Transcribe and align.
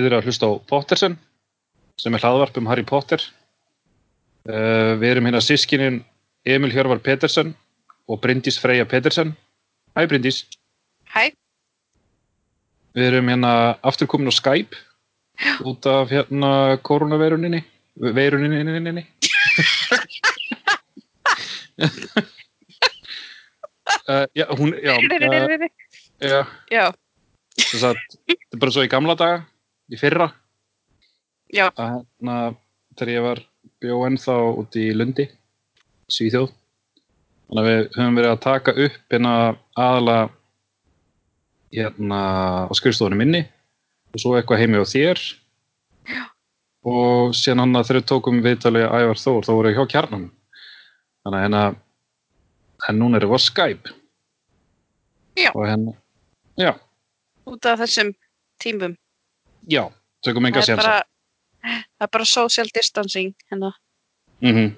þið 0.00 0.10
eru 0.10 0.18
að 0.18 0.28
hlusta 0.28 0.50
á 0.50 0.52
Pottersen 0.70 1.16
sem 2.00 2.14
er 2.14 2.24
hlaðvarp 2.24 2.58
um 2.58 2.68
Harry 2.70 2.84
Potter. 2.86 3.22
Uh, 4.44 4.98
við 5.00 5.14
erum 5.14 5.28
hérna 5.28 5.40
sískinin 5.44 6.02
Emil 6.44 6.72
Hjörvar 6.74 7.00
Petersen 7.00 7.54
og 8.10 8.20
Bryndís 8.20 8.58
Freyja 8.60 8.84
Petersen. 8.88 9.32
Hæ 9.94 10.06
Bryndís. 10.10 10.44
Hæ, 11.08 11.30
Við 12.94 13.08
erum 13.10 13.26
hérna 13.26 13.52
aftur 13.82 14.06
komin 14.06 14.30
á 14.30 14.34
Skype 14.34 14.78
út 15.66 15.86
af 15.90 16.12
hérna 16.14 16.78
koronaveiruninni. 16.86 17.64
Veiruninni. 17.98 19.06
uh, 24.08 24.26
já, 24.38 24.46
hún, 24.54 24.74
já, 24.78 24.94
uh, 24.94 25.68
já, 26.20 26.46
já, 26.70 26.86
að 27.58 27.82
þetta 27.82 27.94
er 28.54 28.62
bara 28.62 28.74
svo 28.74 28.86
í 28.86 28.90
gamla 28.90 29.18
daga, 29.18 29.42
í 29.92 29.98
fyrra. 30.00 30.30
já, 31.52 31.68
að 31.76 31.90
hérna 31.98 32.36
þegar 32.94 33.12
ég 33.12 33.24
var 33.24 33.40
bjó 33.82 33.98
ennþá 34.08 34.36
út 34.60 34.76
í 34.80 34.86
Lundi 34.94 35.26
Svíþjóð 36.12 36.50
þannig 36.50 37.60
að 37.60 37.68
við 37.68 37.80
höfum 37.96 38.18
verið 38.18 38.32
að 38.32 38.44
taka 38.44 38.74
upp 38.86 39.14
hérna 39.14 39.34
aðalega 39.76 40.28
hérna 41.74 42.20
á 42.70 42.72
skrifstofunum 42.76 43.20
minni 43.20 43.42
og 44.14 44.22
svo 44.22 44.36
eitthvað 44.38 44.62
heimi 44.62 44.80
á 44.80 44.86
þér 44.86 45.20
Já. 46.04 46.22
og 46.86 47.34
síðan 47.36 47.64
hann 47.64 47.78
að 47.80 47.88
þegar 47.88 48.00
við 48.00 48.08
tókum 48.12 48.42
viðtalið 48.44 48.86
Ævar 48.88 49.20
Þór 49.20 49.46
þá 49.46 49.52
voru 49.52 49.70
við 49.70 49.78
hjá 49.78 49.90
kjarnanum 49.94 50.30
þannig 51.24 51.38
að 51.38 51.44
hérna 51.44 51.62
en 52.88 52.98
núna 53.00 53.20
erum 53.20 53.34
við 53.34 53.40
á 53.40 53.46
Skype 53.48 53.94
Já. 55.34 55.50
og 55.50 55.64
hérna 55.66 55.96
já, 56.60 56.72
út 57.50 57.66
af 57.66 57.80
þessum 57.82 58.12
tímum. 58.62 58.94
Já, 59.70 59.84
tökum 60.24 60.46
enga 60.46 60.62
Það 60.62 60.68
sénsa 60.70 60.82
bara, 60.82 61.02
það 61.64 62.06
er 62.06 62.12
bara 62.16 62.28
social 62.28 62.70
distancing 62.74 63.34
hérna. 63.50 63.72
mm 64.40 64.52
-hmm. 64.56 64.74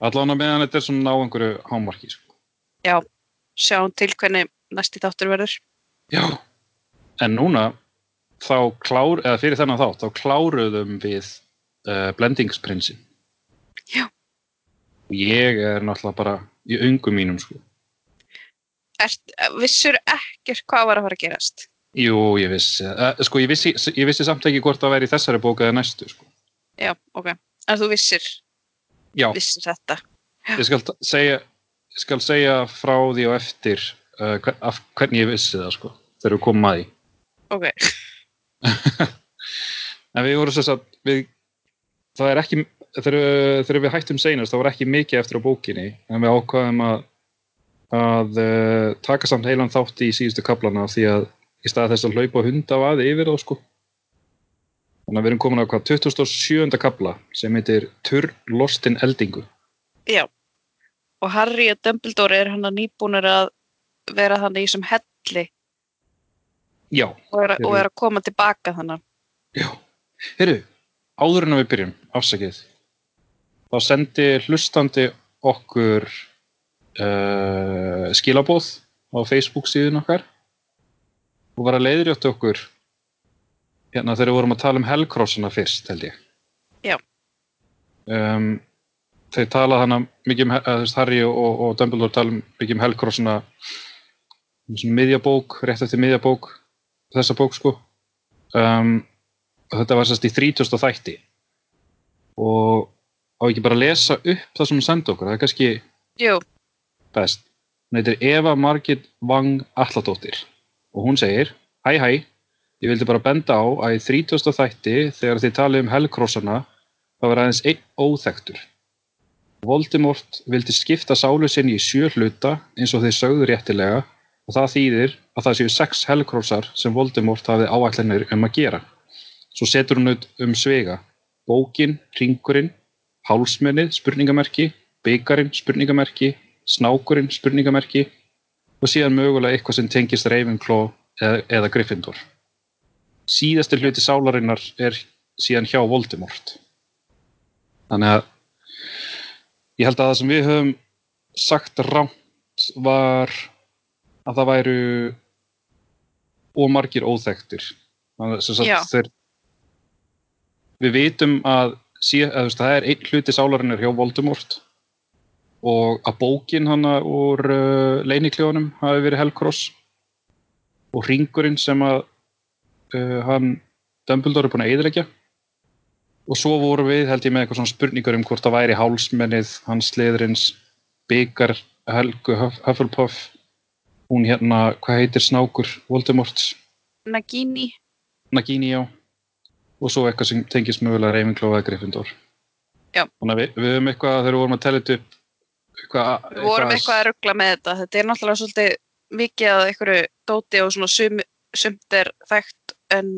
allan 0.00 0.30
að 0.30 0.40
meðan 0.42 0.66
þetta 0.66 0.78
er 0.78 0.86
svona 0.88 1.10
ná 1.10 1.12
einhverju 1.22 1.60
hámarki 1.70 2.10
sko. 2.10 2.34
Já, 2.84 3.00
sjáum 3.56 3.92
til 3.96 4.12
hvernig 4.18 4.50
næsti 4.70 5.00
þáttur 5.00 5.28
verður. 5.28 5.58
Já. 6.12 6.38
En 7.22 7.36
núna 7.36 7.72
þá 8.42 8.74
klár, 8.84 9.22
eða 9.24 9.38
fyrir 9.40 9.56
þennan 9.56 9.80
þátt, 9.80 10.02
þá 10.02 10.08
kláruðum 10.20 10.98
við 11.02 11.28
uh, 11.88 12.10
blendingsprinsin. 12.18 12.98
Já. 13.94 14.08
Ég 15.10 15.60
er 15.60 15.84
náttúrulega 15.84 16.16
bara 16.16 16.34
í 16.66 16.78
öngum 16.80 17.14
mínum, 17.14 17.38
sko. 17.38 17.60
Ert, 19.02 19.34
vissur 19.60 19.96
ekkert 20.06 20.64
hvað 20.70 20.86
var 20.90 21.00
að 21.00 21.08
fara 21.08 21.18
að 21.18 21.24
gerast? 21.24 21.68
Jú, 21.94 22.20
ég 22.42 22.50
vissi, 22.50 22.82
uh, 22.90 23.12
sko, 23.22 23.38
ég 23.38 23.50
vissi, 23.50 23.70
ég 23.94 24.08
vissi 24.08 24.26
samt 24.26 24.46
ekki 24.48 24.62
hvort 24.64 24.80
það 24.82 24.96
væri 24.96 25.08
þessari 25.12 25.38
bók 25.42 25.62
eða 25.62 25.76
næstu, 25.76 26.08
sko. 26.10 26.26
Já, 26.80 26.90
ok. 27.14 27.28
En 27.70 27.78
þú 27.80 27.88
vissir, 27.92 28.24
Já, 29.14 29.28
vissir 29.36 29.62
þetta. 29.62 30.00
ég 30.58 30.66
skal 30.66 30.82
segja, 31.06 31.36
ég 31.94 32.02
skal 32.02 32.18
segja 32.24 32.56
frá 32.68 32.96
því 33.14 33.28
og 33.30 33.36
eftir 33.36 33.78
uh, 34.18 34.40
hver, 34.42 34.58
af, 34.58 34.80
hvernig 34.98 35.22
ég 35.22 35.30
vissi 35.30 35.54
það, 35.60 35.70
sko, 35.76 35.92
þegar 36.24 36.36
við 36.36 36.42
komum 36.48 36.66
að 36.70 36.80
því. 36.80 36.88
Ok, 37.54 37.70
En 40.14 40.26
við 40.26 40.36
vorum 40.38 40.54
þess 40.54 40.70
að 40.70 40.82
við, 41.06 41.24
það 42.18 42.30
er 42.32 42.40
ekki, 42.42 42.60
þegar, 42.98 43.16
þegar 43.66 43.80
við 43.86 43.94
hættum 43.94 44.20
seinast, 44.22 44.52
það 44.54 44.62
var 44.62 44.70
ekki 44.70 44.86
mikið 44.90 45.20
eftir 45.20 45.38
á 45.42 45.46
bókinni, 45.46 45.86
en 46.10 46.22
við 46.22 46.34
ákvaðum 46.38 46.84
að, 46.86 47.06
að 47.98 48.42
uh, 48.42 48.90
taka 49.06 49.30
samt 49.30 49.46
heilan 49.50 49.72
þátt 49.74 50.04
í 50.06 50.10
síðustu 50.14 50.44
kaplana 50.46 50.86
því 50.90 51.08
að 51.10 51.26
í 51.64 51.70
stað 51.72 51.94
þess 51.94 52.08
að 52.08 52.18
hlaupa 52.18 52.44
hunda 52.44 52.76
af 52.76 52.86
aði 52.92 53.08
yfir 53.12 53.30
þá 53.30 53.40
sko. 53.40 53.56
Þannig 55.04 55.18
að 55.20 55.24
við 55.24 55.30
erum 55.30 55.42
komin 55.44 55.64
á 55.64 55.68
hvað 55.68 55.84
27. 55.90 56.78
kapla 56.80 57.16
sem 57.36 57.56
heitir 57.58 57.88
Turn 58.06 58.32
Lostin 58.48 58.98
Eldingu. 59.04 59.44
já. 60.08 60.24
Og 61.24 61.30
Harry 61.30 61.70
og 61.72 61.78
Dumbledore 61.80 62.36
er 62.36 62.50
hann 62.52 62.66
að 62.68 62.74
nýbúnir 62.76 63.24
að 63.24 63.48
vera 64.12 64.36
þannig 64.42 64.66
í 64.66 64.68
sem 64.68 64.82
helli 64.84 65.46
Já, 66.92 67.06
og 67.32 67.40
er, 67.40 67.54
og 67.64 67.76
er 67.78 67.88
að 67.88 67.94
koma 67.96 68.20
tilbaka 68.20 68.74
þannig. 68.76 69.00
já. 69.56 69.70
Heyrðu, 70.38 70.60
áður 71.20 71.46
en 71.48 71.56
við 71.58 71.68
byrjum, 71.72 71.94
afsakið, 72.14 72.60
þá 73.72 73.78
sendi 73.82 74.26
hlustandi 74.44 75.06
okkur 75.42 76.06
uh, 77.00 78.12
skilabóð 78.14 78.68
á 79.16 79.18
Facebook 79.26 79.66
síðun 79.70 80.00
okkar 80.02 80.24
og 81.54 81.66
var 81.66 81.78
að 81.78 81.86
leiðrjótt 81.86 82.28
okkur 82.30 82.60
hérna 83.94 84.16
þegar 84.16 84.32
við 84.32 84.38
vorum 84.38 84.54
að 84.56 84.62
tala 84.64 84.80
um 84.80 84.86
Hellcrossina 84.88 85.50
fyrst, 85.54 85.88
held 85.92 86.08
ég. 86.08 86.16
Já. 86.84 86.96
Um, 88.10 88.56
þeir 89.34 89.48
tala 89.52 89.80
þannig 89.82 90.08
mikið 90.28 90.46
um, 90.46 90.54
þú 90.66 90.76
veist, 90.82 90.98
Harry 90.98 91.20
og, 91.26 91.62
og 91.66 91.76
Dumbledore 91.78 92.14
tala 92.14 92.34
um 92.34 92.42
mikið 92.60 92.76
um 92.76 92.84
Hellcrossina 92.84 93.36
um 94.70 94.98
miðjabók, 94.98 95.60
rétt 95.68 95.84
eftir 95.84 96.00
miðjabók 96.02 96.50
þessa 97.14 97.36
bók 97.38 97.54
sko 97.56 97.76
um, 98.56 98.96
og 99.70 99.78
þetta 99.80 99.98
var 99.98 100.08
sérst 100.08 100.26
í 100.26 100.32
30. 100.34 100.78
þætti 100.80 101.16
og 102.40 102.90
á 103.38 103.44
ekki 103.46 103.62
bara 103.64 103.76
að 103.78 103.84
lesa 103.84 104.18
upp 104.18 104.56
það 104.56 104.68
sem 104.68 104.78
hún 104.78 104.86
sendi 104.86 105.12
okkur, 105.12 105.28
það 105.28 105.36
er 105.36 105.42
kannski 105.42 105.68
Jú, 106.22 106.38
best. 107.14 107.44
Hún 107.90 108.00
heitir 108.00 108.18
Eva 108.22 108.54
Margit 108.58 109.06
Wang 109.22 109.64
Alladóttir 109.78 110.40
og 110.94 111.08
hún 111.08 111.18
segir 111.20 111.52
Hæ 111.84 111.98
hæ, 112.00 112.24
ég 112.80 112.88
vildi 112.88 113.04
bara 113.04 113.20
benda 113.20 113.58
á 113.60 113.64
að 113.84 113.98
í 113.98 114.00
30. 114.00 114.54
þætti 114.56 114.94
þegar 115.12 115.40
þið 115.42 115.52
talið 115.58 115.82
um 115.84 115.90
Hellcrossana 115.92 116.54
það 117.20 117.28
var 117.28 117.40
aðeins 117.42 117.60
einn 117.68 117.82
óþektur. 118.00 118.56
Voldemort 119.68 120.40
vildi 120.48 120.72
skipta 120.72 121.16
sálu 121.16 121.48
sinni 121.48 121.76
í 121.76 121.82
sjö 121.82 122.08
hluta 122.14 122.54
eins 122.78 122.94
og 122.96 123.04
þið 123.04 123.14
sögðu 123.18 123.48
réttilega 123.50 124.00
og 124.48 124.56
það 124.56 124.72
þýðir 124.74 125.16
að 125.36 125.44
það 125.46 125.58
séu 125.58 125.74
sex 125.76 126.04
Hellcrossar 126.08 126.70
sem 126.72 126.96
Voldemort 126.96 127.52
hafið 127.52 127.68
áætlanir 127.68 128.26
um 128.32 128.48
að 128.48 128.56
gera. 128.56 128.80
Svo 129.52 129.68
setur 129.68 130.00
hún 130.00 130.14
ut 130.14 130.24
um 130.40 130.56
svega 130.56 130.98
bókin, 131.44 131.98
ringurinn, 132.16 132.72
hálsmennið, 133.28 133.92
spurningamerki, 133.98 134.70
byggarinn, 135.04 135.52
spurningamerki, 135.52 136.32
snákurinn, 136.64 137.28
spurningamerki 137.28 138.06
og 138.84 138.90
síðan 138.92 139.16
mögulega 139.16 139.56
eitthvað 139.56 139.78
sem 139.78 139.88
tengist 139.88 140.28
Ravenclaw 140.28 140.90
eða, 141.22 141.40
eða 141.48 141.70
Gryffindor. 141.72 142.18
Síðasti 143.30 143.78
hluti 143.80 144.04
sálarinnar 144.04 144.60
er 144.76 144.98
síðan 145.40 145.68
hjá 145.70 145.80
Voldemort. 145.88 146.58
Þannig 147.88 148.18
að 148.18 148.26
ég 149.80 149.88
held 149.88 150.00
að 150.02 150.10
það 150.10 150.18
sem 150.20 150.32
við 150.34 150.48
höfum 150.50 150.72
sagt 151.44 151.84
rámt 151.88 152.66
var 152.84 153.32
að 154.28 154.36
það 154.38 154.50
væru 154.50 154.76
ómargir 156.54 157.06
Já. 158.68 158.76
þeir, 158.92 159.08
við 160.84 160.94
vitum 160.94 161.40
að, 161.48 161.74
að 162.28 162.52
það 162.60 162.76
er 162.76 162.86
einn 162.92 163.08
hluti 163.08 163.34
sálarinnar 163.34 163.80
hjá 163.80 163.90
Voldemort 163.96 164.60
og 165.64 166.00
að 166.04 166.18
bókin 166.20 166.68
hana 166.68 166.98
úr 167.00 167.40
uh, 167.48 168.02
leinikljónum 168.04 168.70
hafi 168.82 169.04
verið 169.04 169.22
Hellcross 169.22 169.68
og 170.94 171.06
ringurinn 171.08 171.56
sem 171.60 171.80
að 171.84 172.02
uh, 172.94 173.20
hann 173.28 173.54
Dumbledore 174.08 174.50
er 174.50 174.52
búin 174.52 174.64
að 174.66 174.74
eyðileggja. 174.74 175.06
Og 176.28 176.36
svo 176.40 176.58
voru 176.60 176.84
við 176.88 177.08
held 177.08 177.24
ég 177.24 177.32
með 177.32 177.44
eitthvað 177.44 177.58
svona 177.60 177.72
spurningar 177.72 178.16
um 178.16 178.24
hvort 178.28 178.44
það 178.44 178.56
væri 178.58 178.76
hálsmennið 178.76 179.54
hans 179.68 179.88
sliðurins 179.92 180.44
byggar 181.08 181.54
Helgu 181.88 182.36
Huff- 182.40 182.60
Hufflepuff 182.64 183.16
hún 184.12 184.24
hérna, 184.28 184.74
hvað 184.84 185.00
heitir 185.00 185.24
snákur 185.24 185.68
Voldemorts, 185.88 186.52
Nagini. 187.08 187.70
Nagini 188.32 188.70
já. 188.72 188.84
Og 189.80 189.92
svo 189.92 190.06
eitthvað 190.08 190.30
sem 190.30 190.44
tengist 190.48 190.84
mögulega 190.84 191.20
eða 191.20 191.64
Gryffindor. 191.64 192.08
Já. 192.94 193.08
þannig 193.18 193.34
að 193.34 193.40
við, 193.40 193.54
við 193.58 193.72
höfum 193.74 193.88
eitthvað 193.90 194.16
þegar 194.20 194.34
við 194.34 194.40
vorum 194.40 194.54
að 194.54 194.62
tella 194.64 194.80
upp 194.94 195.13
eitthvað, 195.82 196.28
Við 196.34 196.48
vorum 196.48 196.74
eitthvað 196.74 197.00
að 197.00 197.06
ruggla 197.10 197.36
með 197.40 197.52
þetta. 197.54 197.76
Þetta 197.82 198.00
er 198.00 198.08
náttúrulega 198.10 198.40
svolítið 198.42 198.76
mikið 199.14 199.50
að 199.52 199.66
einhverju 199.70 200.06
dóti 200.30 200.62
og 200.64 200.72
svona 200.74 200.90
sum, 200.90 201.20
sumt 201.54 201.98
er 201.98 202.10
þekkt 202.30 202.76
en, 202.94 203.12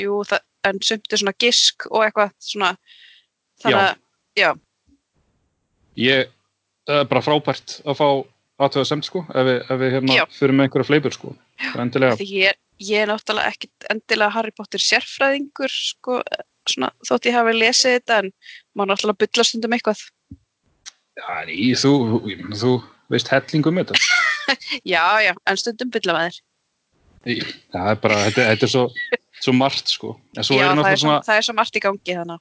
jú, 0.00 0.20
það, 0.28 0.46
en 0.70 0.80
sumt 0.84 1.12
er 1.12 1.22
svona 1.22 1.36
gisk 1.42 1.88
og 1.90 2.06
eitthvað 2.06 2.32
svona. 2.42 2.72
Þannig 3.62 3.82
að, 3.82 3.92
já, 4.36 4.50
ég, 6.00 6.32
það 6.86 7.02
er 7.02 7.08
bara 7.10 7.24
frábært 7.24 7.78
að 7.84 7.98
fá 7.98 8.08
aðtöða 8.66 8.88
semt 8.88 9.08
sko 9.08 9.22
ef 9.32 9.48
við, 9.48 9.58
ef 9.64 9.80
við 9.80 9.94
hérna 9.96 10.18
Já. 10.18 10.24
fyrir 10.32 10.56
með 10.56 10.68
einhverja 10.68 10.88
fleipur 10.90 11.16
sko 11.16 11.32
er 11.60 11.82
endilega, 11.82 12.16
ég, 12.24 12.58
ég 12.80 13.04
er 13.04 13.10
náttúrulega 13.10 13.52
ekkit 13.52 13.88
endilega 13.92 14.34
Harry 14.36 14.54
Potter 14.56 14.82
sérfræðingur, 14.82 15.72
sko, 15.72 16.20
svona, 16.68 16.92
þótt 17.08 17.30
ég 17.30 17.36
hafi 17.36 17.56
lesið 17.56 17.98
þetta 17.98 18.20
en 18.22 18.30
maður 18.76 18.92
náttúrulega 18.92 19.22
bylla 19.24 19.48
stundum 19.48 19.76
eitthvað. 19.76 20.04
Já, 21.16 21.44
ný, 21.48 21.72
þú, 21.80 21.92
þú, 22.10 22.18
þú 22.60 22.72
veist 23.14 23.28
helling 23.32 23.66
um 23.70 23.80
þetta 23.82 24.00
Já, 24.94 25.04
já, 25.24 25.32
en 25.46 25.56
stundum 25.58 25.90
bylla 25.94 26.14
maður. 26.18 26.36
Í- 27.26 27.40
það 27.74 27.88
er 27.92 27.96
bara, 28.02 28.18
þetta, 28.28 28.44
þetta 28.52 28.66
er 28.68 28.72
svo 28.72 28.84
svo 29.42 29.52
margt 29.52 29.90
sko 29.92 30.12
en 30.36 30.44
svo 30.46 30.56
Já, 30.58 30.68
eru 30.70 30.84
það 30.84 30.92
er, 30.94 31.00
svona 31.02 31.16
það 31.26 31.40
er 31.40 31.46
svo 31.48 31.54
margt 31.58 31.76
í 31.76 31.82
gangi 31.84 32.14
þannig. 32.20 32.40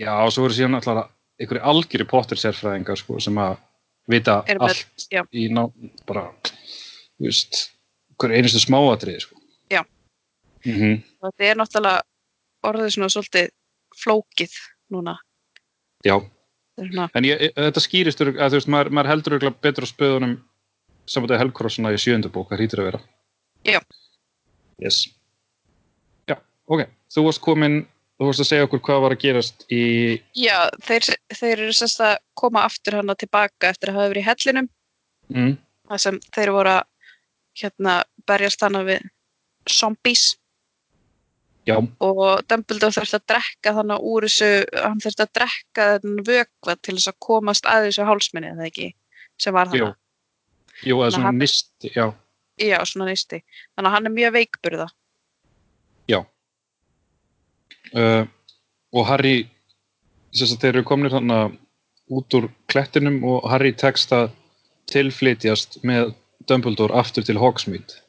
já, 0.00 0.12
og 0.24 0.32
svo 0.34 0.46
eru 0.48 0.56
síðan 0.56 0.74
náttúrulega 0.76 1.08
einhverju 1.42 1.62
algjöru 1.72 2.06
Potter 2.10 2.40
sérfræðingar 2.40 2.98
sko 3.00 3.18
sem 3.22 3.38
að 3.42 3.56
vita 4.10 4.38
Eru 4.50 4.58
með- 4.64 4.72
allt 4.72 5.06
já. 5.12 5.22
í 5.32 5.44
ná, 5.52 5.62
bara 6.08 6.24
þú 6.48 7.28
veist, 7.28 7.60
hverju 8.18 8.38
einustu 8.40 8.62
smáatriði 8.64 9.20
sko 9.26 9.36
Já. 9.70 9.82
mm 10.66 10.96
Þetta 11.22 11.46
er 11.52 11.60
náttúrulega 11.60 12.02
orðið 12.66 12.90
svona 12.96 13.10
svolítið 13.12 13.50
flókið 14.02 14.56
núna. 14.94 15.14
já, 16.06 16.16
er 16.16 16.20
svona, 16.22 16.41
en 16.80 17.26
ég, 17.26 17.52
þetta 17.56 17.82
skýrist 17.82 18.22
að 18.22 18.36
þú 18.38 18.58
veist, 18.58 18.70
maður, 18.70 18.92
maður 18.96 19.10
heldur 19.12 19.36
örugglega 19.36 19.64
betur 19.64 19.86
á 19.86 19.92
spöðunum 19.92 20.36
samvætið 21.10 21.42
Helcrossuna 21.42 21.92
í 21.92 21.98
sjöndu 22.00 22.30
bók, 22.32 22.52
það 22.52 22.62
hýtur 22.64 22.82
að 22.82 22.88
vera. 22.90 23.00
Já. 23.66 23.80
yes. 24.82 25.02
Já, 26.30 26.36
ok, 26.66 26.86
þú 27.12 27.26
varst 27.26 27.42
komin 27.44 27.82
þú 28.22 28.28
varst 28.28 28.44
að 28.44 28.48
segja 28.52 28.66
okkur 28.68 28.82
hvað 28.86 29.02
var 29.02 29.14
að 29.16 29.22
gerast 29.24 29.64
í 29.72 29.82
já, 30.38 30.56
þeir, 30.86 31.08
þeir 31.34 31.52
eru 31.56 31.74
sérst 31.76 32.02
að 32.04 32.14
koma 32.38 32.64
aftur 32.68 33.00
hana 33.00 33.16
tilbaka 33.18 33.72
eftir 33.72 33.90
að 33.90 33.98
hafa 33.98 34.12
verið 34.12 34.22
í 34.22 34.28
hellinum. 34.28 34.68
mm, 35.34 35.56
Það 35.90 36.02
sem 36.06 36.20
þeir 36.36 36.52
voru 36.54 36.74
að 36.76 36.84
hérna, 37.62 37.96
berjast 38.26 38.62
hana 38.62 38.84
við 38.86 39.08
zombies 39.68 40.24
já, 41.68 41.76
og 41.78 42.22
Dumbledore 42.50 42.94
þurfti 42.96 43.18
að 43.18 43.28
drekka 43.34 43.74
þannig 43.78 44.08
úr 44.12 44.26
þessu, 44.28 44.50
hann 44.84 45.02
þurfti 45.04 45.26
að 45.26 45.34
drekka 45.38 45.86
þennan 45.96 46.26
vökva 46.28 46.76
til 46.80 46.96
þess 46.96 47.12
að 47.12 47.20
komast 47.28 47.68
að 47.70 47.88
þessu 47.88 48.08
hálsminni, 48.08 48.54
eða 48.56 48.68
ekki, 48.70 48.90
sem 49.40 49.54
var 49.56 49.70
þannig. 49.70 49.96
jú, 50.82 50.98
eða 50.98 51.14
svona 51.16 51.34
nisti, 51.36 51.92
já 51.94 52.10
Já, 52.60 52.82
svona 52.86 53.08
nýsti. 53.08 53.40
Þannig 53.76 53.88
að 53.88 53.94
hann 53.96 54.08
er 54.08 54.14
mjög 54.14 54.34
veikburða. 54.36 54.86
Já. 56.10 56.20
Uh, 57.92 58.24
og 58.92 59.08
Harry, 59.08 59.48
þess 60.36 60.56
að 60.56 60.64
þeir 60.64 60.72
eru 60.74 60.84
komnir 60.88 61.14
þannig 61.14 61.58
út 62.12 62.36
úr 62.36 62.48
klettinum 62.70 63.22
og 63.28 63.48
Harry 63.48 63.72
tekst 63.78 64.12
að 64.12 64.32
tilflytjast 64.92 65.80
með 65.86 66.12
Dumbledore 66.48 66.96
aftur 66.98 67.24
til 67.24 67.38
Hogsmeade. 67.40 68.02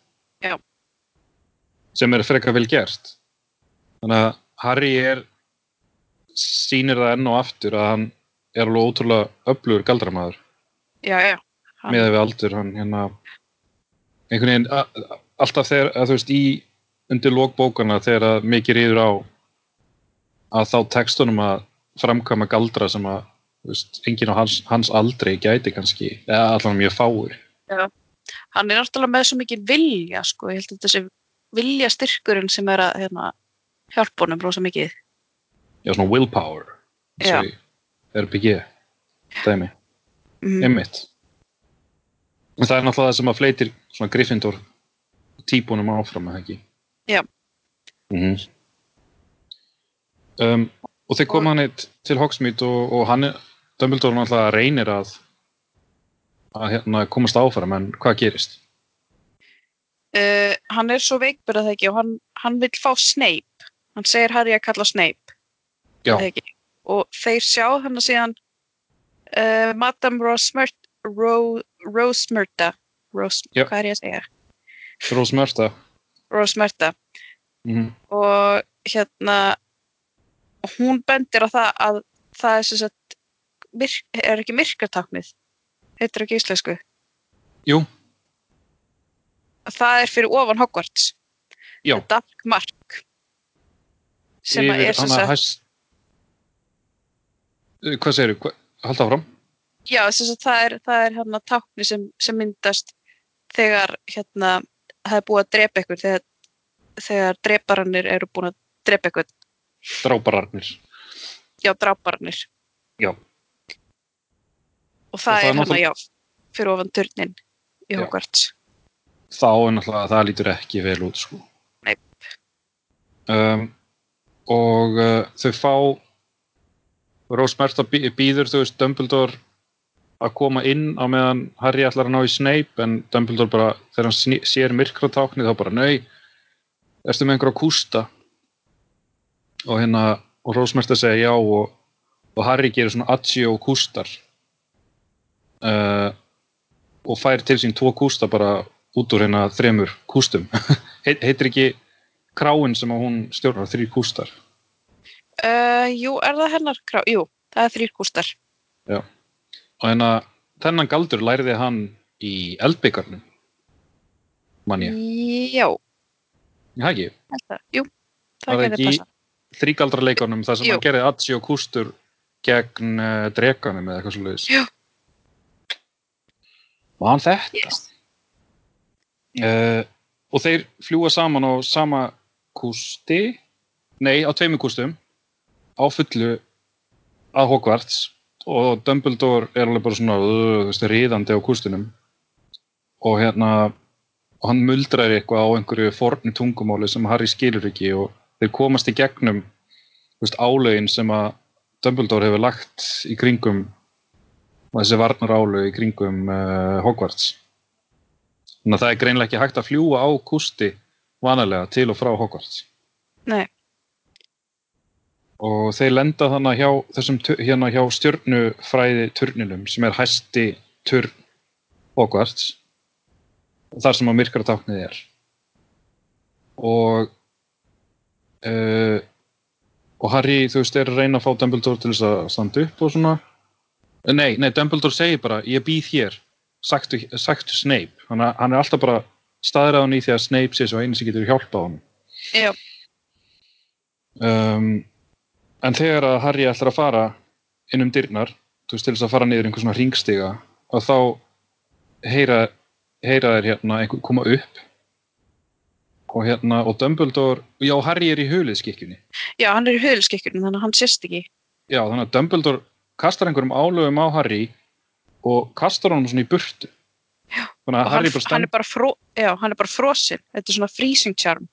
Já. 0.44 0.57
Sem 1.95 2.13
er 2.13 2.25
frekar 2.25 2.55
vel 2.55 2.67
gert. 2.67 3.15
Þannig 4.03 4.19
að 4.19 4.33
Harry 4.63 4.91
er 5.00 5.21
sýnir 6.35 7.00
það 7.00 7.13
enn 7.15 7.29
og 7.31 7.38
aftur 7.39 7.75
að 7.79 7.88
hann 7.88 8.05
er 8.53 8.67
alveg 8.67 8.88
ótrúlega 8.89 9.53
öflugur 9.53 9.85
galdramæður 9.88 10.38
Já, 11.03 11.17
já. 11.23 11.38
Hann, 11.83 11.95
með 11.95 12.07
við 12.11 12.19
aldur 12.19 12.55
hann 12.57 12.71
hérna 12.77 13.01
einhvern 14.31 14.50
veginn 14.51 14.67
a- 14.71 15.17
alltaf 15.44 15.69
þegar 15.69 15.91
að 15.95 16.09
þú 16.11 16.17
veist 16.17 16.33
í 16.33 16.41
undir 17.13 17.35
lókbókana 17.35 18.00
þegar 18.03 18.25
að 18.29 18.47
mikið 18.53 18.77
rýður 18.79 19.01
á 19.03 19.09
að 20.59 20.69
þá 20.73 20.77
tekstunum 20.97 21.41
að 21.44 21.63
framkvæma 22.01 22.47
galdra 22.51 22.88
sem 22.89 23.05
að 23.09 23.23
veist, 23.67 24.01
enginn 24.09 24.31
á 24.31 24.39
hans, 24.41 24.61
hans 24.67 24.89
aldrei 24.91 25.35
gæti 25.38 25.73
kannski, 25.75 26.17
eða 26.27 26.57
allan 26.57 26.79
mjög 26.79 26.95
fáir 26.97 27.38
hann 27.69 28.71
er 28.71 28.79
náttúrulega 28.79 29.11
með 29.11 29.27
svo 29.27 29.38
mikið 29.39 29.63
vilja, 29.67 30.21
sko. 30.25 30.50
Ég 30.51 30.61
held 30.61 30.75
að 30.77 30.83
þessi 30.85 31.01
vilja 31.53 31.89
styrkurinn 31.91 32.50
sem 32.50 32.69
er 32.71 32.81
að 32.85 33.01
hérna, 33.03 33.31
hjálpa 33.95 34.25
honum 34.25 34.40
rosa 34.42 34.62
mikið. 34.62 34.92
já 35.86 35.94
svona 35.94 36.10
willpower 36.10 36.66
RPG 38.16 38.63
dæmi, 39.45 39.69
Mm. 40.44 40.63
einmitt 40.63 41.06
en 42.57 42.68
það 42.68 42.78
er 42.78 42.84
náttúrulega 42.84 43.10
það 43.10 43.16
sem 43.18 43.28
að 43.31 43.38
fleitir 43.40 43.72
svona 43.94 44.12
Gryffindor 44.12 44.56
típunum 45.45 45.90
áfram 45.90 46.28
eða 46.30 46.40
ekki 46.42 46.60
Já. 47.07 47.22
Mhm. 48.12 48.38
um, 50.39 50.69
og 51.10 51.18
þeir 51.18 51.28
koma 51.28 51.50
hann 51.51 51.60
eitt 51.60 51.88
til 52.04 52.18
Hogsmeade 52.18 52.62
og, 52.66 52.94
og 52.94 53.07
hann 53.07 53.34
Dumbledore 53.80 54.16
náttúrulega 54.16 54.54
reynir 54.54 54.88
að 54.88 55.18
að 56.56 56.69
hérna 56.75 57.07
komast 57.10 57.36
áfram 57.39 57.74
en 57.74 57.92
hvað 57.98 58.18
gerist? 58.22 58.60
Uh, 60.13 60.54
hann 60.69 60.92
er 60.94 61.01
svo 61.01 61.18
veikburða 61.18 61.63
það 61.66 61.74
ekki 61.74 61.89
og 61.89 61.96
hann, 61.98 62.12
hann 62.44 62.60
vil 62.62 62.69
fá 62.78 62.92
Snape. 63.00 63.48
Hann 63.94 64.07
segir 64.10 64.34
Harry 64.34 64.56
að 64.56 64.63
kalla 64.66 64.86
Snape. 64.88 65.36
Já. 66.04 66.18
það 66.18 66.30
ekki. 66.31 66.45
Og 66.94 67.06
þeir 67.16 67.44
sjá 67.45 67.68
hann 67.84 68.00
að 68.00 68.07
síðan 68.07 68.38
uh, 69.38 69.72
Madame 69.80 70.24
Rosmert, 70.24 70.75
Ro, 71.07 71.62
Rosmerta. 71.86 72.74
Ros, 73.13 73.44
hvað 73.54 73.78
er 73.80 73.92
ég 73.92 73.98
að 73.98 74.01
segja? 74.01 74.24
Rósmörsta 75.12 75.72
Rosmerta. 76.31 76.94
mm 77.63 77.92
og 78.10 78.63
hérna 78.84 79.56
hún 80.78 81.00
bendir 81.07 81.44
á 81.44 81.50
það 81.50 81.69
að 81.80 82.00
það 82.36 82.57
er 82.57 82.63
sem 82.68 82.78
sagt 82.78 83.16
myrk, 83.72 84.04
er 84.19 84.39
ekki 84.44 84.56
myrkartáknið 84.56 85.30
heitir 86.01 86.25
ekki 86.25 86.36
íslensku 86.36 86.75
Jú, 87.63 87.80
það 89.72 90.01
er 90.04 90.12
fyrir 90.12 90.36
ofan 90.36 90.60
Hogwarts 90.60 91.13
Dark 92.12 92.44
Mark 92.46 92.82
sem 94.44 94.69
að 94.72 94.88
er 94.88 94.98
sem 94.98 95.12
sagt 95.12 95.62
Hvað 97.84 98.16
segirðu? 98.16 98.38
Hva? 98.40 98.51
Halda 98.88 99.06
áfram? 99.07 99.24
já, 99.84 100.04
sem 100.16 100.28
sagt 100.30 100.45
það 100.45 100.66
er, 100.66 100.75
það 100.88 101.06
er 101.06 101.16
hérna 101.18 101.40
tákni 101.51 101.88
sem, 101.88 102.06
sem 102.22 102.38
myndast 102.40 102.94
þegar 103.56 103.98
hérna 104.07 104.51
það 105.04 105.18
er 105.18 105.25
búið 105.28 105.42
að 105.44 105.51
drepa 105.57 105.84
ykkur 105.84 106.00
þegar, 106.00 106.24
þegar 107.04 107.40
dreparannir 107.44 108.10
eru 108.13 108.30
búin 108.31 108.50
að 108.51 108.57
drepa 108.88 109.12
ykkur 109.12 109.31
Drápararnir 110.04 110.69
já, 111.63 111.74
dráparannir 111.75 112.46
Já, 113.01 113.10
og 115.12 115.19
það, 115.19 115.19
Og 115.19 115.19
það 115.19 115.38
er 115.39 115.48
er 115.50 115.57
hérna, 115.60 115.78
já, 115.81 115.92
fyrir 116.56 116.72
ofan 116.75 116.92
turnin 116.96 117.34
í. 117.89 117.98
Hogwarts 118.00 118.54
þá 119.34 119.50
er 119.50 119.74
náttúrulega 119.75 120.12
það 120.13 120.28
lítur 120.30 120.50
ekki 120.54 120.84
vel 120.86 121.00
út 121.07 121.18
sko. 121.19 121.39
Nei. 121.88 121.96
um, 123.34 123.65
og 124.51 125.00
uh, 125.00 125.23
þau 125.39 125.53
fá 125.55 125.73
Rósmerta 127.33 127.85
býður 127.88 128.50
þú 128.51 128.62
veist 128.62 128.77
Dumbledore 128.77 129.39
að 130.23 130.33
koma 130.38 130.63
inn 130.67 130.93
á 131.00 131.05
meðan 131.09 131.45
Harry 131.59 131.85
ætlar 131.88 132.07
að 132.07 132.15
ná 132.15 132.19
í 132.23 132.31
Snape 132.31 132.83
en 132.83 133.00
Dumbledore 133.12 133.51
bara 133.51 133.69
þegar 133.95 134.09
hann 134.09 134.43
sér 134.47 134.75
myrkratákni 134.75 135.47
þá 135.47 135.53
bara 135.59 135.73
nau 135.73 135.93
erstu 137.03 137.25
með 137.25 137.38
einhverja 137.38 137.59
kústa? 137.59 138.03
Og 139.67 139.79
hérna 139.79 140.03
og 140.43 140.57
Rósmerta 140.57 140.95
segja 141.00 141.29
já 141.29 141.33
og, 141.33 141.71
og 142.35 142.45
Harry 142.45 142.71
gerir 142.75 142.91
svona 142.91 143.09
Accio 143.15 143.55
og 143.55 143.62
kústar 143.63 144.09
uh, 145.63 146.12
og 147.03 147.19
fær 147.19 147.43
til 147.43 147.59
sín 147.59 147.75
tvo 147.75 147.93
kústa 147.95 148.29
bara 148.31 148.62
út 148.95 149.15
úr 149.15 149.25
hérna 149.25 149.47
þremur 149.51 149.91
kústum. 150.07 150.45
Heit, 151.05 151.23
heitir 151.23 151.50
ekki 151.50 151.67
kráin 152.38 152.75
sem 152.75 152.92
að 152.92 153.02
hún 153.06 153.18
stjórnar 153.36 153.70
þrýr 153.70 153.92
kústar 153.94 154.32
Uh, 155.44 155.90
jú, 155.90 156.12
er 156.22 156.36
það 156.38 156.52
hennar 156.54 156.78
krá? 156.86 157.00
Jú, 157.10 157.24
það 157.52 157.66
er 157.66 157.72
þrýr 157.74 157.92
kústar. 157.98 158.28
og 158.94 159.04
hérna 159.90 160.10
þennan 160.62 160.88
galdur 160.92 161.24
læriði 161.25 161.56
hann 161.58 161.80
í 162.22 162.56
eldbyggarnum 162.62 163.20
mann 164.70 164.86
ég, 164.86 164.94
Já, 165.58 165.66
ég 166.78 166.86
ekki 166.86 167.08
það. 167.50 167.60
Jú, 167.74 167.84
það 168.46 168.62
það 168.62 168.78
ekki- 168.78 169.08
þrýgaldraleikunum 169.60 170.46
þar 170.46 170.56
sem 170.62 170.68
Jú. 170.70 170.72
hann 170.78 170.86
gerði 170.86 171.04
Atsi 171.10 171.34
og 171.36 171.42
kústur 171.50 171.92
gegn 172.46 173.00
uh, 173.02 173.28
drekanum 173.34 173.90
eða 173.90 173.98
eitthvað 174.00 174.16
svo 174.16 174.24
leiðis 174.30 174.48
Jú. 174.54 174.63
og 177.02 177.08
hann 177.10 177.24
þetta 177.25 177.58
Yes. 177.58 177.82
uh, 179.42 179.82
og 180.32 180.42
þeir 180.46 180.68
fljúa 180.86 181.10
saman 181.12 181.44
á 181.50 181.54
sama 181.66 182.12
kústi. 182.57 183.36
Nei, 184.03 184.24
á 184.25 184.31
tveimur 184.33 184.62
kústum. 184.62 184.95
Á 185.79 185.86
fullu 185.93 186.38
að 187.33 187.50
Hogwarts. 187.53 188.10
Og 188.45 188.81
Dumbledore 188.83 189.48
er 189.55 189.69
alveg 189.69 189.86
bara 189.86 189.98
svona 189.98 190.17
uh, 190.19 190.89
ríðandi 190.91 191.36
á 191.36 191.39
kústinum. 191.39 191.88
Og 193.03 193.22
hérna 193.22 193.72
og 194.43 194.51
hann 194.51 194.65
muldrar 194.67 195.12
eitthvað 195.15 195.39
á 195.39 195.55
einhverju 195.55 195.93
fornu 195.95 196.33
tungumáli 196.36 196.89
sem 196.91 197.05
Harry 197.07 197.29
skilur 197.31 197.63
ekki 197.69 197.93
og 197.95 198.12
þeir 198.41 198.51
komast 198.51 198.89
í 198.91 198.95
gegnum 198.98 199.39
veist, 200.19 200.36
álögin 200.36 200.89
sem 200.91 201.07
að 201.15 201.31
Dumbledore 201.83 202.27
hefur 202.27 202.43
lagt 202.43 202.83
í 203.07 203.15
kringum 203.19 203.63
þessi 204.74 205.00
varnar 205.00 205.31
álög 205.31 205.69
í 205.69 205.74
kringum 205.75 206.27
uh, 206.27 206.83
Hogwarts. 206.83 207.38
Þannig 208.63 208.75
að 208.75 208.83
það 208.83 208.91
er 208.91 209.00
greinlega 209.00 209.29
ekki 209.29 209.41
hægt 209.41 209.60
að 209.62 209.67
fljúa 209.69 210.03
á 210.03 210.10
kústi 210.27 210.69
vanalega 211.24 211.70
til 211.72 211.89
og 211.94 212.00
frá 212.00 212.12
Hogwarts. 212.20 212.63
Nei, 213.32 213.46
og 215.44 215.74
þeir 215.75 215.96
lenda 215.98 216.30
þannig 216.32 216.60
hjá 216.62 216.70
þessum 216.96 217.18
hérna 217.39 217.70
hjá 217.74 217.82
stjörnufræði 217.98 219.08
turninum 219.18 219.65
sem 219.68 219.84
er 219.84 219.96
hæsti 219.98 220.46
turn 220.88 221.12
Hogwarts 222.00 222.53
þar 223.84 223.98
sem 223.98 224.10
að 224.10 224.20
myrkra 224.20 224.46
táknið 224.48 224.86
er. 224.86 225.00
Og 226.63 227.10
uh, 228.48 229.00
og 230.03 230.12
Harry, 230.12 230.50
þú 230.51 230.62
veist, 230.62 230.75
er 230.75 230.89
að 230.92 231.00
reyna 231.00 231.20
að 231.20 231.25
fá 231.25 231.32
Dumbledore 231.39 231.80
til 231.80 231.94
þess 231.94 232.03
að 232.03 232.25
standa 232.34 232.63
upp 232.65 232.82
og 232.84 232.89
svona. 232.92 233.13
Eh, 234.03 234.12
nei, 234.12 234.34
nei, 234.36 234.50
Dumbledore 234.51 234.96
segir 234.96 235.22
bara 235.24 235.38
ég 235.48 235.63
býð 235.63 235.88
hér, 235.94 236.18
sagtu, 236.60 237.00
sagtu 237.15 237.56
Snape. 237.56 237.96
Hann 238.10 238.24
er 238.24 238.58
alltaf 238.60 238.82
bara 238.84 238.98
staðræðan 239.43 239.97
í 239.97 240.01
því 240.03 240.15
að 240.15 240.23
Snape 240.23 240.57
sé 240.57 240.67
svo 240.69 240.81
einu 240.81 240.95
sem 240.95 241.09
getur 241.09 241.27
hjálpað 241.27 241.67
honum. 241.67 241.81
Já, 242.33 242.51
um, 244.21 244.83
en 245.63 245.77
þegar 245.77 246.07
að 246.07 246.21
Harry 246.27 246.47
ætlar 246.50 246.71
að 246.71 246.77
fara 246.77 247.03
inn 247.73 247.85
um 247.85 247.91
dyrnar 247.93 248.33
þú 248.67 248.77
veist 248.77 248.88
til 248.88 248.95
þess 248.95 249.07
að 249.07 249.13
fara 249.13 249.27
niður 249.29 249.50
einhver 249.50 249.63
svona 249.63 249.77
ringstiga 249.77 250.29
og 250.73 250.83
þá 250.83 250.97
heyra, 252.09 252.39
heyra 253.05 253.35
þeir 253.38 253.50
hérna 253.51 253.79
einhver 253.83 254.03
koma 254.05 254.25
upp 254.27 254.62
og 256.13 256.27
hérna 256.27 256.59
og 256.69 256.77
Dumbledore, 256.77 257.41
já 257.63 257.73
Harry 257.81 258.12
er 258.13 258.21
í 258.21 258.27
huliðskikkjunni 258.29 259.00
já, 259.41 259.50
hann 259.50 259.67
er 259.67 259.79
í 259.79 259.83
höfðilskikkunum 259.83 260.45
þannig 260.45 260.59
að 260.59 260.65
hann 260.67 260.77
sést 260.77 261.07
ekki. 261.07 261.23
já 261.71 261.81
þannig 261.81 262.07
að 262.07 262.13
Dumbledore 262.17 262.63
kastar 263.01 263.29
einhverjum 263.29 263.55
álöfum 263.55 264.03
á 264.03 264.07
Harry 264.19 264.43
og 265.23 265.53
kastar 265.57 265.95
honum 265.95 266.09
svona 266.09 266.25
í 266.25 266.29
burtu 266.29 266.69
þannig 267.34 267.80
að 267.80 267.84
hann, 267.84 267.94
Harry 267.94 268.13
bara 268.13 268.34
hann, 268.36 268.48
er 268.48 268.54
bara 268.54 268.68
fró, 268.68 268.90
já, 269.18 269.30
hann 269.42 269.52
er 269.52 269.60
bara 269.60 269.72
frosinn. 269.72 270.22
Þetta 270.34 270.52
er 270.52 270.58
svona 270.60 270.74
freezing 270.74 271.16
charm. 271.20 271.48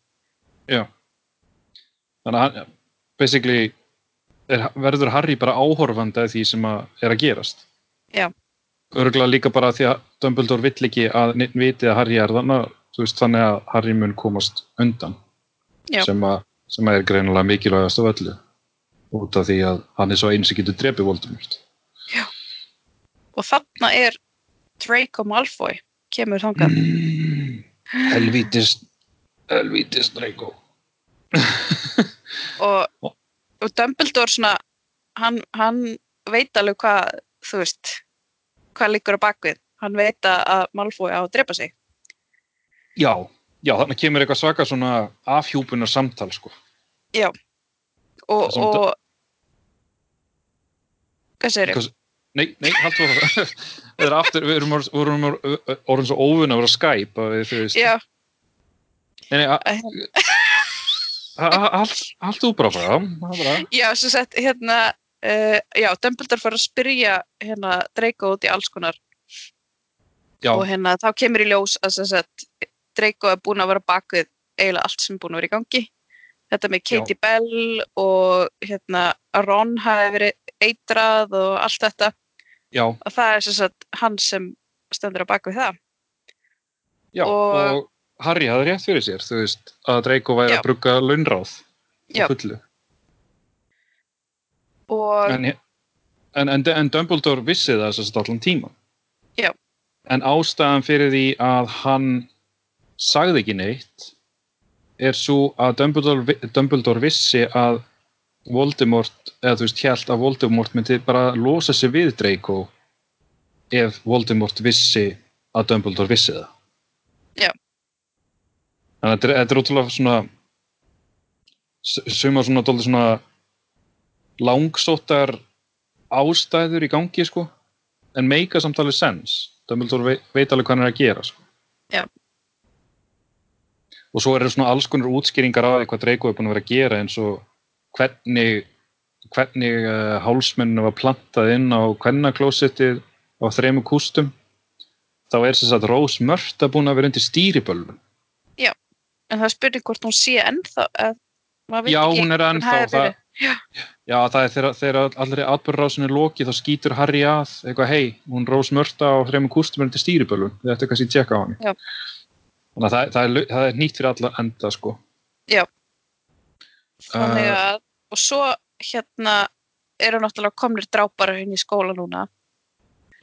já 0.71 0.85
þannig 2.25 2.41
að 2.41 2.59
hann 2.61 2.75
basically 3.21 3.71
er, 4.51 4.67
verður 4.75 5.13
Harry 5.15 5.37
bara 5.41 5.57
áhorfandi 5.57 6.25
af 6.25 6.33
því 6.35 6.45
sem 6.53 6.67
að 6.69 7.05
er 7.05 7.15
að 7.15 7.23
gerast 7.25 7.65
Já. 8.15 8.27
örgulega 8.97 9.31
líka 9.31 9.53
bara 9.55 9.73
því 9.73 9.89
að 9.93 10.05
Dumbledore 10.23 10.65
vill 10.67 10.89
ekki 10.89 11.09
að 11.15 11.35
neitt 11.41 11.57
viti 11.57 11.89
að 11.89 11.99
Harry 12.01 12.21
er 12.21 12.35
þannig, 12.35 12.71
veist, 12.99 13.19
þannig 13.21 13.47
að 13.47 13.59
Harry 13.75 13.97
mun 13.97 14.15
komast 14.19 14.65
undan 14.83 15.17
Já. 15.91 16.03
sem 16.07 16.25
að, 16.27 16.43
sem 16.71 16.89
að 16.91 17.01
er 17.01 17.09
greinilega 17.09 17.47
mikilvægast 17.53 18.03
af 18.03 18.11
öllu 18.13 18.37
út 19.21 19.37
af 19.41 19.47
því 19.49 19.59
að 19.67 19.85
hann 19.99 20.13
er 20.13 20.21
svo 20.21 20.31
eins 20.31 20.51
sem 20.51 20.61
getur 20.61 20.77
drepið 20.79 21.09
Voldemort 21.09 21.59
Og 23.39 23.47
þarna 23.47 23.89
er 23.95 24.17
Draco 24.85 25.25
Malfoy, 25.25 25.79
kemur 26.15 26.43
þangað. 26.43 26.75
mm, 26.77 27.65
helvítis 28.13 28.77
helvítis 29.51 30.11
Draco 30.15 30.55
Og, 32.61 32.87
Og- 33.07 33.17
og 33.61 33.69
Dumbledore 33.77 34.31
svona, 34.33 34.55
hann, 35.21 35.41
hann 35.55 35.83
veit 36.31 36.57
alveg 36.57 36.77
hvað, 36.81 37.21
þú 37.45 37.59
veist, 37.61 37.91
hvað 38.75 38.93
liggur 38.95 39.19
á 39.21 39.25
bakvið. 39.27 39.59
Hann 39.81 39.97
veit 39.97 40.25
að 40.29 40.67
Malfoy 40.77 41.11
á 41.13 41.21
að 41.25 41.31
drepa 41.37 41.55
sig. 41.57 41.73
já, 42.97 43.13
já, 43.65 43.75
þannig 43.79 43.99
kemur 44.01 44.21
eitthvað 44.25 44.41
svaka 44.43 44.65
svona 44.69 45.11
afhjúpunar 45.27 45.89
samtal 45.89 46.31
sko 46.33 46.51
Og, 47.17 47.33
Það 48.29 48.53
sem 48.55 48.63
og 48.63 48.95
hvað 51.41 51.55
segir 51.55 51.73
ég? 51.73 51.89
Nei, 52.39 52.47
nei, 52.63 52.71
haldt 52.71 52.95
þú 52.95 53.09
það. 53.11 53.55
Er 54.01 54.15
aftur, 54.17 54.47
við 54.47 54.61
erum 54.61 54.77
orðin 54.77 56.07
svo 56.09 56.17
óvun 56.17 56.55
að 56.55 56.61
vera 56.63 56.71
Skype. 56.71 57.27
Já, 57.75 57.97
Nei, 59.31 59.45
allt 61.39 62.41
þú 62.43 62.51
bara 62.59 62.73
frá. 62.75 62.99
það 62.99 63.67
já, 63.75 63.87
sem 63.99 64.13
sagt, 64.13 64.35
hérna, 64.39 64.79
uh, 65.23 65.59
já, 65.79 65.91
Dumbledore 66.03 66.43
fara 66.43 66.59
að 66.59 66.65
spyrja 66.65 67.15
hérna 67.43 67.79
Draco 67.97 68.35
út 68.35 68.47
í 68.47 68.51
alls 68.51 68.71
konar 68.73 68.99
Já, 70.43 70.55
og 70.57 70.65
hérna 70.67 70.97
þá 70.99 71.11
kemur 71.23 71.45
í 71.45 71.51
ljós 71.51 71.77
að 71.85 71.95
sem 71.99 72.11
sagt, 72.15 72.47
Draco 72.99 73.31
er 73.31 73.41
búin 73.45 73.63
að 73.63 73.75
vera 73.75 73.87
bakvið 73.93 74.27
eiginlega 74.59 74.87
allt 74.89 75.05
sem 75.05 75.15
er 75.17 75.23
búin 75.23 75.37
að 75.37 75.43
vera 75.43 75.51
í 75.51 75.55
gangi. 75.55 75.83
Þetta 76.51 76.69
með 76.73 76.83
Katie 76.91 77.17
Bell 77.23 77.83
og 77.97 78.49
hérna 78.67 79.03
Ron 79.47 79.77
hafi 79.85 80.11
verið 80.17 80.33
eitrað 80.67 81.37
og 81.39 81.59
allt 81.63 81.85
þetta. 81.85 82.13
já, 82.75 82.85
Og 82.87 83.13
það 83.13 83.37
er 83.37 83.41
sem 83.47 83.53
sagt 83.55 83.85
hann 84.01 84.19
sem 84.19 84.57
stendur 84.95 85.23
á 85.27 85.31
bakvið 85.31 85.55
það. 85.61 85.79
já. 87.15 87.25
Og- 87.27 87.75
Og, 87.77 87.87
Harry 88.21 88.47
hafði 88.47 88.67
rétt 88.69 88.85
fyrir 88.85 89.01
sér, 89.03 89.23
þú 89.25 89.39
veist, 89.41 89.75
að 89.89 90.03
Draco 90.05 90.35
væri 90.37 90.51
Já. 90.53 90.59
að 90.59 90.63
brugga 90.67 91.01
launráð 91.01 91.63
Já. 92.15 92.27
á 92.27 92.29
fullu. 92.29 92.61
Og 94.89 95.31
En, 95.31 95.45
en, 96.35 96.49
en, 96.49 96.65
en 96.69 96.91
Dumbledore 96.91 97.45
vissi 97.47 97.73
það 97.73 97.93
þess 97.95 98.11
að 98.13 98.21
allan 98.25 98.41
tíma. 98.43 98.71
Já. 99.39 99.51
En 100.11 100.21
ástæðan 100.27 100.83
fyrir 100.85 101.11
því 101.15 101.25
að 101.39 101.67
hann 101.85 102.29
sagði 102.99 103.43
ekki 103.45 103.55
neitt 103.57 104.09
er 105.01 105.17
svo 105.17 105.53
að 105.59 105.77
Dumbledore, 105.81 106.35
Dumbledore 106.55 107.01
vissi 107.03 107.45
að 107.57 107.81
Voldemort, 108.51 109.33
eða 109.45 109.57
þú 109.61 109.67
veist, 109.67 109.81
hjælt 109.85 110.11
að 110.13 110.21
Voldemort 110.23 110.75
myndi 110.77 110.97
bara 111.05 111.31
losa 111.37 111.73
sig 111.77 111.91
við 111.93 112.15
Draco 112.21 112.59
ef 113.73 114.01
Voldemort 114.05 114.61
vissi 114.65 115.07
að 115.57 115.67
Dumbledore 115.73 116.09
vissi 116.11 116.33
það. 116.37 116.49
Já. 117.45 117.51
Þannig 119.01 119.25
að 119.25 119.35
þetta 119.37 119.55
er- 119.55 119.61
ótrúlega 119.63 119.91
svona 119.97 120.17
s- 121.85 122.05
sumar 122.21 122.45
svona 122.45 122.63
dóldi 122.65 122.85
svona 122.89 123.21
langsóttar 124.41 125.35
ástæður 126.11 126.85
í 126.87 126.91
gangi 126.91 127.25
sko 127.29 127.47
en 128.17 128.29
meika 128.29 128.61
samt 128.61 128.79
alveg 128.83 128.97
sens 128.97 129.37
Dumbledore 129.69 130.19
veit 130.35 130.51
alveg 130.53 130.67
hvað 130.67 130.77
hann 130.77 130.87
er 130.87 130.91
að 130.93 130.99
gera 130.99 131.23
sko. 131.23 131.43
Já. 131.93 132.05
Og 134.15 134.23
svo 134.25 134.35
eru 134.37 134.51
svona 134.51 134.71
alls 134.73 134.89
konar 134.91 135.11
útskýringar 135.13 135.67
á 135.67 135.71
því 135.81 135.87
hvað 135.91 136.03
Draco 136.05 136.29
er 136.31 136.37
búin 136.39 136.51
að 136.51 136.55
vera 136.57 136.65
að 136.65 136.71
gera 136.73 137.01
eins 137.03 137.17
og 137.23 137.41
hvernig 137.99 138.65
hvernig 139.31 139.85
uh, 139.87 140.19
hálsmenninu 140.25 140.83
var 140.89 140.95
plantað 140.99 141.53
inn 141.55 141.69
á 141.71 141.83
kvennaklósettið 142.03 142.99
á 143.41 143.47
þremu 143.53 143.83
kústum. 143.87 144.31
Þá 145.31 145.37
er 145.47 145.55
þess 145.55 145.75
að 145.77 145.85
Rose 145.93 146.25
Mörta 146.27 146.67
búin 146.73 146.91
að 146.91 146.97
vera 146.99 147.11
undir 147.13 147.23
stýribölvun. 147.23 147.99
En 149.31 149.39
það 149.39 149.53
spurning 149.53 149.85
hvort 149.87 150.03
hún 150.09 150.15
sé 150.17 150.33
ennþá. 150.43 150.89
Að, 150.99 151.19
Já, 151.87 152.01
hún 152.11 152.35
er 152.35 152.43
ennþá 152.43 152.71
hafi 152.73 152.89
það, 152.91 153.05
verið- 153.05 153.85
Já, 154.11 154.17
það 154.35 154.43
er 154.43 154.51
þegar, 154.57 154.73
þegar 154.81 155.19
allri 155.23 155.45
atbyrðrásin 155.47 156.07
er 156.09 156.15
lokið 156.17 156.49
þá 156.51 156.55
skýtur 156.59 156.95
Harry 156.99 157.21
að 157.23 157.53
eitthvað, 157.71 157.93
hei, 157.93 158.09
hún 158.27 158.49
Rose 158.51 158.75
Mörta 158.75 159.07
á 159.15 159.23
þrejum 159.29 159.47
kústum 159.55 159.85
er 159.85 159.87
undir 159.87 160.03
stýribölvun, 160.03 160.57
þetta 160.67 160.83
er 160.83 160.91
kannski 160.91 161.07
að 161.07 161.15
tjekka 161.15 161.39
á 161.39 161.43
hann 161.45 161.55
Já. 161.63 161.73
Þannig 162.75 162.87
að 162.87 162.95
það, 162.95 163.13
það, 163.15 163.25
er, 163.25 163.47
það 163.51 163.69
er 163.69 163.79
nýtt 163.81 163.99
fyrir 163.99 164.11
alla 164.11 164.33
enda 164.43 164.71
sko. 164.75 164.97
Þannig 167.09 167.49
Uh, 167.49 167.57
að, 167.57 167.79
og 168.13 168.21
svo 168.21 168.41
hérna 168.85 169.35
eru 170.01 170.21
náttúrulega 170.21 170.57
komnir 170.61 170.87
drápar 170.93 171.33
inn 171.39 171.55
í 171.57 171.61
skóla 171.61 171.95
núna. 171.97 172.27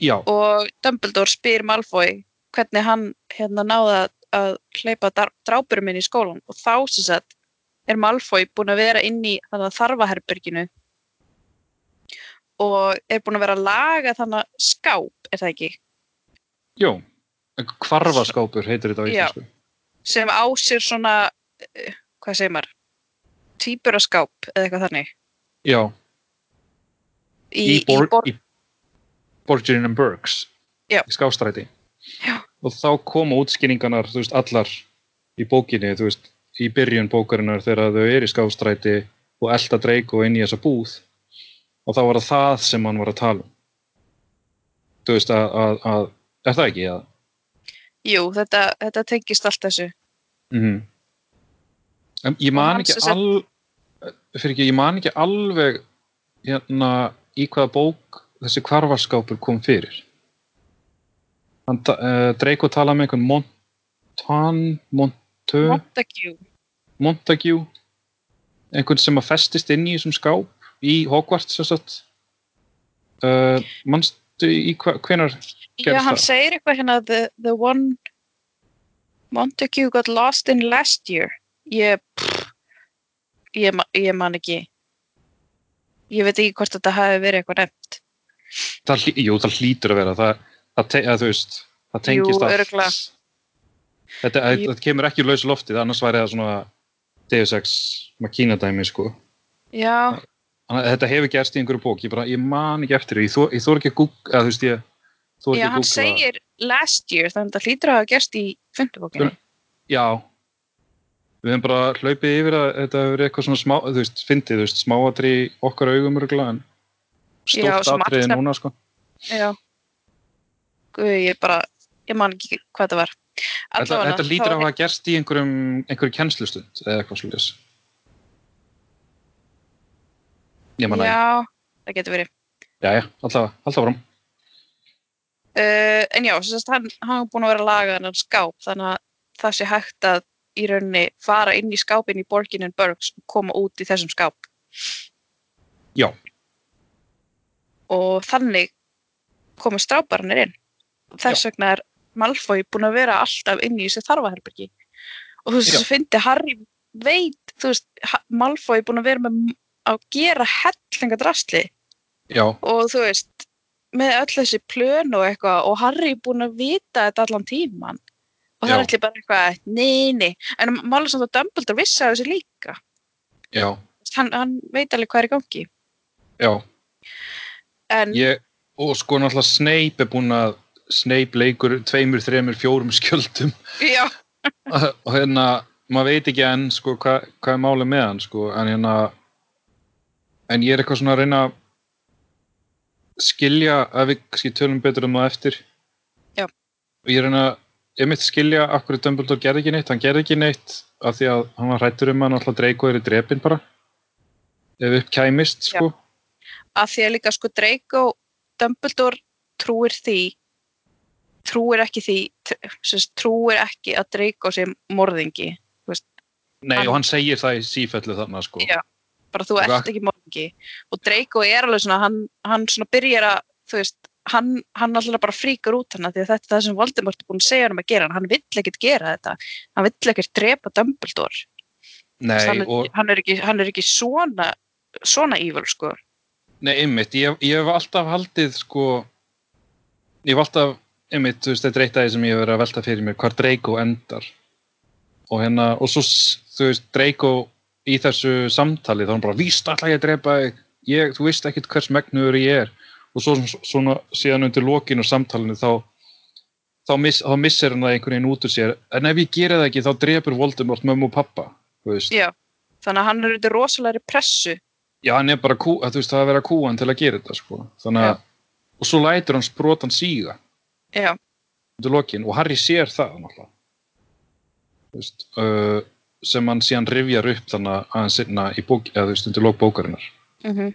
Já, 0.02 0.18
og 0.18 0.68
Dumbledore 0.86 1.30
spyr 1.30 1.66
Malfoy 1.66 2.24
hvernig 2.54 2.86
hann 2.86 3.06
hérna 3.34 3.66
náði 3.66 3.96
að, 4.00 4.12
að 4.38 4.52
hleypa 4.82 5.12
drápurum 5.46 5.90
inn 5.90 6.02
í 6.02 6.06
skólan 6.06 6.42
og 6.46 6.58
þá 6.58 6.86
sem 6.94 7.08
sagt 7.08 7.38
er 7.90 7.98
Malfoy 8.02 8.46
búin 8.58 8.74
að 8.74 8.82
vera 8.82 9.02
inn 9.06 9.24
í 9.26 9.38
þannig 9.50 9.78
þarfaherberginu. 9.78 10.68
Og 12.62 12.98
er 13.10 13.22
búin 13.22 13.38
að 13.38 13.46
vera 13.46 13.58
að 13.58 13.66
laga 13.66 14.14
þannig 14.18 14.50
skáp, 14.58 15.30
er 15.32 15.42
það 15.42 15.54
ekki? 15.54 15.72
jú 16.78 16.98
Kvarfaskápur 17.58 18.68
heitir 18.70 18.94
þetta 18.94 19.06
á 19.06 19.08
Já. 19.08 19.14
íslensku 19.28 19.46
sem 20.08 20.30
á 20.32 20.46
sér 20.56 20.84
svona, 20.84 21.30
eh, 21.76 21.96
hvað 22.24 22.38
segir 22.40 22.54
maður, 22.56 22.70
tvíburaskáp 23.60 24.52
eða 24.54 24.64
eitthvað 24.64 24.86
þannig 24.88 25.10
Já, 25.68 25.82
í, 27.52 27.64
í, 27.64 27.74
í, 27.82 27.86
Bor 27.88 28.08
bor, 28.08 28.30
í 28.30 28.38
Borgin 29.48 29.86
and 29.86 29.98
Burks 29.98 30.46
Já. 30.92 31.02
í 31.02 31.12
skástræti 31.12 31.68
Já. 32.24 32.40
og 32.64 32.72
þá 32.72 33.04
koma 33.04 33.42
útskýringarnar 33.42 34.08
þú 34.08 34.22
veist, 34.22 34.38
allar 34.38 34.72
í 35.38 35.44
bókinni 35.50 35.96
þú 35.98 36.08
veist, 36.08 36.32
í 36.62 36.70
byrjun 36.74 37.10
bókarinnar 37.12 37.62
þegar 37.66 37.92
þau 37.94 38.06
eru 38.06 38.26
í 38.26 38.32
skástræti 38.32 38.96
og 39.42 39.52
elda 39.54 39.82
Draco 39.82 40.24
inn 40.26 40.38
í 40.38 40.46
þessa 40.46 40.62
búð 40.62 41.00
og 41.88 41.96
þá 41.96 42.02
var 42.06 42.22
það 42.22 42.30
það 42.32 42.66
sem 42.70 42.88
hann 42.90 43.02
var 43.02 43.12
að 43.12 43.20
tala 43.22 43.44
um 43.44 43.54
þú 45.08 45.16
veist 45.18 45.30
að, 45.32 45.46
að, 45.64 45.78
að 45.88 46.10
er 46.48 46.58
það 46.58 46.72
ekki 46.72 46.88
að 46.92 47.06
jú, 48.08 48.28
þetta, 48.36 48.68
þetta 48.84 49.04
tengist 49.14 49.50
allt 49.50 49.66
þessu. 49.68 49.90
Mm 50.56 50.78
en 52.26 52.38
ég 52.42 52.54
man 52.54 52.82
ekki 52.82 52.96
sem 52.96 53.02
sagt- 53.02 53.18
al 53.18 53.46
fyrir 54.38 54.56
ekki, 54.56 54.68
ég 54.70 54.76
man 54.76 54.98
ekki 55.00 55.14
alveg 55.16 55.82
hérna 56.48 57.14
í 57.38 57.48
hvaða 57.48 57.72
bók 57.74 58.24
þessi 58.42 58.64
kvarfaskápur 58.66 59.40
kom 59.40 59.62
fyrir. 59.62 60.04
Hann, 61.68 61.82
uh, 61.90 62.34
Draco 62.40 62.70
tala 62.72 62.94
með 62.94 63.08
einhvern 63.08 63.28
Montan 63.28 64.80
Montu, 64.92 65.64
Montague. 65.68 66.38
Montague. 66.98 67.66
Einhvern 68.74 69.00
sem 69.00 69.18
að 69.18 69.28
festist 69.28 69.70
inn 69.70 69.88
í 69.88 69.96
þessum 69.96 70.14
skáp 70.16 70.48
í 70.82 71.06
Hogwarts 71.08 71.60
uh, 73.24 73.60
manstu 73.86 74.20
í 74.46 74.76
hva, 74.78 74.98
hvenar 75.02 75.34
Já, 75.34 75.40
gerist 75.84 76.06
hann 76.06 76.16
það? 76.18 76.24
segir 76.26 76.56
eitthvað 76.58 76.78
hérna 76.82 76.98
the, 77.06 77.22
the 77.42 77.54
one 77.56 77.98
Montague 79.32 79.90
got 79.92 80.08
lost 80.08 80.50
in 80.50 80.62
last 80.70 81.10
year 81.10 81.32
ég 81.72 82.00
pff, 82.16 82.52
ég, 83.58 83.76
ég 83.98 84.14
man 84.16 84.38
ekki 84.38 84.62
ég 86.14 86.24
veit 86.24 86.38
ekki 86.40 86.54
hvort 86.56 86.78
þetta 86.78 86.94
hafi 86.96 87.20
verið 87.24 87.42
eitthvað 87.44 87.64
nefnt 87.66 88.00
það, 88.88 89.08
jú, 89.20 89.36
það 89.44 89.58
hlýtur 89.60 89.94
að 89.94 90.00
vera 90.02 90.16
það, 90.16 90.42
það, 90.78 90.90
te, 90.94 91.02
að, 91.12 91.26
veist, 91.28 91.58
það 91.92 92.06
tengist 92.08 92.40
Jú, 92.42 92.48
örugglega. 92.48 92.94
þetta, 94.22 94.44
Jú. 94.56 94.70
þetta 94.72 94.86
kemur 94.88 95.10
ekki 95.10 95.26
úr 95.26 95.30
lausu 95.34 95.50
loftið 95.52 95.82
annars 95.84 96.02
væri 96.06 96.22
það 96.24 96.32
svona 96.36 96.58
Deus 97.28 97.52
Ex 97.58 97.74
Makina 98.24 98.56
dæmi 98.56 98.86
sko. 98.88 99.10
já, 99.76 100.16
að 100.16 100.24
þetta 100.68 101.10
hefur 101.10 101.32
gerst 101.32 101.56
í 101.56 101.62
einhverju 101.62 101.84
bók. 101.84 102.04
Ég, 102.04 102.12
bara, 102.12 102.28
ég 102.28 102.42
man 102.42 102.84
ekki 102.84 102.98
eftir 102.98 103.22
því, 103.22 103.28
ég 103.56 103.64
þór 103.64 103.82
ekki 103.82 103.92
að 103.94 104.00
googla 104.02 104.42
þú 104.44 104.52
veist 104.52 104.66
ég 104.68 104.86
já 105.56 105.68
hann 105.70 105.86
segir 105.86 106.40
last 106.60 107.14
year 107.14 107.30
þannig 107.30 107.52
að 107.52 107.54
þetta 107.54 107.66
hlýtur 107.68 107.92
að 107.92 108.00
hafa 108.00 108.10
gerst 108.10 108.36
í 108.36 108.46
fundabókinni 108.76 109.30
já. 109.92 110.18
Við 111.46 111.54
hefum 111.54 111.64
bara 111.68 111.94
hlaupið 112.02 112.40
yfir 112.42 112.58
að 112.58 112.68
þetta 112.80 113.04
hefur 113.04 113.14
verið 113.14 113.28
eitthvað 113.28 113.46
svona 113.48 113.62
smá, 113.62 113.76
þú 113.86 114.02
veist, 114.02 114.24
fyndið, 114.28 114.58
þú 114.58 114.66
veist, 114.66 114.82
smáatri 114.82 115.34
okkar 115.70 115.92
augum 115.94 116.20
örgulega 116.20 116.56
en 116.56 116.60
stórt 117.48 117.92
atriði 117.94 118.32
núna 118.34 118.56
sko. 118.58 118.74
já. 119.30 119.52
Guð, 120.98 121.14
ég 121.14 121.40
bara, 121.40 121.62
ég 122.10 122.18
man 122.18 122.34
ekki 122.36 122.60
hvað 122.74 122.92
það 122.92 123.02
var. 123.04 123.16
Þetta, 123.38 123.80
Allavega, 123.80 124.10
þetta 124.10 124.26
þá 124.26 124.32
lítur 124.34 124.56
að 124.56 124.62
hafa 124.64 124.76
gerst 124.82 125.08
í 125.08 125.16
einhverjum 125.20 125.56
einhverju 125.86 126.16
kennslustund 126.18 126.84
eða 126.84 127.04
eitthvað 127.04 127.22
slúðis 127.22 127.52
ég 130.78 130.94
já, 131.08 131.46
það 131.88 131.98
getur 132.00 132.16
verið 132.18 132.30
já, 132.84 132.92
já, 133.00 133.04
alltaf, 133.22 133.56
alltaf 133.66 133.84
fram 133.88 134.04
Uh, 135.58 136.06
en 136.14 136.22
já, 136.22 136.36
sagt, 136.46 136.68
hann, 136.70 136.84
er 136.86 137.24
búin 137.34 137.42
að 137.48 137.56
vera 137.56 137.64
að 137.64 137.66
laga 137.66 137.94
hennan 137.96 138.14
skáp 138.14 138.54
þannig 138.62 138.92
að 138.92 139.00
það 139.42 139.56
sé 139.58 139.66
hægt 139.66 140.06
að 140.06 140.20
í 140.58 140.68
rauninni 140.70 141.04
fara 141.24 141.56
inn 141.58 141.72
í 141.74 141.80
skápin 141.80 142.22
í 142.22 142.26
Borgin 142.30 142.66
and 142.68 142.76
Burgs 142.78 143.10
og 143.18 143.26
koma 143.30 143.56
út 143.58 143.82
í 143.82 143.88
þessum 143.88 144.12
skáp. 144.14 144.50
já, 145.98 146.12
Og 147.90 148.22
þannig 148.28 148.74
komu 149.58 149.80
strábarnir 149.80 150.44
inn. 150.46 150.56
Þess 151.18 151.48
vegna 151.48 151.72
er 151.78 151.84
Malfoy 152.20 152.66
búin 152.68 152.90
að 152.90 152.98
vera 153.00 153.22
alltaf 153.24 153.62
inn 153.64 153.80
í 153.80 153.88
þessu 153.88 154.04
þarfaherbergi. 154.10 154.68
Og 155.46 155.54
þú 155.54 155.60
veist, 155.62 155.74
Já. 155.74 155.80
þess 155.80 156.18
að 156.20 156.26
Harry 156.26 156.58
veit, 156.94 157.54
þú 157.56 157.72
veist, 157.72 157.88
Malfoy 158.30 158.82
er 158.82 158.86
búin 158.90 159.02
að 159.02 159.10
vera 159.10 159.24
með 159.24 159.56
að 159.88 160.04
gera 160.14 160.48
hellinga 160.48 161.20
drastli 161.20 161.64
já, 162.34 162.44
og 162.44 162.84
þú 162.92 163.06
veist, 163.06 163.48
með 163.98 164.14
öll 164.20 164.34
þessi 164.36 164.60
plön 164.72 165.16
og 165.16 165.26
eitthvað 165.30 165.70
og 165.70 165.80
Harry 165.82 166.14
er 166.16 166.22
búin 166.24 166.46
að 166.46 166.58
vita 166.60 167.08
þetta 167.08 167.28
allan 167.28 167.48
tíman 167.48 168.02
og 168.58 168.68
það 168.68 168.74
er 168.74 168.84
allir 168.84 169.02
bara 169.04 169.22
eitthvað, 169.22 169.58
nei, 169.70 170.14
nei. 170.18 170.32
En 170.62 170.74
málega 170.82 171.14
samt 171.14 171.28
að 171.28 171.34
Dumbledore 171.38 171.78
vissi 171.78 172.04
að 172.04 172.16
þessu 172.16 172.28
líka. 172.32 172.78
Hann, 174.16 174.32
hann 174.34 174.56
veit 174.74 174.94
alveg 174.96 175.12
hvað 175.12 175.22
er 175.22 175.28
í 175.28 175.32
gangi. 175.34 175.64
Já. 176.42 176.52
En 177.94 178.16
ég, 178.18 178.42
og 178.82 178.96
sko 178.98 179.20
náttúrulega 179.22 179.50
Snape 179.52 180.06
er 180.06 180.10
búin 180.12 180.34
að 180.34 180.58
Snape 180.94 181.38
leikur 181.38 181.78
tveimur, 181.86 182.24
þremur, 182.24 182.58
fjórum 182.58 182.94
skjöldum. 182.96 183.54
Já, 183.84 184.08
og 185.06 185.12
hérna, 185.14 185.48
maður 185.92 186.14
veit 186.14 186.32
ekki 186.32 186.46
enn 186.48 186.68
sko 186.74 186.96
hvað 187.02 187.28
hva 187.44 187.54
er 187.54 187.62
málið 187.62 187.92
með 187.94 188.06
hann 188.08 188.22
sko. 188.24 188.50
En 188.58 188.72
hérna 188.72 188.96
en 190.50 190.64
ég 190.66 190.74
er 190.74 190.84
eitthvað 190.84 191.02
svona 191.02 191.16
að 191.16 191.22
reyna 191.24 191.40
að 191.46 191.56
skilja 193.28 193.78
að 193.92 194.12
við 194.12 194.20
kannski 194.30 194.52
tölum 194.56 194.82
betur 194.84 195.08
um 195.08 195.18
það 195.18 195.30
eftir. 195.32 195.60
Já. 196.38 196.46
og 196.46 197.12
ég 197.12 197.24
reyna 197.26 197.44
ég 197.98 198.10
mitt 198.12 198.22
skilja 198.22 198.68
af 198.70 198.86
hverju 198.86 199.02
Dumbledore 199.06 199.42
gerði 199.42 199.64
ekki 199.64 199.74
neitt. 199.74 199.90
Hann 199.90 200.04
gerði 200.04 200.24
ekki 200.26 200.38
neitt 200.38 200.80
af 201.02 201.18
því 201.18 201.30
að 201.34 201.46
hann 201.58 201.72
var 201.74 201.82
hrættur 201.82 202.14
um 202.14 202.26
að 202.26 202.34
náttúrulega 202.36 202.60
Draco 202.62 202.90
er 202.92 203.00
í 203.00 203.06
drepin 203.06 203.44
bara. 203.44 203.60
Ef 204.78 205.00
upp 205.02 205.14
kæmist 205.14 205.70
sko. 205.72 205.92
Að 206.78 206.92
því 206.94 207.08
að 207.08 207.16
líka 207.16 207.34
sko 207.34 207.50
Draco 207.50 208.04
Dumbledore 208.62 209.24
trúir 209.58 209.94
því 209.94 210.20
trúir 211.48 211.82
ekki 211.82 212.04
því 212.04 212.18
sem 212.86 213.08
trúir 213.18 213.58
ekki 213.64 213.96
að 213.98 214.12
Draco 214.14 214.52
sé 214.54 214.68
morðingi 214.94 215.56
Nei, 216.66 216.78
Hann- 216.80 216.88
og 216.90 216.94
hann 216.98 217.06
segir 217.06 217.38
það 217.38 217.60
í 217.60 217.66
sífellu 217.66 218.16
þarna 218.18 218.42
sko. 218.42 218.60
Já. 218.66 218.82
Bara 219.34 219.48
þú 219.48 219.60
ert 219.62 219.76
ak- 219.78 219.90
ekki 219.92 220.04
morðingi. 220.08 220.46
Og 220.92 221.02
Draco 221.04 221.44
er 221.46 221.68
alveg 221.68 221.84
svona 221.86 222.00
hann, 222.06 222.22
hann 222.48 222.68
svona 222.72 222.90
byrjar 222.92 223.28
að 223.32 223.42
þú 223.68 223.82
veist, 223.82 223.98
hann, 224.32 224.54
hann 224.76 224.96
alltaf 225.00 225.22
bara 225.24 225.36
fríkur 225.36 225.78
út 225.80 225.98
hana 225.98 226.12
því 226.12 226.24
að 226.24 226.32
þetta 226.34 226.48
er 226.48 226.54
það 226.56 226.64
sem 226.68 226.80
Voldemort 226.80 227.22
er 227.22 227.28
búin 227.28 227.42
að 227.44 227.48
segja 227.48 227.68
hann 227.68 227.76
um 227.78 227.84
að 227.84 227.90
gera. 227.94 228.10
Hann 228.14 228.30
vill 228.32 228.62
ekkert 228.64 228.80
gera 228.84 229.14
þetta. 229.16 229.36
Hann 229.76 229.88
vill 229.88 230.12
ekkert 230.14 230.34
drepa 230.40 230.74
Dumbledore. 230.76 231.44
Nei, 232.20 232.40
hann, 232.42 232.62
er, 232.64 232.68
og, 232.68 232.88
hann, 232.98 233.12
er 233.14 233.22
ekki, 233.22 233.36
hann 233.46 233.60
er 233.62 233.70
ekki 233.70 233.84
svona 233.86 234.52
svona 235.06 235.38
evil 235.38 235.66
sko. 235.70 235.92
Nei, 236.66 236.74
einmitt, 236.82 237.14
ég, 237.14 237.36
ég 237.46 237.60
hef 237.62 237.70
alltaf 237.70 238.08
haldið 238.10 238.56
sko 238.58 238.86
ég 240.26 240.34
hef 240.34 240.42
alltaf, 240.42 240.72
einmitt, 241.14 241.40
þú 241.44 241.54
veist, 241.54 241.66
þetta 241.68 241.80
er 241.80 241.86
eitt 241.86 242.00
því 242.00 242.14
sem 242.16 242.26
ég 242.26 242.34
hef 242.34 242.42
verið 242.42 242.56
að 242.56 242.62
velta 242.64 242.84
fyrir 242.88 243.06
mér, 243.06 243.18
hvar 243.22 243.36
Draco 243.38 243.78
endar. 243.82 244.26
Og 245.30 245.44
hérna, 245.44 245.68
og 245.80 245.92
svo 245.92 246.02
þú 246.04 246.70
veist, 246.72 246.88
Draco 246.96 247.32
í 247.88 247.98
þessu 248.04 248.34
samtali, 248.52 249.06
þá 249.06 249.12
er 249.12 249.16
hann 249.16 249.26
bara, 249.26 249.40
víst 249.40 249.70
ætla 249.72 249.92
ég 249.92 250.00
að 250.02 250.06
drepa 250.06 250.38
þig, 250.42 250.64
ég, 250.92 251.14
þú 251.16 251.28
veist 251.30 251.48
ekkit 251.48 251.70
hvers 251.72 251.92
megnuður 251.94 252.40
ég 252.40 252.64
er. 252.66 252.74
Og 253.16 253.24
svo 253.24 253.38
svona 253.66 253.96
síðan 254.14 254.46
undir 254.46 254.66
lokinu 254.66 255.06
samtalinu 255.08 255.56
þá 255.58 255.82
þá, 256.88 256.96
miss, 257.02 257.24
þá 257.24 257.36
missir 257.40 257.74
hann 257.74 257.84
það 257.86 257.96
einhvern 257.96 258.16
veginn 258.16 258.30
út 258.32 258.48
úr 258.48 258.54
sér. 258.54 258.76
En 258.96 259.10
ef 259.10 259.22
ég 259.22 259.32
geri 259.34 259.58
það 259.58 259.68
ekki, 259.70 259.84
þá 259.86 259.92
drepur 260.04 260.38
Voldemort 260.40 260.88
mömmu 260.88 261.10
og 261.10 261.16
pappa, 261.16 261.50
Já. 262.14 262.30
þannig 262.84 263.02
að 263.02 263.10
hann 263.10 263.24
er 263.24 263.36
undir 263.38 263.56
rosalegri 263.56 264.04
pressu. 264.08 264.58
Já, 265.06 265.14
hann 265.18 265.32
er 265.32 265.42
bara 265.42 265.58
kú, 265.60 265.78
að, 265.86 266.00
veist, 266.00 266.12
það 266.12 266.22
er 266.22 266.26
að 266.26 266.32
vera 266.32 266.46
kúan 266.48 266.80
til 266.80 266.90
að 266.90 267.00
gera 267.02 267.20
þetta, 267.20 267.38
sko. 267.38 267.60
Þannig 267.84 268.08
að, 268.12 268.24
og 268.78 268.90
svo 268.90 269.02
lætur 269.04 269.38
hann 269.38 269.46
sprotan 269.46 269.94
síga. 269.94 270.38
Já, 270.96 271.12
undir 271.78 271.94
lokin 271.94 272.26
og 272.26 272.36
Harry 272.38 272.58
sér 272.60 272.92
það, 272.92 273.20
náttúrulega. 273.24 273.52
Þú 274.88 275.02
veist, 275.02 275.28
uh, 275.38 275.80
sem 276.26 276.48
hann 276.50 276.62
síðan 276.66 276.88
rifjar 276.90 277.28
upp 277.34 277.50
þannig 277.52 277.74
að 277.74 277.86
hann 277.94 278.10
sinna 278.14 278.46
í 278.58 278.64
bók, 278.66 278.90
eða 278.94 279.06
þú 279.08 279.14
veist, 279.16 279.28
undir 279.30 279.44
lok 279.46 279.58
bókarinnar. 279.62 280.06
mm 280.46 280.74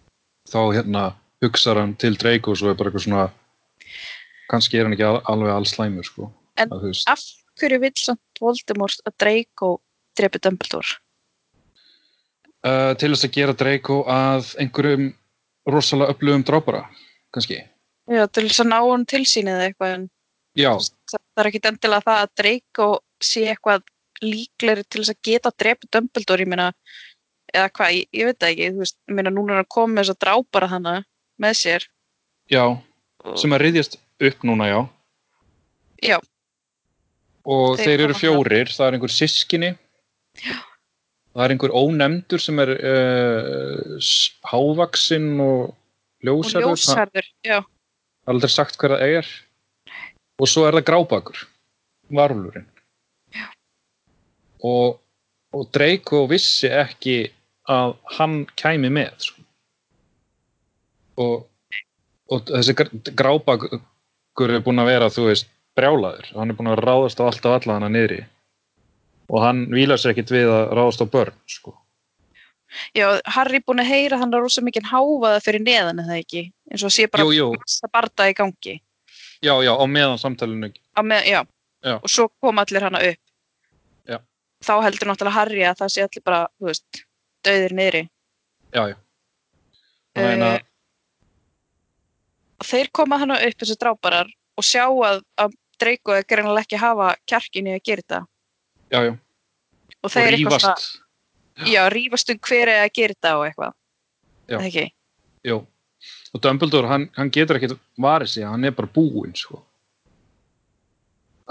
Þá, 0.51 0.59
hérna, 0.75 1.03
hugsar 1.43 1.79
hann 1.79 1.93
til 1.95 2.17
Draco 2.19 2.51
og 2.51 2.59
svo 2.59 2.73
er 2.73 2.75
bara 2.75 2.91
eitthvað 2.91 3.05
svona, 3.05 3.29
kannski 4.51 4.79
er 4.81 4.89
hann 4.89 4.97
ekki 4.97 5.05
al, 5.07 5.21
alveg 5.31 5.53
alls 5.55 5.71
slæmur, 5.77 6.03
sko. 6.05 6.33
En- 6.59 6.73
að, 6.75 6.89
af 7.07 7.23
hverju 7.61 7.79
vill 7.81 7.93
samt 7.97 8.41
Voldemort 8.43 8.99
að 9.07 9.15
Draco 9.23 9.69
drepi 10.19 10.41
Dumbledore 10.43 10.99
uh, 12.67 12.93
til 12.99 13.13
þess 13.15 13.27
að 13.29 13.35
gera 13.37 13.55
Draco 13.57 14.01
að 14.11 14.51
einhverjum 14.63 15.13
rosalega 15.71 16.15
upplöfum 16.17 16.43
drápara, 16.49 16.83
kannski. 17.35 17.61
já, 18.11 18.27
til 18.27 18.49
þess 18.49 18.65
að 18.65 18.71
ná 18.73 18.79
hann 18.83 19.07
til 19.07 19.23
sín 19.29 19.51
eða 19.53 19.69
eitthvað 19.71 19.95
en 19.99 20.09
Já, 20.59 20.75
það 21.09 21.41
er 21.41 21.49
ekki 21.49 21.61
endilega 21.71 22.05
það 22.05 22.19
að 22.27 22.33
Draco 22.43 22.87
sé 23.25 23.47
eitthvað 23.55 23.87
líklegri 24.25 24.85
til 24.89 25.03
þess 25.03 25.15
að 25.15 25.21
geta 25.29 25.53
drepi 25.59 25.91
Dumbledore, 25.93 26.45
ég 26.45 26.51
meina 26.53 26.71
eða 27.53 27.69
hvað, 27.77 27.95
ég, 27.99 28.09
ég 28.17 28.31
veit 28.31 28.41
það 28.41 28.55
ekki, 28.55 28.71
þú 28.73 28.85
veist 28.85 28.99
ég 28.99 29.19
meina 29.19 29.35
núna 29.35 29.55
er 29.55 29.63
hann 29.63 29.71
komið 29.77 29.95
með 29.95 30.05
þess 30.05 30.15
að 30.15 30.21
drápara 30.25 30.71
hana 30.73 30.97
með 31.43 31.57
sér. 31.61 31.87
Já, 32.53 32.65
og, 32.71 33.39
sem 33.41 33.55
að 33.55 33.65
riðjast 33.67 33.99
upp 34.23 34.47
núna, 34.47 34.69
já. 34.71 34.81
já, 36.03 36.19
og 37.43 37.79
Þeir 37.79 37.87
þeir 37.87 38.05
eru 38.07 38.19
fjórir, 38.19 38.71
það 38.71 38.87
er 38.87 38.97
einhver 38.97 39.13
sískinni 39.13 39.71
Já. 40.39 40.57
það 41.35 41.45
er 41.45 41.55
einhver 41.55 41.75
ónefndur 41.75 42.43
sem 42.43 42.61
er 42.63 42.75
uh, 42.79 44.11
hávaksinn 44.53 45.33
og 45.43 45.73
og 46.23 46.29
ljósarður 46.29 46.63
það 46.63 46.69
ljósarður 46.71 47.31
já, 47.43 47.57
aldrei 48.31 48.53
sagt 48.53 48.79
hver 48.79 48.95
það 48.95 49.17
er. 49.19 49.31
Og 50.41 50.51
svo 50.51 50.65
er 50.67 50.79
það 50.79 50.87
grábakur 50.89 51.41
varulurinn. 52.15 52.69
Og, 54.63 54.99
og 55.53 55.69
Draco 55.75 56.25
vissi 56.31 56.71
ekki 56.71 57.17
að 57.71 57.97
hann 58.19 58.37
kæmi 58.59 58.91
með 58.91 59.13
sko. 59.29 59.43
og, 61.23 61.35
og 62.33 62.47
þessi 62.49 62.75
gr- 62.79 63.13
grábakur 63.19 64.55
er 64.57 64.63
búinn 64.65 64.83
að 64.83 64.91
vera 64.91 65.11
þú 65.13 65.27
veist 65.29 65.49
brjálaður, 65.77 66.31
hann 66.37 66.53
er 66.53 66.57
búinn 66.59 66.73
að 66.73 66.83
ráðast 66.85 67.21
á 67.21 67.25
allt 67.29 67.47
og 67.49 67.57
alla 67.59 67.77
hana 67.79 67.91
niðri 67.93 68.23
og 69.33 69.41
hann 69.45 69.67
vílar 69.73 70.01
sér 70.01 70.13
ekkit 70.15 70.33
við 70.35 70.51
að 70.53 70.73
ráðast 70.77 71.05
á 71.05 71.07
börn 71.13 71.37
sko. 71.49 71.75
já, 72.97 73.21
Harry 73.37 73.61
búin 73.61 73.81
að 73.85 73.93
heyra 73.93 74.19
hann 74.21 74.33
er 74.35 74.43
rosa 74.45 74.65
mikið 74.65 74.89
háfaða 74.91 75.43
fyrir 75.45 75.65
neðan 75.65 76.03
eða 76.05 76.19
ekki, 76.23 76.47
eins 76.73 76.85
og 76.85 76.93
sé 76.95 77.07
bara 77.13 77.27
Jú, 77.29 77.33
jú. 77.37 77.49
massa 77.61 77.89
barda 77.93 78.29
í 78.31 78.37
gangi 78.37 78.79
já, 79.43 79.55
já, 79.65 79.73
á 79.77 79.85
meðan 79.87 80.21
samtalinu 80.21 80.73
með, 81.03 81.29
já. 81.29 81.43
Já. 81.83 81.97
og 81.99 82.09
svo 82.11 82.29
kom 82.41 82.61
allir 82.63 82.85
hana 82.85 83.01
upp. 83.03 83.19
Þá 84.63 84.75
heldur 84.87 85.11
náttúrulega 85.11 85.37
Harry 85.37 85.65
að 85.67 85.81
það 85.83 85.93
sé 85.95 86.05
allir 86.07 86.25
bara, 86.27 86.43
þú 86.59 86.69
veist, 86.71 87.03
döðir 87.47 87.75
niðri. 87.79 88.03
Já, 88.73 88.83
já. 88.93 88.97
Þannig 90.17 90.47
að, 90.47 90.61
Eh, 90.61 90.69
og 92.63 92.69
þeir 92.69 92.91
koma 92.95 93.19
hana 93.19 93.41
upp 93.43 93.59
þessu 93.59 93.77
dráparar 93.81 94.29
og 94.57 94.65
sjá 94.67 94.85
að, 94.87 95.23
að 95.41 95.55
Draco 95.83 96.15
er 96.15 96.27
greinlega 96.29 96.63
ekki 96.63 96.77
að 96.79 96.85
hafa 96.85 97.07
kjarkinni 97.27 97.73
að 97.75 97.83
gera 97.89 98.03
þetta. 98.05 98.21
Já, 98.93 98.99
já. 99.09 99.13
Og 99.13 100.07
og 100.07 100.13
þeir 100.15 100.37
eitthvað 100.37 100.59
rífast. 100.59 100.87
svona, 100.87 101.71
já, 101.73 101.83
rífast 101.91 102.31
um 102.31 102.39
hver 102.39 102.69
er 102.71 102.85
að 102.85 102.93
gera 102.99 103.17
þetta 103.17 103.33
og 103.39 103.47
eitthvað. 103.49 103.75
Já. 104.53 104.59
Ekki, 104.61 104.85
Jú. 105.47 105.59
Og 106.33 106.41
Dumbledore, 106.43 106.89
hann, 106.89 107.09
hann 107.17 107.31
getur 107.35 107.59
ekkert 107.59 107.79
varið 108.01 108.31
sig, 108.33 108.47
hann 108.47 108.65
er 108.65 108.75
bara 108.77 108.91
búinn, 108.95 109.35
sko. 109.37 109.61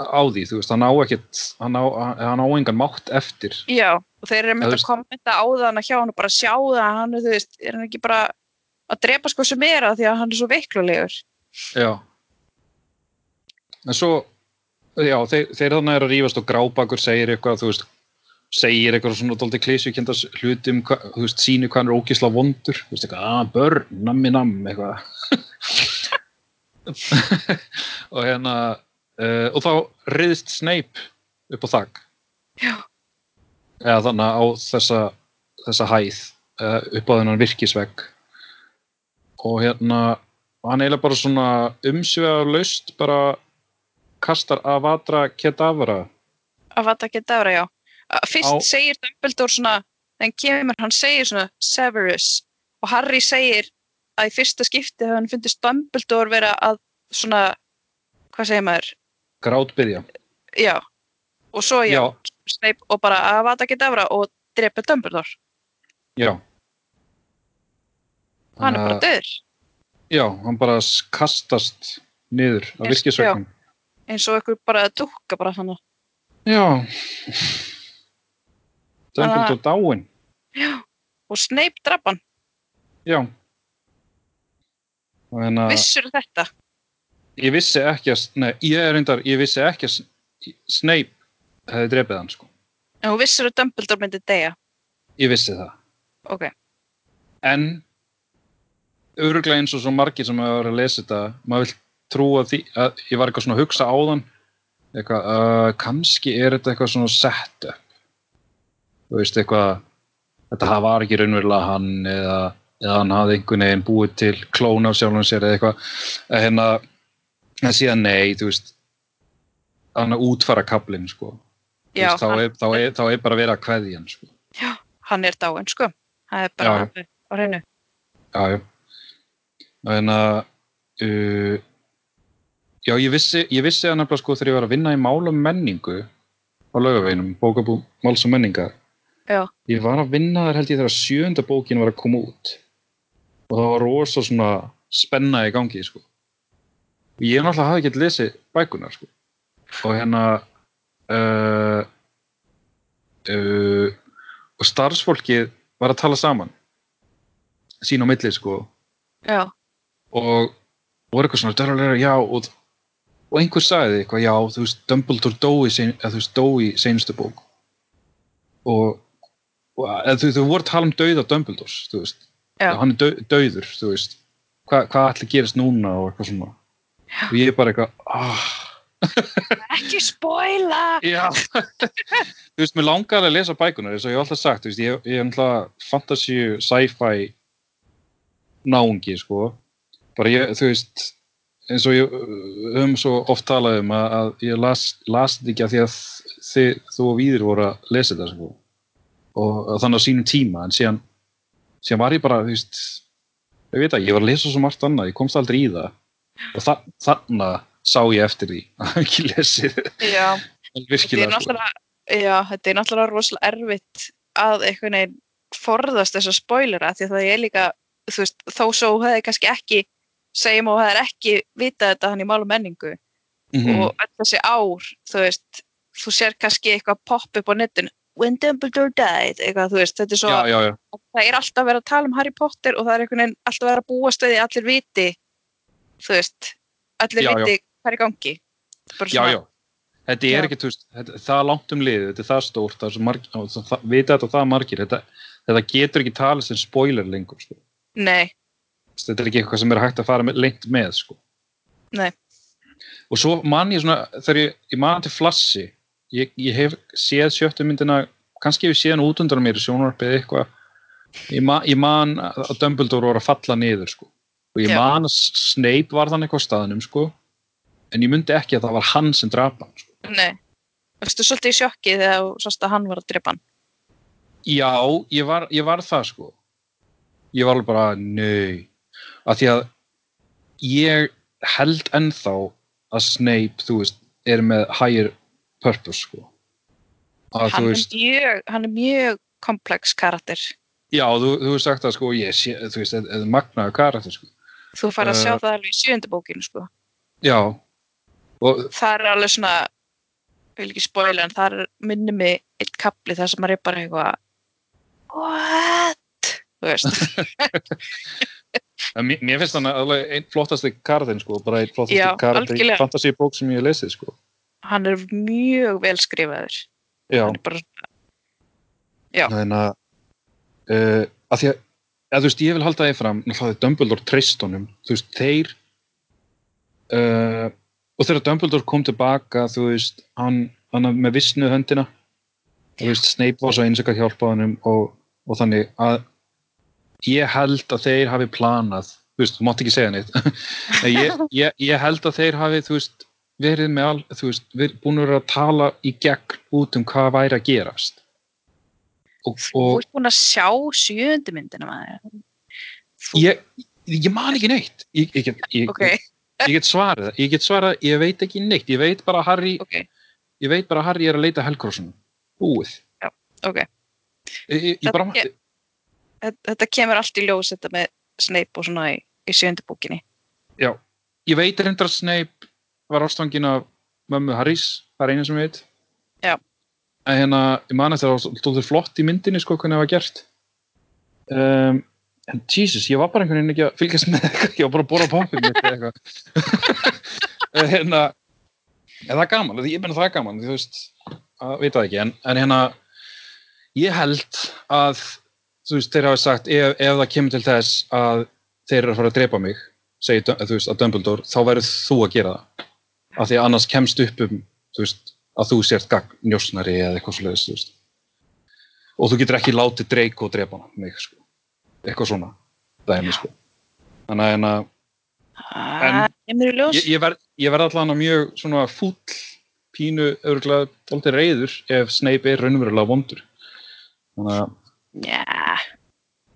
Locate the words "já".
3.68-3.94, 11.76-11.90, 14.96-15.18, 32.62-32.74, 47.52-47.64, 60.58-60.76, 61.84-62.00, 62.00-62.16, 66.18-66.40, 70.12-70.24, 76.48-76.64, 83.08-83.22, 121.94-122.12, 126.72-126.88, 126.96-127.06, 128.32-128.42, 128.48-128.60, 132.86-132.94, 139.28-139.44, 159.26-159.46, 161.98-162.14, 164.26-164.34, 172.60-172.76, 181.04-181.26, 210.06-210.28, 212.22-212.36, 230.32-230.48, 230.48-230.58, 230.70-230.72, 239.12-239.24, 239.32-239.40, 240.32-240.46, 274.42-274.74, 290.92-291.06, 297.22-297.38, 317.12-317.24, 319.12-319.26, 370.60-370.70, 376.22-376.34, 424.92-425.24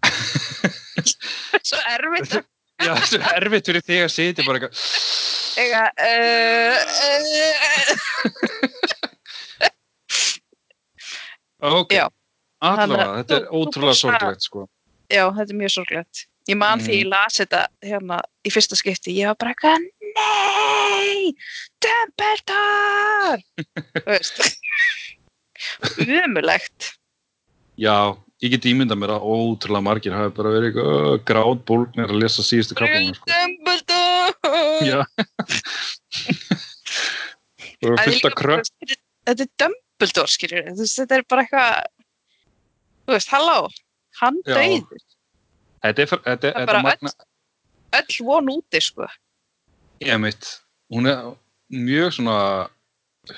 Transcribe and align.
Svo 1.67 1.79
erfitt. 1.93 2.39
Að 2.41 2.45
Já, 2.77 2.93
það 2.93 3.01
er 3.01 3.07
svo 3.09 3.19
erfitt 3.37 3.69
fyrir 3.71 3.85
þig 3.85 4.01
að 4.05 4.13
sitja 4.13 4.45
bara 4.47 4.57
eitthvað. 4.61 4.75
Eiga 5.57 5.83
uh, 6.05 6.77
uh, 7.09 8.61
Ok, 11.65 11.95
allavega, 12.61 13.23
þetta 13.23 13.37
er 13.41 13.47
ótrúlega 13.57 13.97
sorglegt 13.97 14.43
sko. 14.45 14.67
Já, 15.13 15.25
þetta 15.33 15.53
er 15.55 15.61
mjög 15.61 15.73
sorglegt. 15.77 16.27
Ég 16.47 16.57
man 16.61 16.79
því 16.79 16.93
Mm. 16.93 17.01
ég 17.01 17.09
las 17.11 17.39
þetta 17.41 17.61
hérna 17.83 18.21
í 18.47 18.51
fyrsta 18.55 18.77
skipti, 18.79 19.15
ég 19.17 19.27
var 19.27 19.35
bara 19.41 19.55
eitthvað, 19.55 19.81
nei, 20.17 21.35
Dumbledore! 21.83 23.41
Þú 23.97 24.05
veist, 24.07 24.37
umulegt. 26.07 26.93
Já, 27.77 28.15
ég 28.45 28.51
get 28.55 28.69
ímyndað 28.71 29.01
mér 29.01 29.11
að 29.17 29.27
ótrúlega 29.27 29.83
margir 29.89 30.15
hafi 30.15 30.31
bara 30.37 30.53
verið 30.55 30.69
eitthvað 30.71 31.25
grátt 31.33 31.65
bólgnir 31.67 32.09
að 32.13 32.21
lesa 32.23 32.43
síðustu 32.47 32.75
kaplan 32.79 33.15
sko. 33.17 33.27
Dumbledore! 33.33 34.33
Já 34.87 35.01
Og 37.87 37.93
að 38.01 38.33
krökk 38.39 38.71
Þetta 39.27 39.43
er 39.43 39.51
Dumbledore, 39.97 40.29
skiljur, 40.29 40.67
þú 40.69 40.83
veist, 40.83 40.99
þetta 41.01 41.17
er 41.17 41.23
bara 41.31 41.45
eitthvað, 41.47 41.87
þú 43.07 43.15
veist, 43.17 43.31
halló, 43.33 43.61
hann 44.21 44.41
Já. 44.45 44.57
döið, 44.59 45.05
Þetta 45.87 46.03
er, 46.03 46.49
er 46.51 46.67
bara 46.67 46.83
magna 46.83 47.13
öll 47.97 48.17
von 48.27 48.49
úti, 48.51 48.81
sko. 48.83 49.07
Ég 50.05 50.19
mitt, 50.21 50.49
hún 50.93 51.09
er 51.09 51.23
mjög 51.73 52.17
svona 52.19 52.39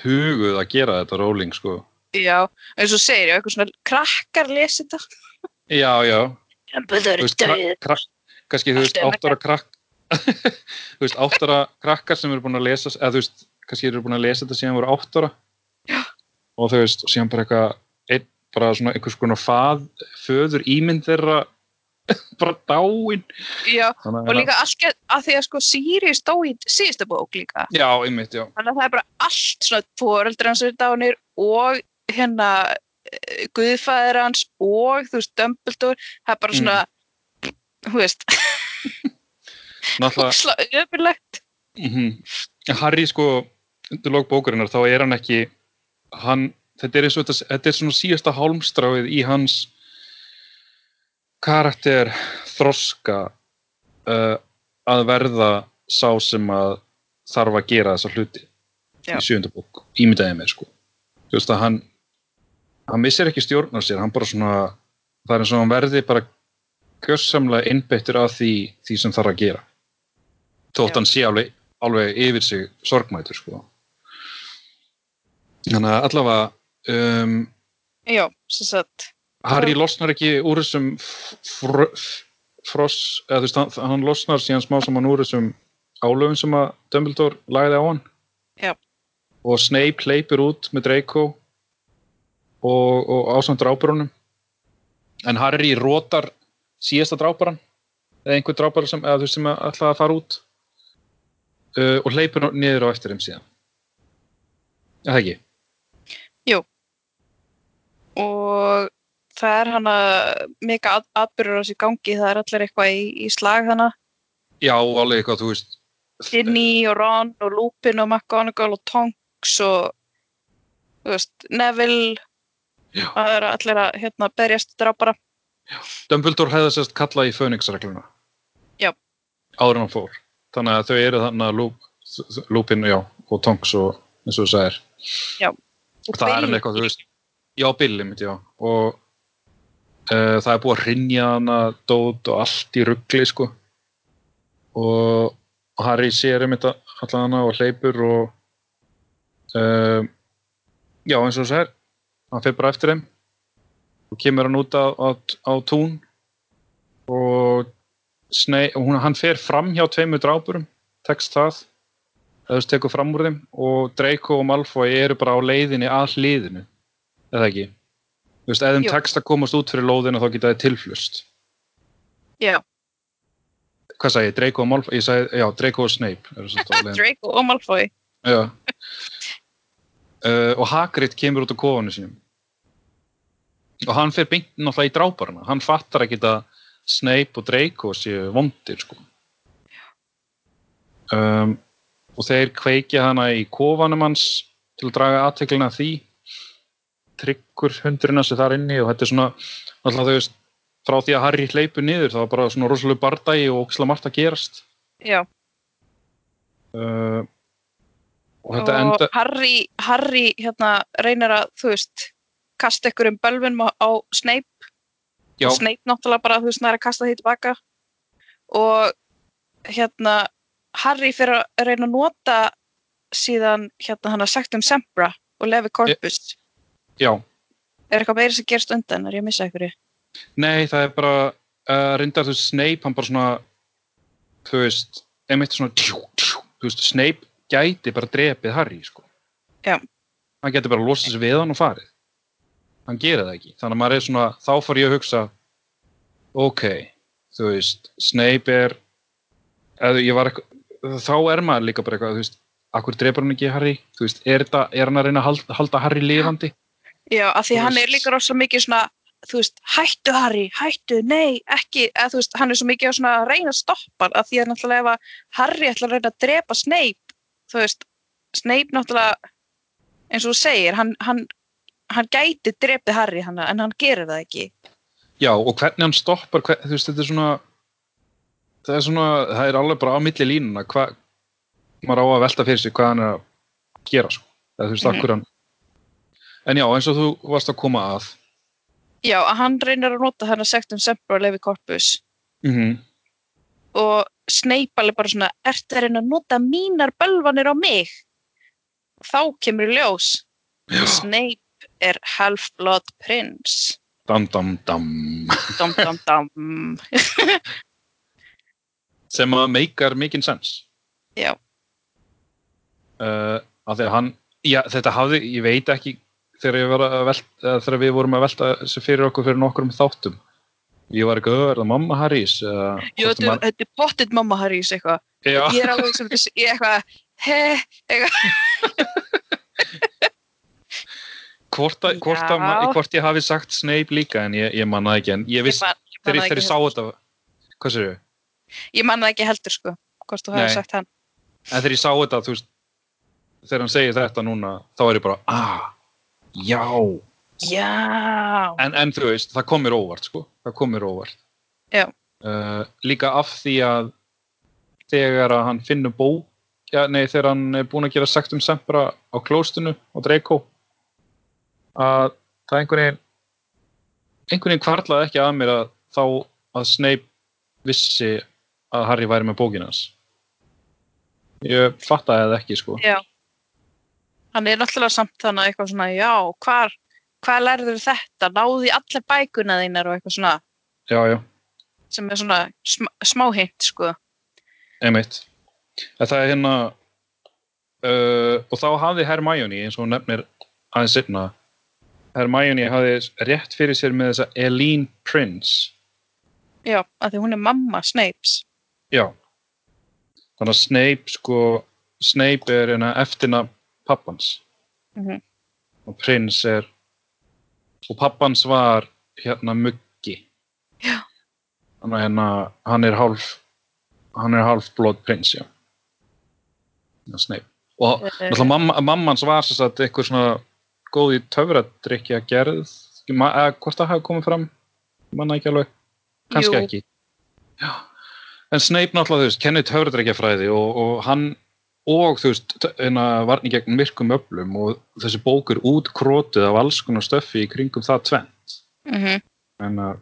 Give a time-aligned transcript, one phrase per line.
[0.01, 1.79] huguð að gera þetta róling sko.
[2.17, 4.99] Já, eins og segir, já, eitthvað svona krakkar lesi þetta.
[5.69, 6.19] Já, já
[6.73, 8.07] Dumbledore krak, krak,
[8.49, 9.69] kannski, þú veist, er áttara krakk
[10.97, 14.17] þú veist, áttara krakkar sem eru búin að lesa eða þú veist, kannski eru búin
[14.17, 15.31] að lesa þetta síðan voru áttara.
[16.59, 17.77] Og þú veist, og síðan bara eitthvað
[18.55, 19.83] bara svona einhvers konar fað
[20.25, 21.43] föður ímynd þeirra
[22.41, 23.21] bara dáin
[23.69, 27.37] Já, Þannig og líka allt get- að því að sko Sirius dó í síðustu bók
[27.37, 27.67] líka.
[27.69, 31.77] Já, einmitt, já Þannig að það er bara allt svona fóreldur hans eru dánir og
[32.09, 32.47] hérna
[33.13, 36.59] eh, guðfæðir hans og þú veist Dumbledore, það er bara Mm.
[36.63, 36.79] svona
[37.85, 38.25] þú veist,
[40.01, 41.41] Náttúrulega, öfurlegt.
[41.77, 42.09] mm
[42.81, 43.45] Harry sko
[43.93, 45.43] undir lók bókarinnar, þá er hann ekki
[46.15, 46.49] hann,
[46.81, 49.57] þetta er eins og þetta, þetta er svona síðasta hálmstráið í hans
[51.43, 52.11] karakter
[52.49, 53.19] þroska
[54.09, 54.35] uh,
[54.89, 55.51] að verða
[55.89, 56.79] sá sem að
[57.29, 58.43] þarf að gera þessa hluti
[59.07, 59.15] Já.
[59.15, 60.67] í sjönda bók, ímyndaði mér sko.
[61.29, 61.79] Þú veist að hann
[62.89, 64.51] hann missir ekki stjórn á sér, hann bara svona
[65.27, 66.25] það er eins og hann verði bara
[67.05, 69.61] gjörsamlega innbyttur af því, því sem þarf að gera.
[70.75, 71.53] Þótt hann sé alveg,
[71.85, 73.61] alveg yfir sig sorgmætur sko
[75.69, 76.45] þannig að allavega
[76.95, 77.37] um,
[78.09, 79.09] Já, sem sagt,
[79.47, 81.85] Harry losnar ekki úr þessum fr
[82.67, 85.51] fross, eða þú veist, hann, hann losnar síðan smá saman úr þessum
[86.03, 88.01] álöfum sem að Dumbledore lagði á hann
[88.59, 88.73] Já.
[89.43, 91.23] og Snape hleypur út með Draco
[92.59, 94.11] og, og ásamt dráparunum
[95.27, 96.29] en Harry rótar
[96.83, 97.59] síðasta dráparan
[98.25, 100.39] eða einhver drápar sem, eða þú veist sem að ætlaði að fara út
[101.79, 103.45] uh, og hleypur niður á eftir þeim síðan
[105.07, 105.35] Er það ekki?
[108.23, 108.89] Og
[109.39, 109.95] það er hana
[110.67, 113.89] mega at atbyrður á þessu gangi, það er allir eitthvað í, í slag hana,
[114.59, 115.75] Já, alveg eitthvað, þú veist.
[116.27, 119.93] Ginny og Ron og Lupin og McGonagall og Tonks og
[121.07, 122.17] veist, Neville.
[122.91, 123.05] Já.
[123.13, 125.11] það er allir að hérna berjast drápara
[126.09, 128.01] Dumbledore hefði sérst kallað í Phoenix-regluna.
[128.81, 128.89] Já.
[129.61, 130.09] áður hann fór.
[130.57, 131.89] Þannig að þau eru þannig að Lup,
[132.49, 132.97] Lupin já,
[133.29, 134.79] og Tonks og eins og þú sagðir
[136.09, 137.05] og það er Bill- hann eitthvað, þú veist
[137.59, 138.37] já, Billy mitt, já.
[138.59, 141.57] Og uh, það er búið að rinja hana
[141.89, 143.49] dót og allt í ruggli sko.
[144.79, 145.35] Og,
[145.79, 148.21] og Harry sér einmitt allan hana og hleypur og
[149.59, 150.01] uh,
[151.03, 151.73] já, eins og þú sagðir
[152.29, 153.03] hann fyrir bara eftir þeim.
[154.09, 155.99] Og kemur hann út á, á, á tún
[157.09, 157.69] og
[158.33, 160.67] snei, hún, hann fer fram hjá tveimur drápurum,
[161.07, 161.63] tekst það.
[162.49, 166.63] Veist, tekur fram úr þeim og Draco og Malfoy eru bara á leiðinni að hliðinu,
[167.33, 167.67] eða ekki?
[168.45, 168.93] Þú veist, þeim Jú.
[168.95, 171.23] tekst að komast út fyrir lóðina þá geta þið tilflust.
[172.39, 172.57] Já,
[173.99, 176.37] hvað sagði ég, Draco og Malfoy, ég sagði, já, Draco og Snape.
[176.99, 177.89] Draco og Malfoy.
[178.27, 178.39] Já.
[180.19, 182.15] Uh, og Hagrid kemur út á kofanu sínum.
[183.87, 185.45] Og hann fer beint náttúrulega í dráparana.
[185.47, 186.41] Hann fattar ekki að
[186.89, 188.97] Snape og Draco séu vondir sko.
[191.15, 191.55] Um,
[192.19, 194.25] og þeir kveikja hana í kofanum hans
[194.79, 195.93] til að draga aðteklina því
[197.19, 200.37] tryggur hundurinn hans er þar inni og þetta er svona náttúrulega þau veist
[200.87, 204.07] frá því að Harry hleypur niður það var bara svona rosalega bardagi og óksla margt
[204.07, 204.63] að gerast.
[205.03, 205.21] Já,
[206.75, 207.21] uh,
[208.43, 210.71] og þetta og enda Harry, Harry hérna
[211.03, 212.09] reynir að, þú veist
[212.59, 214.71] kasta ykkur um bölvun á, á Snape.
[215.39, 217.55] Já, Snape náttúrulega bara, þú veist, næri að kasta því tilbaka.
[218.59, 220.15] Og hérna
[220.83, 222.39] Harry fyrir að reyna að nota
[223.15, 226.35] síðan hérna hann að sagt um Sempra og Levi Corpus
[227.01, 227.11] já.
[227.89, 229.69] Er eitthvað meira sem gerst undan, er ég að missa ykkur
[230.41, 233.27] Nei, það er bara uh, reyndar þú Snape, hann bara svona
[234.49, 239.05] þú veist, einmitt svona tjú, tjú, þú veist, Snape gæti bara drepið Harry, sko.
[239.65, 239.77] Já.
[240.43, 241.89] hann gæti bara losað sig við hann og farið.
[242.87, 245.23] Hann gerir það ekki, þannig að maður er svona þá fór ég að hugsa
[246.33, 246.63] ok,
[247.37, 248.77] þú veist, Snape er
[249.79, 252.39] eða ég var eitthvað þá er maður líka bara eitthvað, þú veist
[252.77, 255.57] akkur drepur hann ekki Harry, þú veist, er, þetta, er hann að reyna að halda,
[255.57, 256.51] halda Harry lifandi
[257.09, 258.81] Já, af því hann er líka rosa mikið svona
[259.27, 262.97] þú veist, hættu Harry, hættu, nei, ekki eða þú veist, hann er svo mikið að
[262.99, 266.19] svona reyna að stoppa af því að náttúrulega ef að Harry ætla að reyna að
[266.23, 267.15] drepa Snape,
[267.51, 267.83] þú veist
[268.39, 269.31] Snape náttúrulega
[270.09, 271.25] eins og þú segir, hann, hann
[271.89, 274.43] hann gæti drepið Harry hann, en hann gerir það ekki.
[275.19, 277.29] Já, og hvernig hann stoppar, hver, þú veist, þetta er svona
[278.69, 280.95] það er svona, það er alveg bara á milli línuna, hvað
[281.89, 283.21] maður á að velta fyrir sig hvað hann er að
[283.89, 284.25] gera sko,
[284.59, 284.95] eða þú veist, Mhm.
[284.99, 285.25] akkur hann
[286.49, 288.11] en já, eins og þú varst að koma að.
[289.05, 291.99] Já, að hann reynir að nota hann að sagt um Semper og Levi Corpus
[292.43, 292.79] mm
[293.77, 297.89] og Snape alveg bara svona ertu að reyna að nota mínar bölvanir á mig?
[299.05, 300.19] Þá kemur ljós
[300.69, 303.77] já, Snape er Half-Blood Prince.
[304.09, 304.85] Dam, dam, dam.
[305.57, 306.29] Dam, dam, dam.
[309.15, 310.65] sem að meikar mikinn sens.
[311.17, 311.33] Já.
[313.01, 314.13] uh, að þegar hann
[314.45, 315.97] já, þetta hafði, ég veit ekki
[316.41, 318.49] þegar, velta, þegar við vorum að velta
[318.81, 320.15] fyrir okkur fyrir nokkrum þáttum.
[320.91, 324.35] Ég var ekki, "Ö, er það mamma Harrys Jú, hvort þetta man- er pottit mamma
[324.39, 324.99] Harrys eitthvað.
[325.25, 326.83] Ég er alveg sem þessi, ég eitthvað
[327.19, 328.13] he, eitthvað,
[331.55, 335.13] hvort, að, hvort, að, hvort ég hafi sagt Snape líka en ég, ég manna ekki
[335.15, 336.85] en ég ég viss, man, ég man þegar, ég- sá þetta
[337.59, 337.97] hvað sér ég?
[338.79, 339.75] ég man það ekki heldur sko
[340.09, 340.47] hvort þú Nei.
[340.53, 340.87] sagt hann.
[341.51, 342.47] En þegar ég sá þetta þú veist,
[343.45, 345.73] þegar hann segir þetta núna þá er ég bara, ah,
[346.35, 346.65] já.
[347.39, 350.25] Já, en, en þú veist, það kom mér óvart sko.
[350.43, 351.15] það kom mér óvart.
[351.71, 351.85] Já.
[352.25, 353.91] uh, líka af því að
[354.89, 356.25] þegar að hann finnur bók
[356.73, 360.41] já, nei, þegar hann er búin að gera sagt um Sempra á klóstunu og Draco
[361.79, 362.15] að
[362.49, 362.99] það einhvern veginn
[364.29, 365.63] einhvern veginn kvarlaði ekki að mér að
[365.95, 366.03] þá
[366.59, 367.07] að Snape
[367.69, 368.11] vissi
[368.73, 369.85] að Harry væri með bókin hans.
[371.45, 372.77] Ég fattaði það ekki sko.
[372.83, 372.99] Já
[374.35, 376.13] hann er náttúrulega samt þannig eitthvað svona já,
[376.45, 376.75] hvar,
[377.25, 378.31] hvað lærður þetta?
[378.35, 380.35] Náði allir bækuna þínar og eitthvað svona.
[380.89, 381.17] Já, já,
[381.89, 383.93] sem er svona sm smá hint sko.
[384.85, 385.23] Einmitt.
[385.99, 390.25] Það er hérna uh, og þá hafði Hermione eins og hún nefnir
[390.75, 391.29] aðeins seinna
[392.17, 392.97] Hermione hafði
[393.29, 395.71] rétt fyrir sér með þessa Eileen Prince.
[396.67, 398.41] Já, af því hún er mamma Snapes.
[398.93, 399.07] Já.
[400.39, 401.39] Þannig að Snape sko
[402.03, 403.45] Snape er hérna eftirna
[403.89, 404.29] pappans
[404.95, 405.21] Mhm.
[405.87, 406.65] og Prince er
[407.89, 408.87] og pappans var
[409.23, 410.15] hérna Muggi
[410.83, 410.99] Já.
[411.81, 412.25] þannig hérna
[412.65, 413.39] hann er hálf
[414.15, 415.45] hann er hálf blood prince já,
[417.17, 417.45] Snape
[417.79, 420.41] og Eh, náttúrulega mamma, mammans var sagt eitthvað svona
[420.93, 422.67] góð í töfradrykja gerð
[423.09, 424.49] eða hvort það hafi komið fram
[425.15, 425.67] manna ekki alveg,
[426.31, 426.61] kannski Jú.
[426.65, 426.81] ekki
[427.61, 427.71] já.
[428.51, 431.35] en Snape náttúrulega þú veist, kennir töfradrykkjafræði og, og hann
[431.87, 436.81] og þú veist, hérna varni gegn myrkum öflum og þessi bók er útkrótið af alls
[436.85, 438.57] konar stöffi í kringum það tvennt.
[438.89, 439.21] Mhm,
[439.65, 439.99] en að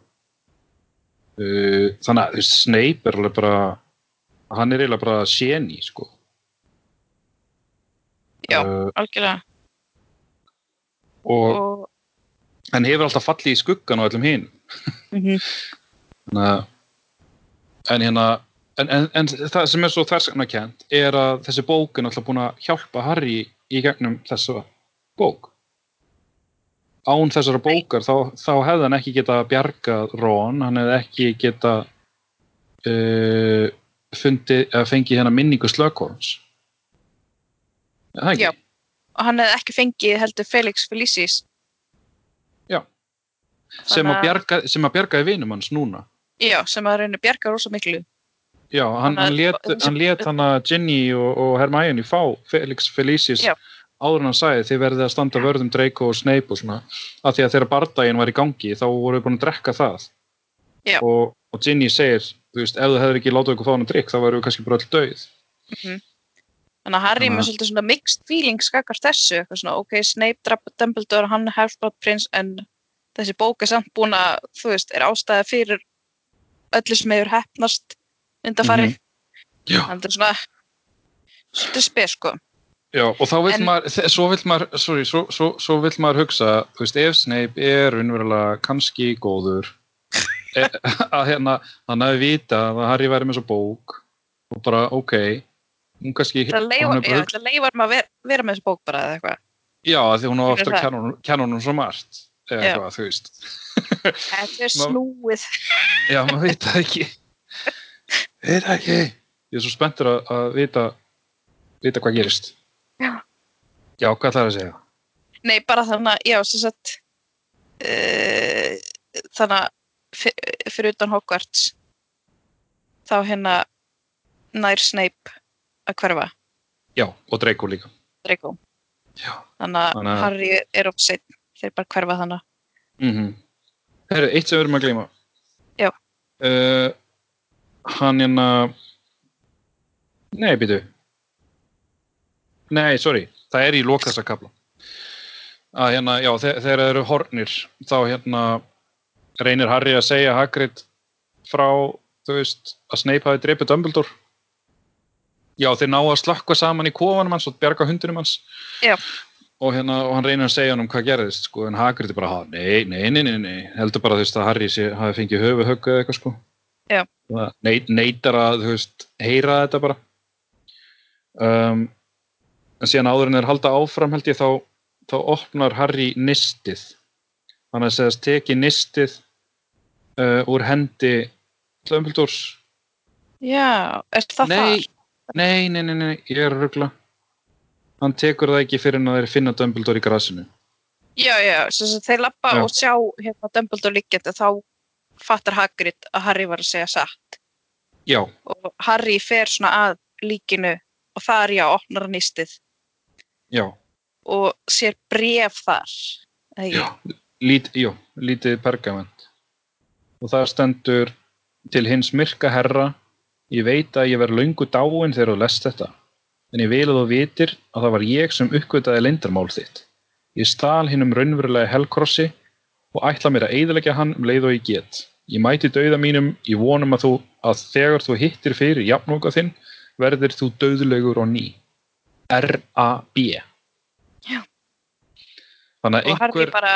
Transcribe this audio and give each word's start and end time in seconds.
uh, 1.38 1.86
þannig 2.04 2.22
að 2.24 2.42
Snape 2.48 3.08
er 3.08 3.18
alveg 3.18 3.34
bara 3.38 3.54
hann 4.58 4.72
er 4.72 4.80
eiginlega 4.84 5.04
bara 5.04 5.26
séni 5.28 5.78
sko. 5.84 6.08
Já. 8.48 8.62
uh, 8.64 8.88
algjörlega. 8.96 9.42
Og 11.28 11.56
og, 11.58 11.86
hann 12.72 12.86
hefur 12.88 13.04
alltaf 13.08 13.26
fallið 13.28 13.52
í 13.52 13.60
skuggan 13.60 14.00
á 14.00 14.06
öllum 14.08 14.24
hinn 14.24 14.46
mhm, 15.12 15.40
Þannig 16.28 16.44
að- 16.48 16.66
en 17.92 18.04
hérna 18.04 18.24
en, 18.78 18.88
en, 18.94 19.06
en 19.18 19.28
það 19.28 19.66
sem 19.72 19.84
er 19.86 19.92
svo 19.92 20.04
þverskanakent 20.08 20.84
er 20.94 21.16
að 21.18 21.44
þessi 21.48 21.64
bók 21.66 21.98
er 21.98 22.08
alltaf 22.08 22.26
búin 22.26 22.40
að 22.44 22.58
hjálpa 22.66 23.02
Harry 23.06 23.38
í 23.74 23.82
gegnum 23.84 24.18
þessa 24.28 24.62
bók 25.18 25.50
án 27.08 27.30
þessara 27.32 27.60
bókar 27.64 28.04
þá, 28.04 28.14
þá 28.36 28.52
hefði 28.68 28.84
hann 28.86 28.96
ekki 28.98 29.14
geta 29.16 29.38
bjargað 29.48 30.14
Ron, 30.20 30.60
hann 30.66 30.76
hefði 30.80 30.96
ekki 30.98 31.28
geta 31.40 31.72
uh, 32.86 33.66
fundið, 34.18 34.66
að 34.76 34.86
fengið 34.92 35.20
hérna 35.22 35.32
minningu 35.34 35.70
ekki? 38.18 38.44
Já. 38.44 38.50
og 38.52 39.24
hann 39.28 39.40
hefði 39.42 39.56
ekki 39.60 39.76
fengið 39.76 40.20
heldur 40.22 40.48
Felix 40.48 40.86
Felicis 40.90 41.40
Já. 42.68 42.82
sem, 43.84 44.04
að 44.04 44.12
Þannig 44.12 44.14
að- 44.16 44.22
bjarga, 44.26 44.60
sem 44.68 44.84
að 44.88 44.94
bjargaði 44.98 45.28
vinum 45.32 45.56
hans 45.56 45.72
núna 45.74 46.04
já, 46.42 46.60
sem 46.70 46.86
að 46.86 47.00
reyna 47.02 47.18
bjarga 47.22 47.50
rosa 47.54 47.70
miklu 47.74 48.02
Já, 48.70 48.84
hann, 49.00 49.16
að- 49.16 49.38
hann 49.64 49.80
hann 49.80 49.96
let 49.96 50.24
hann 50.26 50.40
að 50.44 50.62
Ginny 50.68 51.12
og, 51.16 51.38
og 51.38 51.54
Hermione 51.60 52.02
fá 52.04 52.20
Felix 52.50 52.88
Felicis 52.92 53.40
Já. 53.46 53.54
áður 54.02 54.20
en 54.20 54.28
hann 54.28 54.36
sagði 54.36 54.66
þið 54.68 54.82
verðið 54.84 55.04
að 55.06 55.12
standa 55.14 55.40
vörðum 55.40 55.70
Draco 55.72 56.08
og 56.10 56.14
Snape 56.18 56.50
og 56.52 56.58
svona. 56.60 56.82
Af 57.24 57.34
því 57.38 57.44
að 57.46 57.54
þegar 57.54 57.68
bardaginn 57.72 58.18
var 58.20 58.28
í 58.28 58.36
gangi 58.36 58.74
þá 58.76 58.84
voru 58.92 59.16
við 59.18 59.24
búin 59.24 59.38
að 59.38 59.44
drekka 59.46 59.72
það. 59.72 60.08
Og, 61.02 61.32
og 61.52 61.60
Ginny 61.64 61.88
segir 61.92 62.20
þú 62.54 62.60
veist, 62.62 62.76
ef 62.76 62.88
þú 62.92 63.00
hefur 63.02 63.16
ekki 63.20 63.32
látið 63.34 63.54
okkur 63.56 63.66
fá 63.66 63.72
hann 63.74 63.84
að 63.84 63.90
drikk 63.92 64.12
þá 64.12 64.18
verðum 64.22 64.38
við 64.40 64.44
kannski 64.46 64.64
bara 64.64 64.78
öll 64.78 64.92
döið 64.94 65.24
þannig 66.88 66.96
að 66.96 67.04
Harry 67.04 67.28
með 67.28 67.38
að- 67.42 67.46
svolítið 67.48 67.68
svona 67.68 67.84
mixed 67.84 68.22
feelings 68.30 68.68
skakar 68.70 68.96
þessu, 69.04 69.40
eitthvað 69.42 69.60
svona, 69.60 69.74
ok, 69.82 69.92
Snape 70.02 70.38
drapa 70.46 70.70
Dumbledore, 70.80 71.28
hann 71.28 71.46
er 71.48 71.52
Half-Blood 71.58 71.96
Prince 72.00 72.28
en 72.32 72.54
þessi 73.18 73.34
bók 73.36 73.60
er 73.62 73.66
samt 73.74 73.90
búin 73.98 74.14
að 74.16 74.38
þú 74.56 74.72
veist, 74.72 74.94
er 74.96 75.04
ástæða 75.04 75.44
fyrir 75.50 75.82
öllu 76.78 76.96
sem 76.96 77.10
hefur 77.12 77.32
hefnast 77.36 77.96
undanfari, 78.46 78.88
Mhm. 78.92 78.96
Þannig 79.68 79.84
að 79.84 80.00
þetta 80.00 80.08
er 80.08 80.14
svona 80.16 80.36
svolítið 81.52 81.82
spes, 81.84 82.10
sko 82.16 82.30
Já, 82.96 83.04
og 83.04 83.26
þá 83.28 83.36
vill 83.44 83.52
En- 83.52 83.64
maður, 83.68 84.08
svo 84.08 84.28
vill 84.30 84.44
maður, 84.48 84.78
sorry, 84.80 85.02
svo, 85.04 85.26
svo, 85.30 85.48
svo 85.60 85.74
vill 85.82 85.92
maður 86.00 86.22
hugsa, 86.24 86.64
þú 86.72 86.80
veist, 86.86 86.96
ef 86.96 87.16
Snape 87.18 87.58
er 87.60 87.92
unverulega 87.92 88.56
kannski 88.64 89.10
góður, 89.20 89.68
e, 90.56 90.62
að 91.12 91.26
hérna, 91.28 91.58
hann 91.86 92.00
hafi 92.00 92.18
vita 92.22 92.62
að 92.72 92.80
Harry 92.88 93.10
væri 93.12 93.28
með 93.28 93.36
svo 93.36 93.44
bók 93.50 93.98
og 94.56 94.62
bara, 94.64 94.86
ok, 94.88 95.12
hún 96.00 96.14
kannski, 96.16 96.46
Það 96.48 96.64
hún 96.64 96.64
leifar, 97.44 97.76
maður 97.76 97.84
að 97.84 97.92
vera, 97.92 98.08
vera 98.24 98.42
með 98.48 98.56
þessu 98.56 98.64
bók 98.70 98.80
bara 98.88 99.02
eða 99.04 99.18
eitthvað. 99.20 99.38
já, 99.84 100.00
því 100.16 100.32
hún 100.32 100.40
á 100.40 100.46
það. 100.48 100.72
að 100.72 101.22
kenna 101.28 101.44
honum 101.44 101.60
svo 101.60 101.74
margt, 101.76 102.22
eða 102.48 102.62
eitthvað, 102.72 102.96
þú 102.96 103.04
veist. 103.04 103.30
Þetta 104.16 104.64
er 104.64 104.72
snúið. 104.80 105.44
Já, 106.08 106.24
maður 106.24 106.40
veit 106.48 106.64
það 106.64 106.80
ekki. 106.86 107.04
Veit 108.44 108.64
það 108.64 108.74
ekki. 108.76 108.98
Ég 109.48 109.58
er 109.58 109.64
svo 109.64 109.72
spenntur 109.72 110.06
að, 110.12 110.18
að 110.34 110.52
vita, 110.58 110.82
vita 111.82 112.00
hvað 112.04 112.18
gerist. 112.18 112.50
Já. 113.00 113.10
Já, 113.98 114.08
hvað 114.14 114.28
ætlar 114.30 114.50
að 114.50 114.54
segja? 114.58 114.74
Nei, 115.48 115.58
bara 115.66 115.84
þannig 115.88 116.12
að, 116.12 116.24
já, 116.28 116.38
sem 116.46 116.60
sagt, 116.66 116.92
uh, 117.82 118.74
þannig 119.38 119.56
að 119.58 119.68
fyr- 120.18 120.70
fyrir 120.74 120.94
utan 120.96 121.12
Hogwarts, 121.14 121.64
þá 123.08 123.16
hérna 123.26 123.54
nær 124.58 124.82
Snape 124.82 125.34
að 125.88 125.98
hverfa, 126.02 126.28
Já, 126.98 127.04
og 127.30 127.38
Draco 127.38 127.66
líka. 127.70 127.86
Draco. 128.26 128.56
Já. 129.18 129.30
Þannig 129.62 129.84
að 129.94 129.98
að- 130.10 130.20
Harry 130.22 130.48
er 130.74 130.88
of 130.90 130.96
seitt, 130.98 131.22
þeir 131.60 131.70
bara 131.76 131.86
hverfa 131.94 132.16
þannig. 132.22 132.40
Mm 132.98 133.12
-hmm. 133.14 133.28
Herru, 134.10 134.28
eitt 134.34 134.48
sem 134.48 134.58
við 134.58 134.64
erum 134.64 134.74
að 134.74 134.80
gleyma. 134.82 135.04
Já. 135.78 135.90
Uh, 136.42 136.90
hann 137.96 138.20
hérna... 138.22 138.46
Nei, 140.38 140.54
býtu. 140.60 140.82
Nei, 142.74 142.98
sorry. 143.00 143.26
Það 143.52 143.66
er 143.66 143.78
í 143.78 143.84
lok 143.86 144.04
þessa 144.04 144.24
kapla. 144.28 144.50
Að 145.78 145.94
hérna, 145.96 146.18
já, 146.24 146.30
þe 146.40 146.52
þegar 146.60 146.82
þeir 146.82 146.90
eru 146.92 147.04
hornir, 147.08 147.54
þá 147.88 147.96
hérna 148.08 148.42
reynir 149.40 149.70
Harry 149.70 149.94
að 149.96 150.06
segja 150.08 150.36
Hagrid 150.36 150.82
frá, 151.48 151.68
þú 152.28 152.36
veist, 152.38 152.74
að 152.92 153.02
Snape 153.02 153.28
hafi 153.28 153.42
dreipið 153.44 153.70
Dumbledore. 153.70 154.12
Já, 155.58 155.72
þeir 155.74 155.90
ná 155.90 155.98
að 156.00 156.20
slökkva 156.22 156.56
saman 156.58 156.88
í 156.88 156.94
kofanum 156.94 157.34
hans 157.34 157.48
og 157.50 157.56
bjarga 157.58 157.86
hundunum 157.88 158.20
hans 158.20 158.36
Já. 158.84 158.94
og, 159.58 159.72
hérna, 159.74 160.04
og 160.06 160.12
hann 160.14 160.26
reynir 160.28 160.46
að 160.46 160.54
segja 160.54 160.74
hann 160.74 160.84
um 160.84 160.90
hvað 160.90 161.08
gerðist 161.08 161.48
sko, 161.48 161.66
en 161.66 161.78
Hagrid 161.78 162.12
er 162.12 162.14
bara, 162.14 162.28
"Ha, 162.30 162.44
nei, 162.52 162.84
nei, 162.84 163.10
nei, 163.10 163.24
nei, 163.26 163.38
nei 163.42 163.70
heldur 163.74 164.02
bara 164.04 164.14
þú 164.14 164.22
veist 164.22 164.38
að 164.38 164.46
Harry 164.46 164.68
sé, 164.70 164.92
hafi 164.94 165.18
fengið 165.18 165.42
höfu 165.42 165.66
höggu 165.66 165.90
eða 165.90 166.04
eitthvað 166.04 166.18
sko 166.20 166.34
Já. 166.88 167.02
Það 167.28 167.54
neit, 167.66 167.88
neitar 167.92 168.38
að 168.40 168.66
veist 168.70 169.08
heyra 169.20 169.62
þetta 169.64 169.80
bara. 169.84 169.96
Um, 171.38 171.86
en 172.80 172.90
síðan 172.90 173.10
áður 173.10 173.30
en 173.30 173.38
þeir 173.38 173.48
halda 173.50 173.72
áfram 173.78 174.14
held 174.16 174.30
ég 174.30 174.38
þá 174.38 174.48
þá 175.08 175.16
opnar 175.34 175.76
Harry 175.76 176.12
nistið. 176.16 176.82
Hann 177.72 177.84
að 177.84 177.96
segast 177.96 178.22
teki 178.24 178.56
nistið 178.56 179.18
uh, 180.20 180.42
úr 180.48 180.64
hendi 180.64 181.28
Dumbledores. 181.88 182.56
Já, 183.44 184.00
er 184.12 184.24
það 184.32 184.52
nei, 184.52 184.58
þar? 184.58 184.88
nei, 185.38 185.68
nei, 185.72 185.82
nei, 185.84 185.94
nei, 185.96 186.14
ég 186.28 186.42
er 186.42 186.56
að 186.56 186.64
ruggla 186.64 186.90
hann 188.02 188.14
tekur 188.14 188.52
það 188.52 188.64
ekki 188.64 188.80
fyrir 188.82 189.00
en 189.00 189.10
að 189.10 189.20
þeir 189.20 189.32
finna 189.32 189.54
Dumbledore 189.56 190.00
í 190.00 190.04
grasinu. 190.04 190.46
Já, 191.18 191.34
já, 191.42 191.66
sem 191.74 191.90
sagt, 191.90 192.06
þeir 192.06 192.22
lappa 192.28 192.54
og 192.62 192.70
sjá 192.70 192.92
hérna 193.18 193.50
Dumbledore 193.54 193.96
liggjandi, 193.96 194.34
þá 194.38 194.60
fattar 195.24 195.56
Hagrid 195.58 196.10
að 196.12 196.26
Harry 196.28 196.46
var 196.46 196.62
að 196.62 196.70
segja 196.70 196.86
satt. 196.86 197.40
já, 198.06 198.20
Og 198.46 198.72
Harry 198.86 199.18
fer 199.18 199.46
svona 199.46 199.70
að 199.88 199.98
líkinu 200.22 200.74
og 201.16 201.22
þar, 201.22 201.50
já, 201.50 201.64
opnar 201.68 202.06
hann 202.06 202.14
nýstið 202.16 202.58
já, 203.52 203.72
og 204.26 204.52
sér 204.70 204.94
bref 205.10 205.62
þar. 205.64 205.96
já 206.58 206.98
lít, 207.40 207.70
jú, 207.74 207.94
lítið 208.16 208.58
pergament. 208.62 209.28
Og 210.22 210.30
það 210.32 210.48
stendur 210.50 211.12
til 211.70 211.86
hins 211.86 212.12
myrka 212.12 212.50
herra 212.50 212.94
ég 213.54 213.64
veit 213.64 213.96
að 213.96 214.10
ég 214.12 214.20
verð 214.20 214.38
löngu 214.40 214.66
dáin 214.66 215.14
þegar 215.14 215.34
þú 215.34 215.38
lest 215.42 215.66
þetta 215.66 215.92
en 216.52 216.62
ég 216.64 216.70
vil 216.72 216.88
að 216.88 216.98
þú 216.98 217.04
vitir 217.12 217.54
að 217.76 217.84
það 217.84 217.94
var 217.94 218.06
ég 218.08 218.34
sem 218.34 218.50
uppgötaði 218.56 219.04
lindarmál 219.04 219.48
þitt. 219.52 219.84
Ég 220.38 220.48
stal 220.48 220.88
hinnum 220.88 221.12
raunverulega 221.16 221.68
helkrossi 221.70 222.30
og 222.98 223.06
ætla 223.06 223.30
mér 223.32 223.46
að 223.46 223.54
eyðilegja 223.54 223.94
hann 223.94 224.14
um 224.18 224.26
leið 224.26 224.48
og 224.48 224.54
ég 224.56 224.66
get. 224.66 225.04
Ég 225.28 225.42
mæti 225.44 225.70
dauða 225.70 225.98
mínum 226.00 226.32
í 226.48 226.56
vonum 226.58 226.96
að 226.96 227.04
þú 227.04 227.12
að 227.46 227.64
þegar 227.74 228.04
þú 228.04 228.16
hittir 228.18 228.54
fyrir 228.56 228.86
jafnóka 228.86 229.32
þinn 229.34 229.50
verður 230.00 230.34
þú 230.34 230.48
dauðlegur 230.62 231.20
og 231.22 231.28
ný. 231.30 231.44
R.A.B. 232.32 233.26
Já. 234.28 234.40
Þannig 235.84 236.00
að 236.00 236.10
og 236.10 236.22
Harry 236.22 236.32
einhver 236.32 236.54
bara 236.54 236.74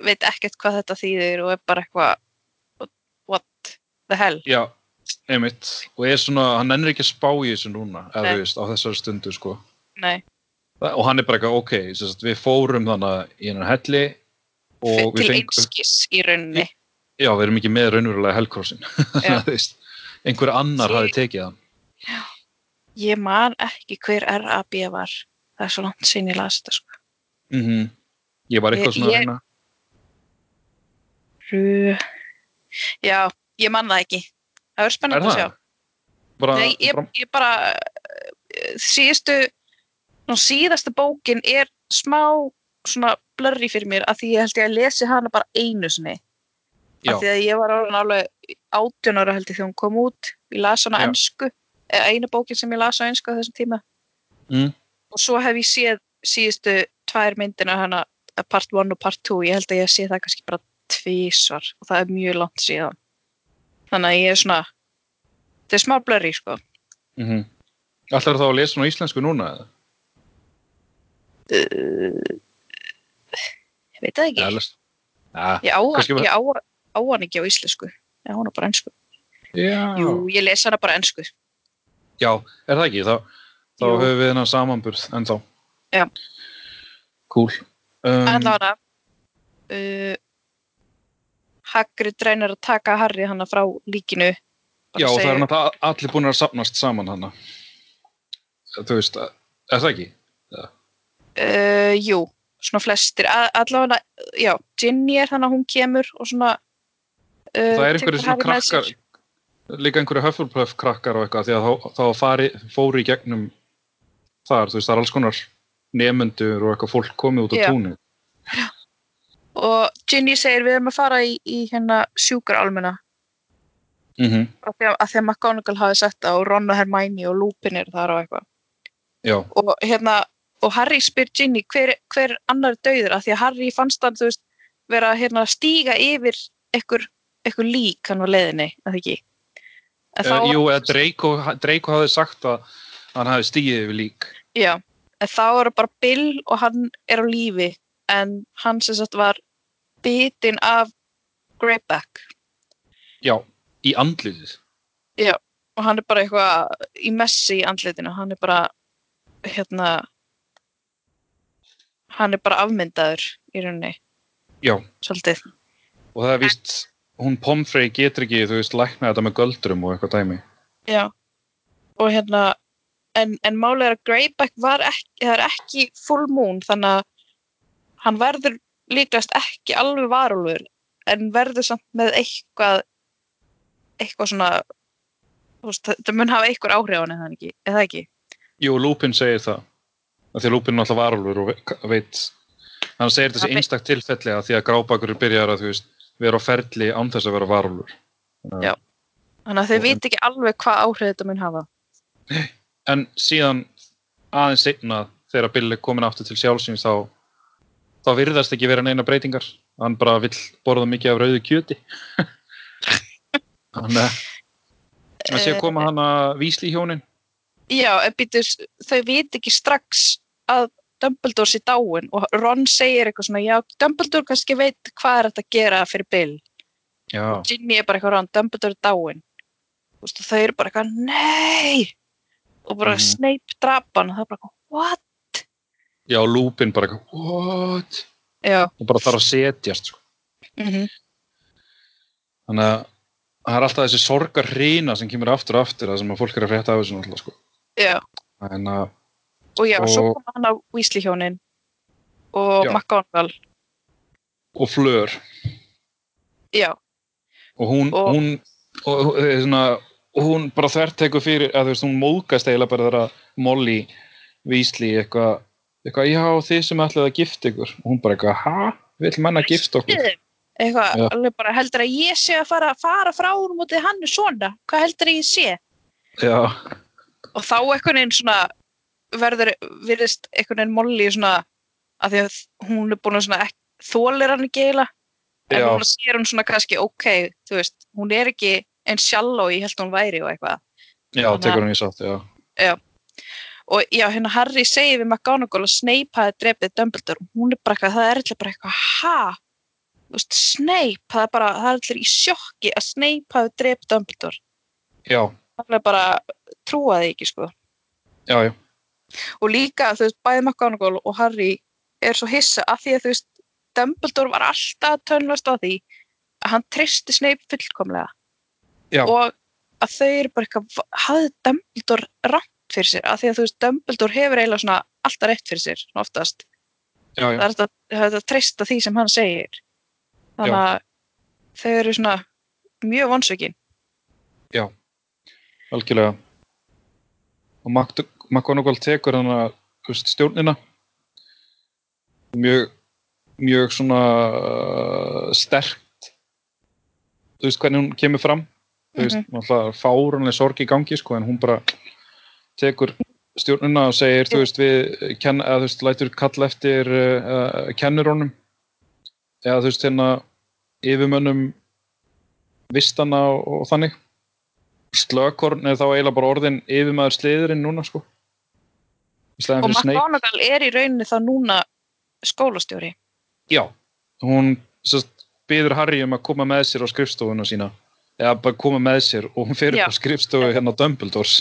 veit 0.00 0.26
ekkert 0.26 0.58
hvað 0.60 0.80
þetta 0.80 0.98
þýðir 0.98 1.44
og 1.44 1.54
er 1.54 1.62
bara 1.68 1.84
eitthvað 1.84 2.90
what 3.30 3.74
the 4.10 4.18
hell? 4.18 4.40
Já, 4.48 4.62
einmitt. 5.30 5.70
Og 5.96 6.08
er 6.10 6.20
svona, 6.20 6.46
hann 6.60 6.74
ennir 6.74 6.92
ekki 6.92 7.06
að 7.06 7.12
spá 7.12 7.30
í 7.32 7.52
þessu 7.52 7.72
núna 7.74 8.06
eða 8.12 8.34
þú 8.34 8.44
veist, 8.44 8.60
á 8.60 8.64
þessari 8.72 9.00
stundu 9.00 9.34
sko. 9.34 9.56
Nei, 10.00 10.22
og 10.80 11.02
hann 11.06 11.20
er 11.20 11.26
bara 11.28 11.40
eitthvað, 11.40 11.58
ok, 11.60 12.24
við 12.24 12.40
fórum 12.40 12.88
þannig 12.88 13.34
í 13.38 13.50
hennar 13.50 13.68
helli 13.68 14.04
og 14.08 14.19
til 14.80 15.30
einskis 15.36 15.92
í 16.10 16.22
rauninni 16.26 16.66
já, 17.20 17.30
við 17.36 17.42
erum 17.46 17.58
ekki 17.60 17.72
með 17.72 17.88
raunverulega 17.94 18.36
Já. 19.26 19.36
veist, 19.46 19.76
einhver 20.24 20.52
annar 20.56 20.90
Ég- 20.90 20.96
hafi 21.00 21.16
tekið 21.18 21.44
hann 21.48 21.58
Ég 23.00 23.16
man 23.22 23.54
ekki 23.62 23.96
hver 24.04 24.24
RAB 24.26 24.74
var 24.92 25.08
það 25.12 25.66
er 25.66 25.72
svo 25.74 25.82
langt 25.86 26.08
sín 26.08 26.28
ég 26.32 26.36
las 26.40 26.58
þetta 26.60 26.72
sko. 26.78 26.98
mm 27.54 27.86
ég 28.50 28.62
var 28.64 28.72
eitthvað 28.74 28.90
Ég- 28.90 28.98
svona 28.98 29.12
ég- 29.12 29.18
reyna 29.20 29.38
Ru... 31.50 31.96
Já, 33.02 33.26
ég 33.58 33.70
man 33.74 33.88
það 33.90 34.02
ekki. 34.04 34.20
Það 34.78 34.84
verður 34.84 34.90
Er 34.90 34.94
spennandi 34.94 35.26
að 35.26 35.30
það? 35.32 35.40
sjá. 35.40 35.56
Bara, 36.40 36.54
Nei, 36.60 36.76
ég, 36.80 37.00
ég 37.18 37.30
bara 37.34 37.48
eh, 37.74 38.76
síðustu 38.80 39.34
síðasta 40.38 40.92
bókin 40.94 41.40
er 41.44 41.66
smá 41.90 42.20
svona 42.86 43.16
blurry 43.40 43.70
fyrir 43.72 43.88
mér 43.88 44.04
af 44.10 44.20
því 44.20 44.34
ég 44.34 44.44
held 44.44 44.60
ég 44.60 44.68
að 44.68 44.76
lesi 44.76 45.08
hana 45.08 45.32
bara 45.32 45.48
einu 45.56 45.90
sinni. 45.90 46.16
Já, 47.00 47.14
af 47.14 47.22
því 47.22 47.30
að 47.32 47.42
ég 47.46 47.60
var 47.60 47.72
alveg 47.72 48.54
átján 48.76 49.20
ára 49.20 49.34
held 49.36 49.48
ég 49.48 49.56
þegar 49.56 49.68
hún 49.70 49.78
kom 49.82 49.98
út. 50.00 50.32
Ég 50.52 50.62
las 50.62 50.84
hana 50.86 51.06
eða 51.90 52.06
einu 52.12 52.30
bókin 52.30 52.58
sem 52.58 52.72
ég 52.72 52.80
las 52.80 53.00
á 53.02 53.08
ensku 53.08 53.32
á 53.32 53.38
þessum 53.40 53.56
tíma. 53.56 53.80
Mm, 54.50 54.72
og 55.10 55.22
svo 55.22 55.40
hef 55.42 55.58
ég 55.58 55.66
séð 55.66 56.02
síðustu 56.26 56.76
tvær 57.10 57.36
myndina 57.40 57.76
hana 57.80 58.04
eh, 58.36 58.44
part 58.44 58.70
1 58.70 58.92
og 58.94 59.00
part 59.00 59.18
2 59.26 59.40
ég 59.48 59.58
held 59.58 59.72
að 59.72 59.82
ég 59.82 59.90
sé 59.90 60.06
það 60.10 60.22
kannski 60.26 60.46
bara 60.46 60.62
tvísvar 60.90 61.72
og 61.80 61.88
það 61.88 62.02
er 62.02 62.12
mjög 62.14 62.38
langt 62.42 62.62
síðan. 62.62 63.00
Þannig 63.90 64.10
að 64.10 64.20
ég 64.20 64.30
er 64.30 64.40
svona 64.42 64.60
þetta 65.64 65.78
er 65.78 65.84
smá 65.86 65.96
blurry 66.04 66.34
sko. 66.36 66.60
Mm 67.18 67.48
Ætlar 68.10 68.40
þá 68.40 68.48
að 68.48 68.56
lesa 68.58 68.74
hún 68.74 68.82
á 68.82 68.90
íslensku 68.90 69.22
núna? 69.22 69.44
eða? 69.54 69.66
uh, 71.50 72.38
ég 74.00 74.08
veit 74.08 74.16
það 74.18 74.30
ekki 74.32 74.40
Já, 74.40 74.50
Já, 75.30 75.50
ég 75.62 75.74
á, 75.76 75.80
ég 76.24 76.32
á, 76.32 76.40
á 76.96 77.00
hann 77.12 77.26
ekki 77.26 77.38
á 77.38 77.44
íslensku 77.46 77.86
ég 77.90 78.32
á 78.32 78.34
hana 78.34 78.50
bara 78.50 78.70
ensku 78.72 78.90
já. 79.54 79.94
jú, 80.00 80.26
ég 80.32 80.42
les 80.42 80.64
hana 80.66 80.80
bara 80.80 80.96
ensku 80.98 81.22
já, 82.20 82.32
er 82.68 82.80
það 82.80 82.86
ekki? 82.88 83.04
Þá, 83.06 83.14
þá 83.80 83.86
höfum 83.86 84.18
við 84.20 84.28
hennar 84.30 84.48
samanburð 84.50 85.04
en 85.16 85.26
þá. 85.28 85.34
Já. 85.90 86.04
Cool. 87.30 87.54
Um, 88.06 88.28
allavega 88.28 88.74
uh, 89.76 90.16
Hagrid 91.70 92.26
reynir 92.26 92.54
að 92.54 92.62
taka 92.66 92.96
Harry 92.98 93.26
hana 93.28 93.46
frá 93.46 93.62
líkinu 93.86 94.32
já, 94.98 95.06
og 95.06 95.20
það 95.20 95.28
er 95.30 95.42
náttúrulega 95.44 95.90
allir 95.90 96.14
búin 96.14 96.30
að 96.30 96.38
sapnast 96.40 96.80
saman 96.80 97.12
hana. 97.12 97.32
Þú 98.74 98.98
veist, 98.98 99.18
er 99.18 99.82
það 99.82 99.90
ekki? 99.92 100.08
uh, 100.60 101.94
jú, 101.98 102.24
svona 102.60 102.82
flestir 102.84 103.28
allavega, 103.30 104.00
já, 104.38 104.54
Ginny 104.80 105.18
er 105.20 105.30
þannig 105.30 105.48
að 105.48 105.54
hún 105.54 105.64
kemur 105.70 106.10
og 106.18 106.28
svona 106.28 106.50
uh, 106.56 107.54
það 107.54 107.86
er 107.86 107.98
einhverju 107.98 108.22
svona 108.24 108.42
krakkar, 108.42 108.90
líka 109.80 110.02
einhverju 110.02 110.24
Hufflepuff 110.26 110.76
krakkar 110.80 111.18
og 111.18 111.26
eitthvað, 111.26 111.48
því 111.48 111.56
að 111.56 111.66
þá, 111.66 111.88
þá 111.96 112.04
fari, 112.18 112.50
fóru 112.74 113.00
í 113.00 113.06
gegnum 113.08 113.48
þar, 114.48 114.72
þú 114.72 114.80
veist, 114.80 114.90
það 114.90 114.94
er 114.94 115.02
alls 115.04 115.14
konar 115.14 115.42
nemyndur 116.00 116.64
og 116.64 116.74
eitthvað 116.74 116.94
fólk 116.94 117.14
komið 117.18 117.48
út 117.48 117.56
á 117.56 117.58
Já. 117.58 117.68
túnið. 117.70 117.96
og 119.60 120.02
Ginny 120.10 120.36
segir 120.38 120.66
við 120.66 120.78
erum 120.78 120.90
að 120.92 120.98
fara 121.00 121.22
í, 121.26 121.38
í 121.44 121.64
hérna 121.72 122.04
sjúkarálmuna 122.18 122.98
Mm 124.20 124.48
af 124.68 124.74
því 124.76 124.88
að, 124.90 124.96
að 125.00 125.22
McGonagall 125.22 125.78
hafi 125.80 125.96
sett 125.96 126.18
það 126.20 126.38
og 126.38 126.42
Ron 126.48 126.70
og 126.70 126.76
Hermione 126.76 127.28
og 127.30 127.38
Lupin 127.40 127.78
er 127.80 127.88
þar 127.92 128.12
og 128.12 128.18
eitthvað. 128.20 128.44
Já, 129.24 129.36
og 129.40 129.70
hérna 129.80 130.20
og 130.62 130.72
Harry 130.76 131.00
spyr 131.00 131.30
Ginny 131.36 131.62
hver, 131.72 131.94
hver 132.14 132.36
annar 132.52 132.76
döður 132.86 133.16
af 133.16 133.24
því 133.24 133.34
að 133.34 133.42
Harry 133.44 133.70
fannst 133.74 134.04
hann 134.04 134.18
veist 134.20 134.42
vera 134.90 135.14
hérna 135.18 135.44
að 135.44 135.54
stíga 135.54 135.96
yfir 135.96 136.36
einhver, 136.76 137.06
einhver 137.46 137.68
lík 137.68 138.10
hann 138.10 138.24
á 138.24 138.28
leiðinni 138.28 138.68
að 138.86 139.00
ekki 139.00 139.16
en 140.18 140.26
þá, 140.26 140.36
uh, 140.36 140.48
jú, 140.50 140.62
eða 140.72 140.84
Draco, 140.90 141.32
Draco 141.62 141.96
hafði 141.96 142.12
sagt 142.12 142.46
að 142.48 142.64
hann 143.14 143.30
hafði 143.30 143.48
stíðið 143.50 143.84
yfir 143.84 143.98
lík. 144.00 144.26
já, 144.58 144.72
en 145.20 145.30
þá 145.30 145.46
er 145.50 145.72
bara 145.76 145.94
Bill 146.02 146.42
og 146.46 146.58
hann 146.62 146.90
er 147.08 147.22
á 147.22 147.26
lífi 147.26 147.70
en 148.10 148.40
hann 148.64 148.80
sem 148.82 148.98
sagt 148.98 149.14
var 149.18 149.38
bitinn 150.02 150.58
af 150.62 150.90
Greyback 151.60 152.26
Já, 153.20 153.36
í 153.84 153.92
andlitið. 154.00 154.56
og 155.76 155.84
hann 155.84 156.00
er 156.00 156.06
bara 156.08 156.22
eitthvað 156.24 156.86
í 156.98 157.12
messi 157.12 157.60
í 157.60 157.66
andlitinu 157.68 158.12
hann 158.16 158.32
er 158.32 158.40
bara 158.40 158.62
hérna 159.44 160.00
hann 162.16 162.36
er 162.36 162.42
bara 162.42 162.62
afmyndaður 162.64 163.24
í 163.54 163.64
rauninni. 163.64 163.94
Já, 164.64 164.76
svolítið. 165.04 165.42
Og 166.14 166.24
það 166.24 166.34
er 166.34 166.42
víst, 166.42 166.74
hún 167.22 167.38
Pomfrey 167.40 167.92
getur 167.94 168.26
ekki, 168.26 168.46
þú 168.50 168.58
veist, 168.60 168.76
lækna 168.76 169.10
þetta 169.10 169.24
með 169.26 169.36
göldrum 169.38 169.86
og 169.86 169.94
eitthvað 169.94 170.16
dæmi. 170.16 170.40
Já, 170.90 171.04
og 172.00 172.12
hérna 172.12 172.42
en, 173.18 173.36
en 173.46 173.58
málið 173.58 173.86
er 173.86 173.96
að 173.96 174.04
Greyback 174.08 174.52
var 174.60 174.84
ekki, 174.84 175.10
það 175.22 175.34
er 175.36 175.44
ekki 175.46 175.86
full 175.98 176.26
moon 176.30 176.60
þannig 176.64 177.00
að 177.00 177.06
hann 178.04 178.20
verður 178.20 178.58
líklegast 178.90 179.34
ekki 179.36 179.76
alveg 179.78 180.10
varulfur 180.10 180.62
en 181.10 181.30
verður 181.34 181.66
samt 181.72 181.84
með 181.96 182.14
eitthvað 182.20 182.82
eitthvað 184.00 184.32
svona 184.32 184.50
þú 185.60 185.72
veist, 185.72 185.90
það 186.06 186.16
mun 186.16 186.32
hafa 186.32 186.48
eitthvað 186.48 186.76
áhrif 186.78 187.02
á 187.02 187.04
hann 187.04 187.36
eða 187.36 187.84
ekki? 187.84 188.06
Jú, 188.60 188.76
Lupin 188.80 189.14
segir 189.16 189.40
það. 189.44 189.62
Því 190.30 190.40
að 190.40 190.46
er 190.46 190.74
náttúrulega 190.78 190.98
varulfur 191.00 191.40
og 191.42 191.48
ve- 191.50 191.88
veit, 191.90 192.20
hann 193.00 193.10
segir 193.10 193.32
þessi 193.34 193.50
einstak 193.56 193.82
tilfelli 193.86 194.30
að 194.30 194.44
því 194.46 194.56
að 194.58 194.66
grábakur 194.68 195.14
byrjar 195.18 195.50
að, 195.50 195.64
þú 195.64 195.70
veist, 195.72 195.88
vera 196.22 196.38
á 196.38 196.46
ferli 196.46 196.90
án 196.94 197.10
þess 197.10 197.26
að 197.26 197.36
vera 197.38 197.48
varulfur. 197.50 197.96
Já. 198.62 198.74
þannig 199.44 199.62
að 199.64 199.70
þau 199.72 199.80
veit 199.82 200.06
ekki 200.06 200.20
alveg 200.22 200.56
hvað 200.62 200.82
áhrif 200.84 201.08
þetta 201.10 201.26
mun 201.28 201.40
hafa 201.42 201.62
En 202.88 203.06
síðan 203.18 203.64
aðeins 204.32 204.62
seinna 204.64 205.00
þegar 205.32 205.52
Bill 205.52 205.72
er 205.74 205.80
komin 205.82 206.06
aftur 206.06 206.26
til 206.26 206.38
sjálfsins 206.38 206.84
þá, 206.86 207.06
þá 208.06 208.10
virðast 208.18 208.54
ekki 208.54 208.70
vera 208.70 208.82
neina 208.82 209.04
breytingar. 209.06 209.44
Hann 209.80 209.96
bara 210.00 210.18
vill 210.22 210.34
borða 210.66 210.86
mikið 210.88 211.12
af 211.12 211.20
rauðu 211.22 211.42
kjöti. 211.46 211.76
Þannig 213.76 214.00
að 215.34 215.42
sé 215.44 215.52
að 215.54 215.60
koma 215.62 215.84
hann 215.86 216.00
að 216.02 216.40
vísli 216.40 216.72
hjónin. 216.72 217.02
Já, 217.70 217.92
en 218.06 218.14
býtur, 218.18 218.46
þau 218.82 219.00
veit 219.06 219.36
ekki 219.38 219.52
strax 219.54 220.18
að 220.50 220.68
Dumbledore 221.00 221.48
sé 221.48 221.60
dáin 221.64 222.08
og 222.12 222.26
Ron 222.36 222.66
segir 222.68 223.08
eitthvað 223.08 223.28
svona, 223.30 223.40
já, 223.40 223.56
Dumbledore 223.80 224.26
kannski 224.28 224.56
veit 224.58 224.90
hvað 225.00 225.18
er 225.20 225.28
þetta 225.30 225.44
að 225.44 225.54
gera 225.56 225.78
fyrir 225.88 226.08
Bill 226.12 226.34
Já, 227.10 227.24
Ginny 227.46 227.78
er 227.80 227.86
bara 227.88 227.98
eitthvað 228.00 228.12
Ron, 228.16 228.28
Dumbledore 228.34 228.74
er 228.76 228.82
dáin 228.84 229.22
og 230.00 230.12
þau 230.16 230.38
eru 230.40 230.56
bara 230.58 230.70
eitthvað, 230.70 230.90
nei 231.06 231.94
og 232.66 232.76
bara 232.78 232.94
Mhm. 232.96 233.00
Snape 233.06 233.56
drapan 233.60 234.10
og 234.10 234.16
það 234.16 234.20
er 234.20 234.30
bara, 234.30 234.38
eitthvað, 234.40 234.54
what? 234.70 235.44
já, 236.10 236.20
Lupin 236.26 236.72
bara, 236.72 236.86
eitthvað, 236.86 237.12
what? 237.12 238.04
Já, 238.44 238.62
Og 238.80 238.86
bara 238.86 238.98
þarf 239.00 239.20
að 239.20 239.28
setjast, 239.30 239.86
sko. 239.92 239.98
mm 240.58 240.88
Þannig 242.50 242.64
að 242.66 242.86
það 243.46 243.56
er 243.56 243.62
alltaf 243.66 243.84
þessi 243.86 244.00
sorgar 244.02 244.48
hrína 244.50 244.96
sem 244.98 245.08
kemur 245.08 245.30
aftur 245.32 245.56
og 245.60 245.66
aftur, 245.68 245.88
það 245.92 245.98
sem 246.02 246.10
að 246.10 246.18
fólk 246.18 246.36
er 246.36 246.44
að 246.46 246.50
frétta 246.52 246.72
af 246.74 246.80
þessu 246.82 246.96
náttúrulega, 246.96 247.18
sko. 247.22 247.32
Já 247.78 248.00
En 248.50 248.64
að, 248.64 248.88
og 249.60 249.66
já, 249.68 249.78
svo 249.86 250.08
Og- 250.10 250.14
kom 250.14 250.24
hann 250.34 250.46
á 250.48 250.52
Weasley 250.72 251.02
hjónin 251.04 251.38
og 252.32 252.64
Já. 252.64 252.72
McGonagall 252.72 253.30
og 254.54 254.68
Fleur, 254.68 255.10
já, 256.52 256.72
og 257.58 257.68
hún, 257.68 257.92
Og- 257.92 258.14
hún, 258.14 258.40
og, 258.86 259.06
og, 259.06 259.18
eh, 259.18 259.40
svona, 259.42 259.78
hún 260.16 260.50
bara 260.54 260.68
þvert 260.68 260.96
tekur 260.96 261.20
fyrir, 261.20 261.52
að 261.54 261.66
veist, 261.70 261.84
hún 261.84 261.98
móðgast 262.00 262.48
eiginlega 262.48 262.68
bara 262.70 262.84
þegar 262.88 263.00
að 263.04 263.12
Molly 263.36 263.86
Weasley 264.44 264.96
eitthvað, 265.02 265.42
eitthvað, 265.86 266.08
já, 266.10 266.24
þið 266.48 266.64
sem 266.64 266.78
ætlaði 266.78 267.10
að 267.10 267.16
gifta 267.20 267.48
ykkur, 267.52 267.70
og 267.84 267.84
hún 267.92 268.00
bara 268.02 268.16
eitthvað, 268.16 268.34
ha? 268.34 268.72
Vill 269.00 269.18
menna 269.22 269.42
gifta 269.42 269.78
okkur? 269.80 270.16
eitthvað, 270.60 271.08
alveg 271.12 271.36
bara 271.36 271.52
heldur 271.52 271.80
að 271.80 271.94
ég 271.94 272.16
sé 272.16 272.34
að 272.40 272.46
fara, 272.46 272.74
fara 272.74 273.12
frá 273.12 273.30
hún 273.36 273.56
mútið 273.56 273.80
hann 273.84 274.00
svona, 274.06 274.54
hvað 274.66 274.80
heldur 274.80 275.08
að 275.08 275.20
ég 275.20 275.24
sé? 275.24 275.58
Já, 276.20 276.40
og 277.40 277.46
þá 277.46 277.56
einhvern 277.60 278.00
veginn 278.00 278.14
svona 278.14 278.38
verður, 279.20 279.50
virðist 279.88 280.28
einhvern 280.36 280.60
veginn 280.62 280.76
Molly 280.76 281.08
svona 281.10 281.34
að 282.00 282.14
því 282.14 282.20
að 282.24 282.38
hún 282.70 282.94
er 282.94 283.00
búin 283.04 283.20
að 283.20 283.50
þólir 283.90 284.32
hann 284.34 284.44
ekki 284.46 284.66
eiginlega. 284.68 284.92
En 285.50 285.58
Já. 285.58 285.66
núna 285.66 285.86
sér 285.88 286.14
hún 286.18 286.26
svona 286.30 286.44
kannski 286.46 286.76
ok, 286.78 287.06
þú 287.48 287.56
veist, 287.58 287.74
hún 287.98 288.12
er 288.14 288.28
ekki 288.30 288.52
eins 288.86 289.02
sjálf 289.10 289.40
og 289.42 289.50
ég 289.50 289.64
held 289.66 289.80
hún 289.82 289.90
væri 289.90 290.20
og 290.22 290.28
eitthvað. 290.30 290.60
Já, 291.10 291.24
Þannig 291.26 291.32
að- 291.32 291.42
tekur 291.42 291.64
hún 291.64 291.72
í 291.74 291.78
sátt, 291.80 291.98
já. 292.60 292.76
og 293.70 293.82
já, 293.90 294.06
hérna 294.10 294.30
Harry 294.30 294.64
segir 294.64 295.00
við 295.00 295.08
McGonagall 295.10 295.62
að 295.66 295.72
Snape 295.74 296.14
hafi 296.14 296.32
drefið 296.38 296.74
Dumbledore. 296.78 297.18
Og 297.20 297.28
hún 297.34 297.52
er 297.52 297.58
bara 297.64 297.74
eitthvað, 297.74 297.94
það 297.96 298.10
er 298.10 298.20
allir 298.22 298.38
bara 298.38 298.50
eitthvað 298.52 298.76
ha, 299.00 299.36
þú 300.06 300.16
veist, 300.18 300.32
Snape 300.38 301.02
það 301.10 301.22
er 301.22 301.32
bara, 301.34 301.48
það 301.58 301.68
er 301.70 301.80
allir 301.80 302.00
í 302.00 302.06
sjokki 302.14 302.72
að 302.76 302.86
Snape 302.86 303.38
hafi 303.38 303.52
drefið 303.62 303.90
Dumbledore. 303.90 304.38
Já, 305.10 305.22
það 305.58 305.74
er 305.78 305.84
bara, 305.90 306.04
trúa 306.70 307.00
því 307.02 307.12
ekki 307.14 307.28
sko. 307.28 307.48
Já, 308.30 308.36
já, 308.46 308.52
og 309.40 309.50
líka 309.50 309.90
þú 309.96 310.06
veist, 310.06 310.18
bæði 310.26 310.44
McGonagall 310.44 311.00
og 311.00 311.16
Harry 311.18 311.56
er 312.04 312.16
svo 312.16 312.28
hissa 312.30 312.64
af 312.70 312.82
því 312.84 312.96
að 312.96 313.04
þú 313.04 313.12
veist 313.12 313.26
Dumbledore 313.78 314.32
var 314.32 314.44
alltaf 314.48 314.96
að 314.96 315.04
tönlast 315.10 315.50
á 315.50 315.54
því 315.54 315.74
að 316.44 316.54
hann 316.54 316.64
treysti 316.74 317.14
Snape 317.14 317.46
fullkomlega. 317.52 318.08
Já, 318.90 319.04
og 319.04 319.34
að 319.80 319.92
þau 319.94 320.08
eru 320.08 320.32
bara 320.34 320.48
eitthvað 320.48 320.80
hafði 321.06 321.28
Dumbledore 321.46 322.32
rátt 322.32 322.74
fyrir 322.74 322.90
sér? 322.90 323.04
Af 323.06 323.20
því 323.20 323.30
að 323.30 323.36
þú 323.38 323.46
veist, 323.46 323.58
Dumbledore 323.64 324.16
hefur 324.16 324.42
eiginlega 324.42 324.64
svona 324.64 324.78
alltaf 325.06 325.30
rétt 325.30 325.52
fyrir 325.52 325.64
sér, 325.64 325.84
oftast. 325.98 326.46
Já, 327.18 327.26
já, 327.26 327.38
það 327.38 327.44
er 327.46 327.54
þetta, 327.58 328.10
að 328.10 328.26
treysta 328.32 328.66
því 328.66 328.80
sem 328.86 329.00
hann 329.00 329.12
segir. 329.12 329.62
Þannig 330.38 330.58
að 330.60 330.82
þau 331.60 331.70
eru 331.76 331.94
svona 331.96 332.16
mjög 332.90 333.14
vonsökin. 333.14 333.56
Já, 334.54 334.64
algjörlega. 335.74 336.14
Og 337.64 337.74
McGonagall 338.30 338.80
tekur 338.80 339.18
hann 339.18 339.30
að 339.34 339.56
stjórnina. 340.00 340.54
Mjög, 342.36 342.70
mjög 343.42 343.74
svona 343.74 344.00
uh, 344.30 345.28
sterkt. 345.36 346.10
Þú 347.40 347.48
veist 347.48 347.60
hvernig 347.62 347.82
hún 347.82 347.92
kemur 347.98 348.22
fram. 348.22 348.44
Þú 348.96 349.06
veist, 349.06 349.22
náttúrulega 349.30 349.76
fárunlega 349.78 350.34
sorg 350.34 350.60
í 350.62 350.66
gangi, 350.68 350.98
sko, 350.98 351.16
en 351.18 351.26
hún 351.28 351.38
bara 351.42 351.60
tekur 352.58 352.94
stjórnina 353.38 353.86
og 353.90 353.96
segir, 353.96 354.28
þú 354.30 354.42
veist, 354.42 354.58
við 354.60 355.16
kenn, 355.22 355.42
eða, 355.44 355.60
þú 355.60 355.68
veist, 355.68 355.84
lætur 355.86 356.10
kalla 356.22 356.48
eftir 356.50 356.90
uh, 356.90 357.70
kennurónum 357.78 358.32
eða, 359.44 359.60
þú 359.60 359.70
veist, 359.70 359.86
hérna 359.86 360.08
yfirmönnum 360.84 361.44
vistana 362.74 363.22
og, 363.34 363.46
og 363.60 363.68
þannig 363.70 363.94
Slökorn 364.96 365.68
er 365.70 365.76
þá 365.78 365.86
eiginlega 365.86 366.16
bara 366.16 366.30
orðin 366.34 366.62
yfirmaður 366.66 367.16
sliðurinn 367.18 367.62
núna, 367.62 367.84
sko. 367.86 368.02
Og 369.40 369.44
fyrir 369.46 369.68
McGonagall 369.70 370.42
er 370.44 370.64
í 370.66 370.72
rauninni 370.74 371.06
þá 371.08 371.16
núna 371.24 371.60
skólastjóri. 372.26 372.90
Já, 373.50 373.62
hún 374.24 374.56
byður 375.50 375.76
Harry 375.78 376.02
um 376.04 376.16
að 376.16 376.24
koma 376.26 376.46
með 376.48 376.66
sér 376.68 376.84
á 376.84 376.88
skrifstofuna 376.90 377.46
sína. 377.48 377.70
Eða 378.20 378.34
bara 378.44 378.58
koma 378.60 378.80
með 378.82 378.98
sér 379.06 379.28
og 379.30 379.48
hún 379.48 379.56
fer 379.56 379.76
Já. 379.78 379.86
á 379.88 379.90
skrifstofu 379.96 380.50
hérna 380.52 380.74
á 380.74 380.78
Dumbledores 380.78 381.38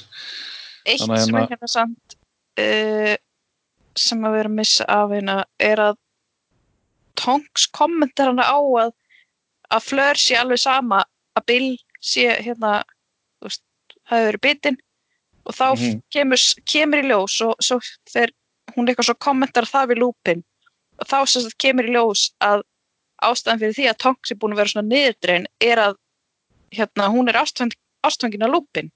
Eitt 0.87 1.01
að 1.03 1.09
sem 1.25 1.35
er 1.35 1.41
hérna- 1.41 1.49
hérna 1.51 1.67
samt 1.67 2.15
uh, 2.63 3.15
sem 3.99 4.23
að 4.23 4.37
vera 4.37 4.53
missa 4.53 4.87
af 4.87 5.11
hérna 5.11 5.41
er 5.59 5.83
að 5.89 5.99
Tonks 7.19 7.65
kommentar 7.75 8.31
hana 8.31 8.45
á 8.47 8.55
að 8.55 8.93
að 9.75 9.85
Fleur 9.89 10.21
sé 10.21 10.37
alveg 10.39 10.61
sama 10.63 11.03
að 11.35 11.45
Bill 11.51 11.71
sé 11.99 12.29
hérna 12.39 12.77
hafi 14.09 14.25
verið 14.29 14.41
bitinn 14.47 14.77
og 15.45 15.55
þá 15.55 15.65
mm 15.69 15.79
Mhm. 15.79 16.01
kemur, 16.13 16.41
kemur 16.65 16.99
í 17.03 17.07
ljós 17.09 17.39
og 17.47 17.55
svo 17.63 17.79
fer 18.11 18.29
hún 18.75 18.87
eitthvað 18.89 19.09
svo 19.09 19.15
kommentar 19.19 19.65
það 19.69 19.89
við 19.93 20.01
lúpin 20.03 20.43
og 20.99 21.07
þá 21.07 21.17
sagt 21.27 21.57
kemur 21.57 21.85
í 21.89 21.93
ljós 21.95 22.29
að 22.41 22.61
ástæðan 23.23 23.59
fyrir 23.59 23.75
því 23.77 23.87
að 23.89 23.97
Tonks 24.03 24.31
er 24.31 24.35
búin 24.39 24.53
að 24.53 24.61
vera 24.61 24.73
svona 24.73 24.89
niðurdrein 24.91 25.45
er 25.61 25.77
að 25.77 25.95
hérna, 26.71 27.09
hún 27.09 27.29
er 27.29 27.35
ástfang, 27.41 27.71
ástfangin 28.03 28.45
að 28.45 28.53
lúpin 28.55 28.91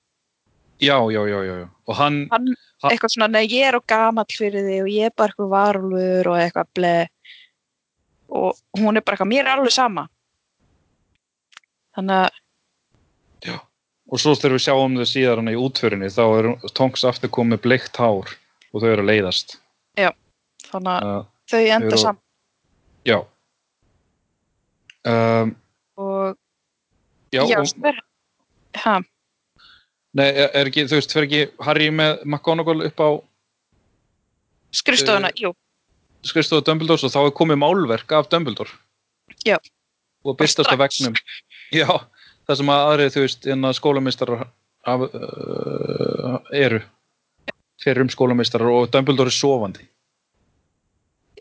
Já, 0.79 0.97
já, 1.11 1.21
já, 1.29 1.39
já, 1.47 1.53
já. 1.63 1.69
og 1.87 1.95
hann 1.95 2.27
hann 2.31 2.47
Ha- 2.83 2.89
eitthvað 2.89 3.13
svona, 3.15 3.27
nei 3.31 3.47
ég 3.47 3.63
er 3.69 3.75
á 3.79 3.81
gamall 3.87 4.25
fyrir 4.27 4.63
þig 4.67 4.81
og 4.83 4.89
ég 4.91 5.05
er 5.05 5.11
bara 5.15 5.31
eitthvað 5.31 5.49
varulfur 5.53 6.27
og 6.27 6.37
eitthvað 6.43 6.67
ble. 6.75 7.07
Og 8.29 8.57
hún 8.77 8.97
er 8.97 9.01
bara 9.01 9.15
eitthvað, 9.15 9.29
mér 9.31 9.45
er 9.47 9.51
alveg 9.55 9.71
sama. 9.71 10.09
Þannig 11.95 12.17
að 12.25 13.59
og 14.13 14.21
svo 14.21 14.35
þegar 14.37 14.55
við 14.57 14.63
sjáum 14.67 14.97
þau 14.99 15.07
síðar 15.09 15.39
hann 15.41 15.49
í 15.51 15.57
útförinni 15.57 16.09
þá 16.13 16.23
er 16.37 16.47
Tonks 16.77 17.03
aftur 17.09 17.31
komið 17.33 17.63
bleikt 17.65 17.97
hár 17.97 18.29
og 18.29 18.77
þau 18.83 18.89
eru 18.91 19.03
að 19.05 19.09
leiðast. 19.09 19.57
Þannig 20.73 20.93
að 20.93 21.09
uh, 21.09 21.25
þau 21.51 21.59
enda 21.63 21.89
eru- 21.89 22.01
saman. 22.01 22.21
Já. 23.09 23.17
Um, 25.05 25.55
og 25.99 26.37
Já, 27.33 27.41
já, 27.49 27.57
og, 27.59 27.97
ha, 28.83 28.93
nei, 30.13 30.27
er 30.37 30.67
ekki, 30.69 30.83
þú 30.85 30.99
veist, 30.99 31.13
fer 31.15 31.25
ekki 31.25 31.39
Harry 31.65 31.87
með 31.89 32.19
McGonagall 32.29 32.83
upp 32.85 33.01
á 33.01 33.09
skrifstofuna, 34.77 35.31
Eh, 35.33 35.41
jú. 35.47 35.51
skrifstofu 36.29 36.61
Dumbledores 36.67 37.03
og 37.07 37.11
þá 37.15 37.19
er 37.25 37.33
komið 37.39 37.57
málverk 37.63 38.11
af 38.13 38.29
Dumbledore. 38.29 38.69
Já. 39.45 39.57
og 40.23 40.37
byrstast 40.39 40.69
á 40.71 40.77
vegnum 40.79 41.17
já, 41.73 41.89
það 42.47 42.59
sem 42.59 42.73
að 42.73 42.83
aðrið 42.89 43.13
þú 43.15 43.23
veist 43.25 43.47
innan 43.53 43.77
skólamistarar 43.77 44.45
af, 44.83 45.05
uh, 45.07 46.37
eru 46.53 46.81
fyrir 47.83 48.03
um 48.03 48.11
skólamistarar 48.11 48.71
og 48.71 48.91
Dumbledore 48.91 49.31
er 49.31 49.37
sofandi. 49.37 49.87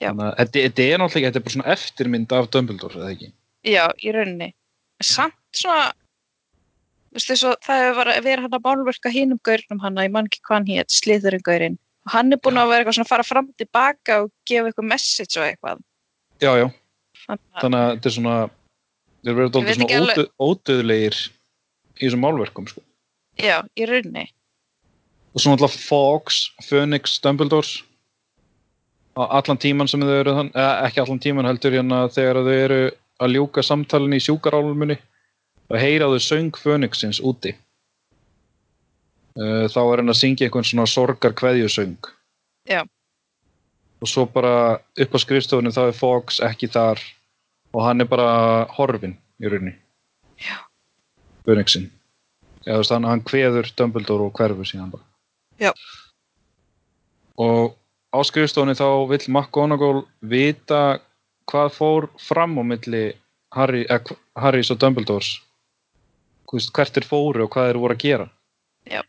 Já. 0.03 0.11
þannig 0.11 0.29
að 0.33 0.39
þetta, 0.41 0.83
er 0.83 0.99
náttúrulega 0.99 1.19
ekki, 1.19 1.27
þetta 1.29 1.39
er 1.39 1.45
bara 1.47 1.55
svona 1.55 1.73
eftirmynd 1.77 2.33
af 2.35 2.49
Dumbledore, 2.51 2.99
eða 2.99 3.11
ekki? 3.15 3.29
Já, 3.71 3.85
í 4.03 4.15
rauninni. 4.15 4.49
Samt 5.03 5.39
svona 5.55 5.93
veistu 7.13 7.37
svo, 7.39 7.53
það 7.63 7.85
hefur 7.87 8.11
verið- 8.25 8.43
hann 8.43 8.57
að 8.57 8.67
málverka 8.67 9.13
hinum 9.13 9.41
gaurnum 9.45 9.83
hann 9.83 10.01
ég 10.03 10.11
man 10.11 10.27
ekki 10.27 10.41
hvað 10.43 10.59
hann 10.59 10.67
hétt, 10.67 10.91
sliðurinn 10.91 11.47
gaurinn. 11.47 11.79
Og 12.07 12.13
hann 12.17 12.33
er 12.33 12.39
búin 12.43 12.59
að 12.59 12.69
vera 12.73 12.83
eitthvað 12.83 12.97
svona 12.99 13.07
að 13.07 13.15
fara 13.15 13.23
fram 13.23 13.53
tilbaka 13.59 14.23
og 14.23 14.33
gefa 14.49 14.71
eitthvað 14.73 14.89
message 14.91 15.39
og 15.39 15.47
eitthvað. 15.47 15.83
Já, 16.43 16.53
já, 16.59 16.67
að 17.29 17.39
þannig 17.63 17.79
að 17.79 17.91
þetta 17.93 18.07
er 18.07 18.17
svona 18.17 18.51
þeir 19.25 19.39
veit 19.39 19.57
ekki 19.61 19.75
svona 19.79 19.99
alveg- 20.01 20.19
ódöð, 20.19 20.29
ódöðlegir 20.49 21.19
í 21.99 22.05
þessum 22.07 22.23
málverkum 22.27 22.67
sko. 22.71 22.83
já, 23.39 23.63
í 23.79 23.87
rauninni. 23.89 24.27
Og 25.35 25.41
svo 25.41 25.53
náttúrulega 25.55 25.79
Fox, 25.89 26.51
Phoenix, 26.67 27.19
Dumbledores 27.25 27.83
á 29.17 29.23
allan 29.41 29.59
tíman 29.61 29.89
sem 29.89 30.01
þau 30.01 30.19
eru 30.21 30.35
þann, 30.37 30.51
eða 30.53 30.73
ekki 30.89 31.01
allan 31.05 31.21
tíman 31.21 31.49
heldur 31.49 31.73
hérna 31.73 32.03
þegar 32.13 32.43
þau 32.45 32.53
eru 32.57 32.81
að 33.23 33.35
ljúka 33.37 33.63
samtalin 33.65 34.17
í 34.17 34.21
sjúkarálmunni 34.21 34.97
og 35.71 35.77
heyra 35.81 36.09
þau 36.13 36.21
söng 36.21 36.51
Phoenixins 36.59 37.21
úti. 37.21 37.55
Uh, 39.33 39.65
þá 39.73 39.79
er 39.81 40.03
hann 40.03 40.13
að 40.13 40.19
syngja 40.21 40.45
einhvern 40.49 40.67
svona 40.69 40.85
sorgar 40.91 41.33
kveðjusöng 41.33 41.95
Já. 42.69 42.83
og 42.85 44.09
svo 44.11 44.27
bara 44.29 44.77
upp 45.01 45.15
á 45.17 45.19
skrifstofunum 45.23 45.73
þá 45.73 45.87
er 45.89 45.97
Fox 45.97 46.37
ekki 46.45 46.69
þar 46.69 47.01
og 47.73 47.85
hann 47.87 48.05
er 48.05 48.09
bara 48.09 48.31
horfin 48.77 49.17
í 49.41 49.51
rauninni. 49.51 49.75
Veist, 52.67 52.93
hann, 52.95 53.07
hann 53.09 53.25
kveður 53.27 53.69
Dumbledore 53.79 54.29
og 54.29 54.37
hverfur 54.39 54.69
síðan 54.69 54.93
bara. 54.93 55.07
Já. 55.61 55.73
og 57.39 57.77
á 58.13 58.19
skrifstofunni 58.27 58.75
þá 58.75 59.09
vill 59.11 59.25
McGonagall 59.29 60.03
vita 60.21 61.01
hvað 61.51 61.73
fór 61.77 62.07
fram 62.21 62.59
á 62.59 62.63
milli 62.67 63.03
Harry, 63.55 63.85
eh, 63.89 64.13
Harrys 64.37 64.71
og 64.71 64.81
Dumbledores. 64.81 65.41
Hvert 66.53 66.97
er 66.97 67.07
fóru 67.09 67.47
og 67.47 67.53
hvað 67.53 67.71
þeir 67.71 67.81
voru 67.81 67.97
að 67.97 68.05
gera. 68.05 68.29
Já. 68.91 69.03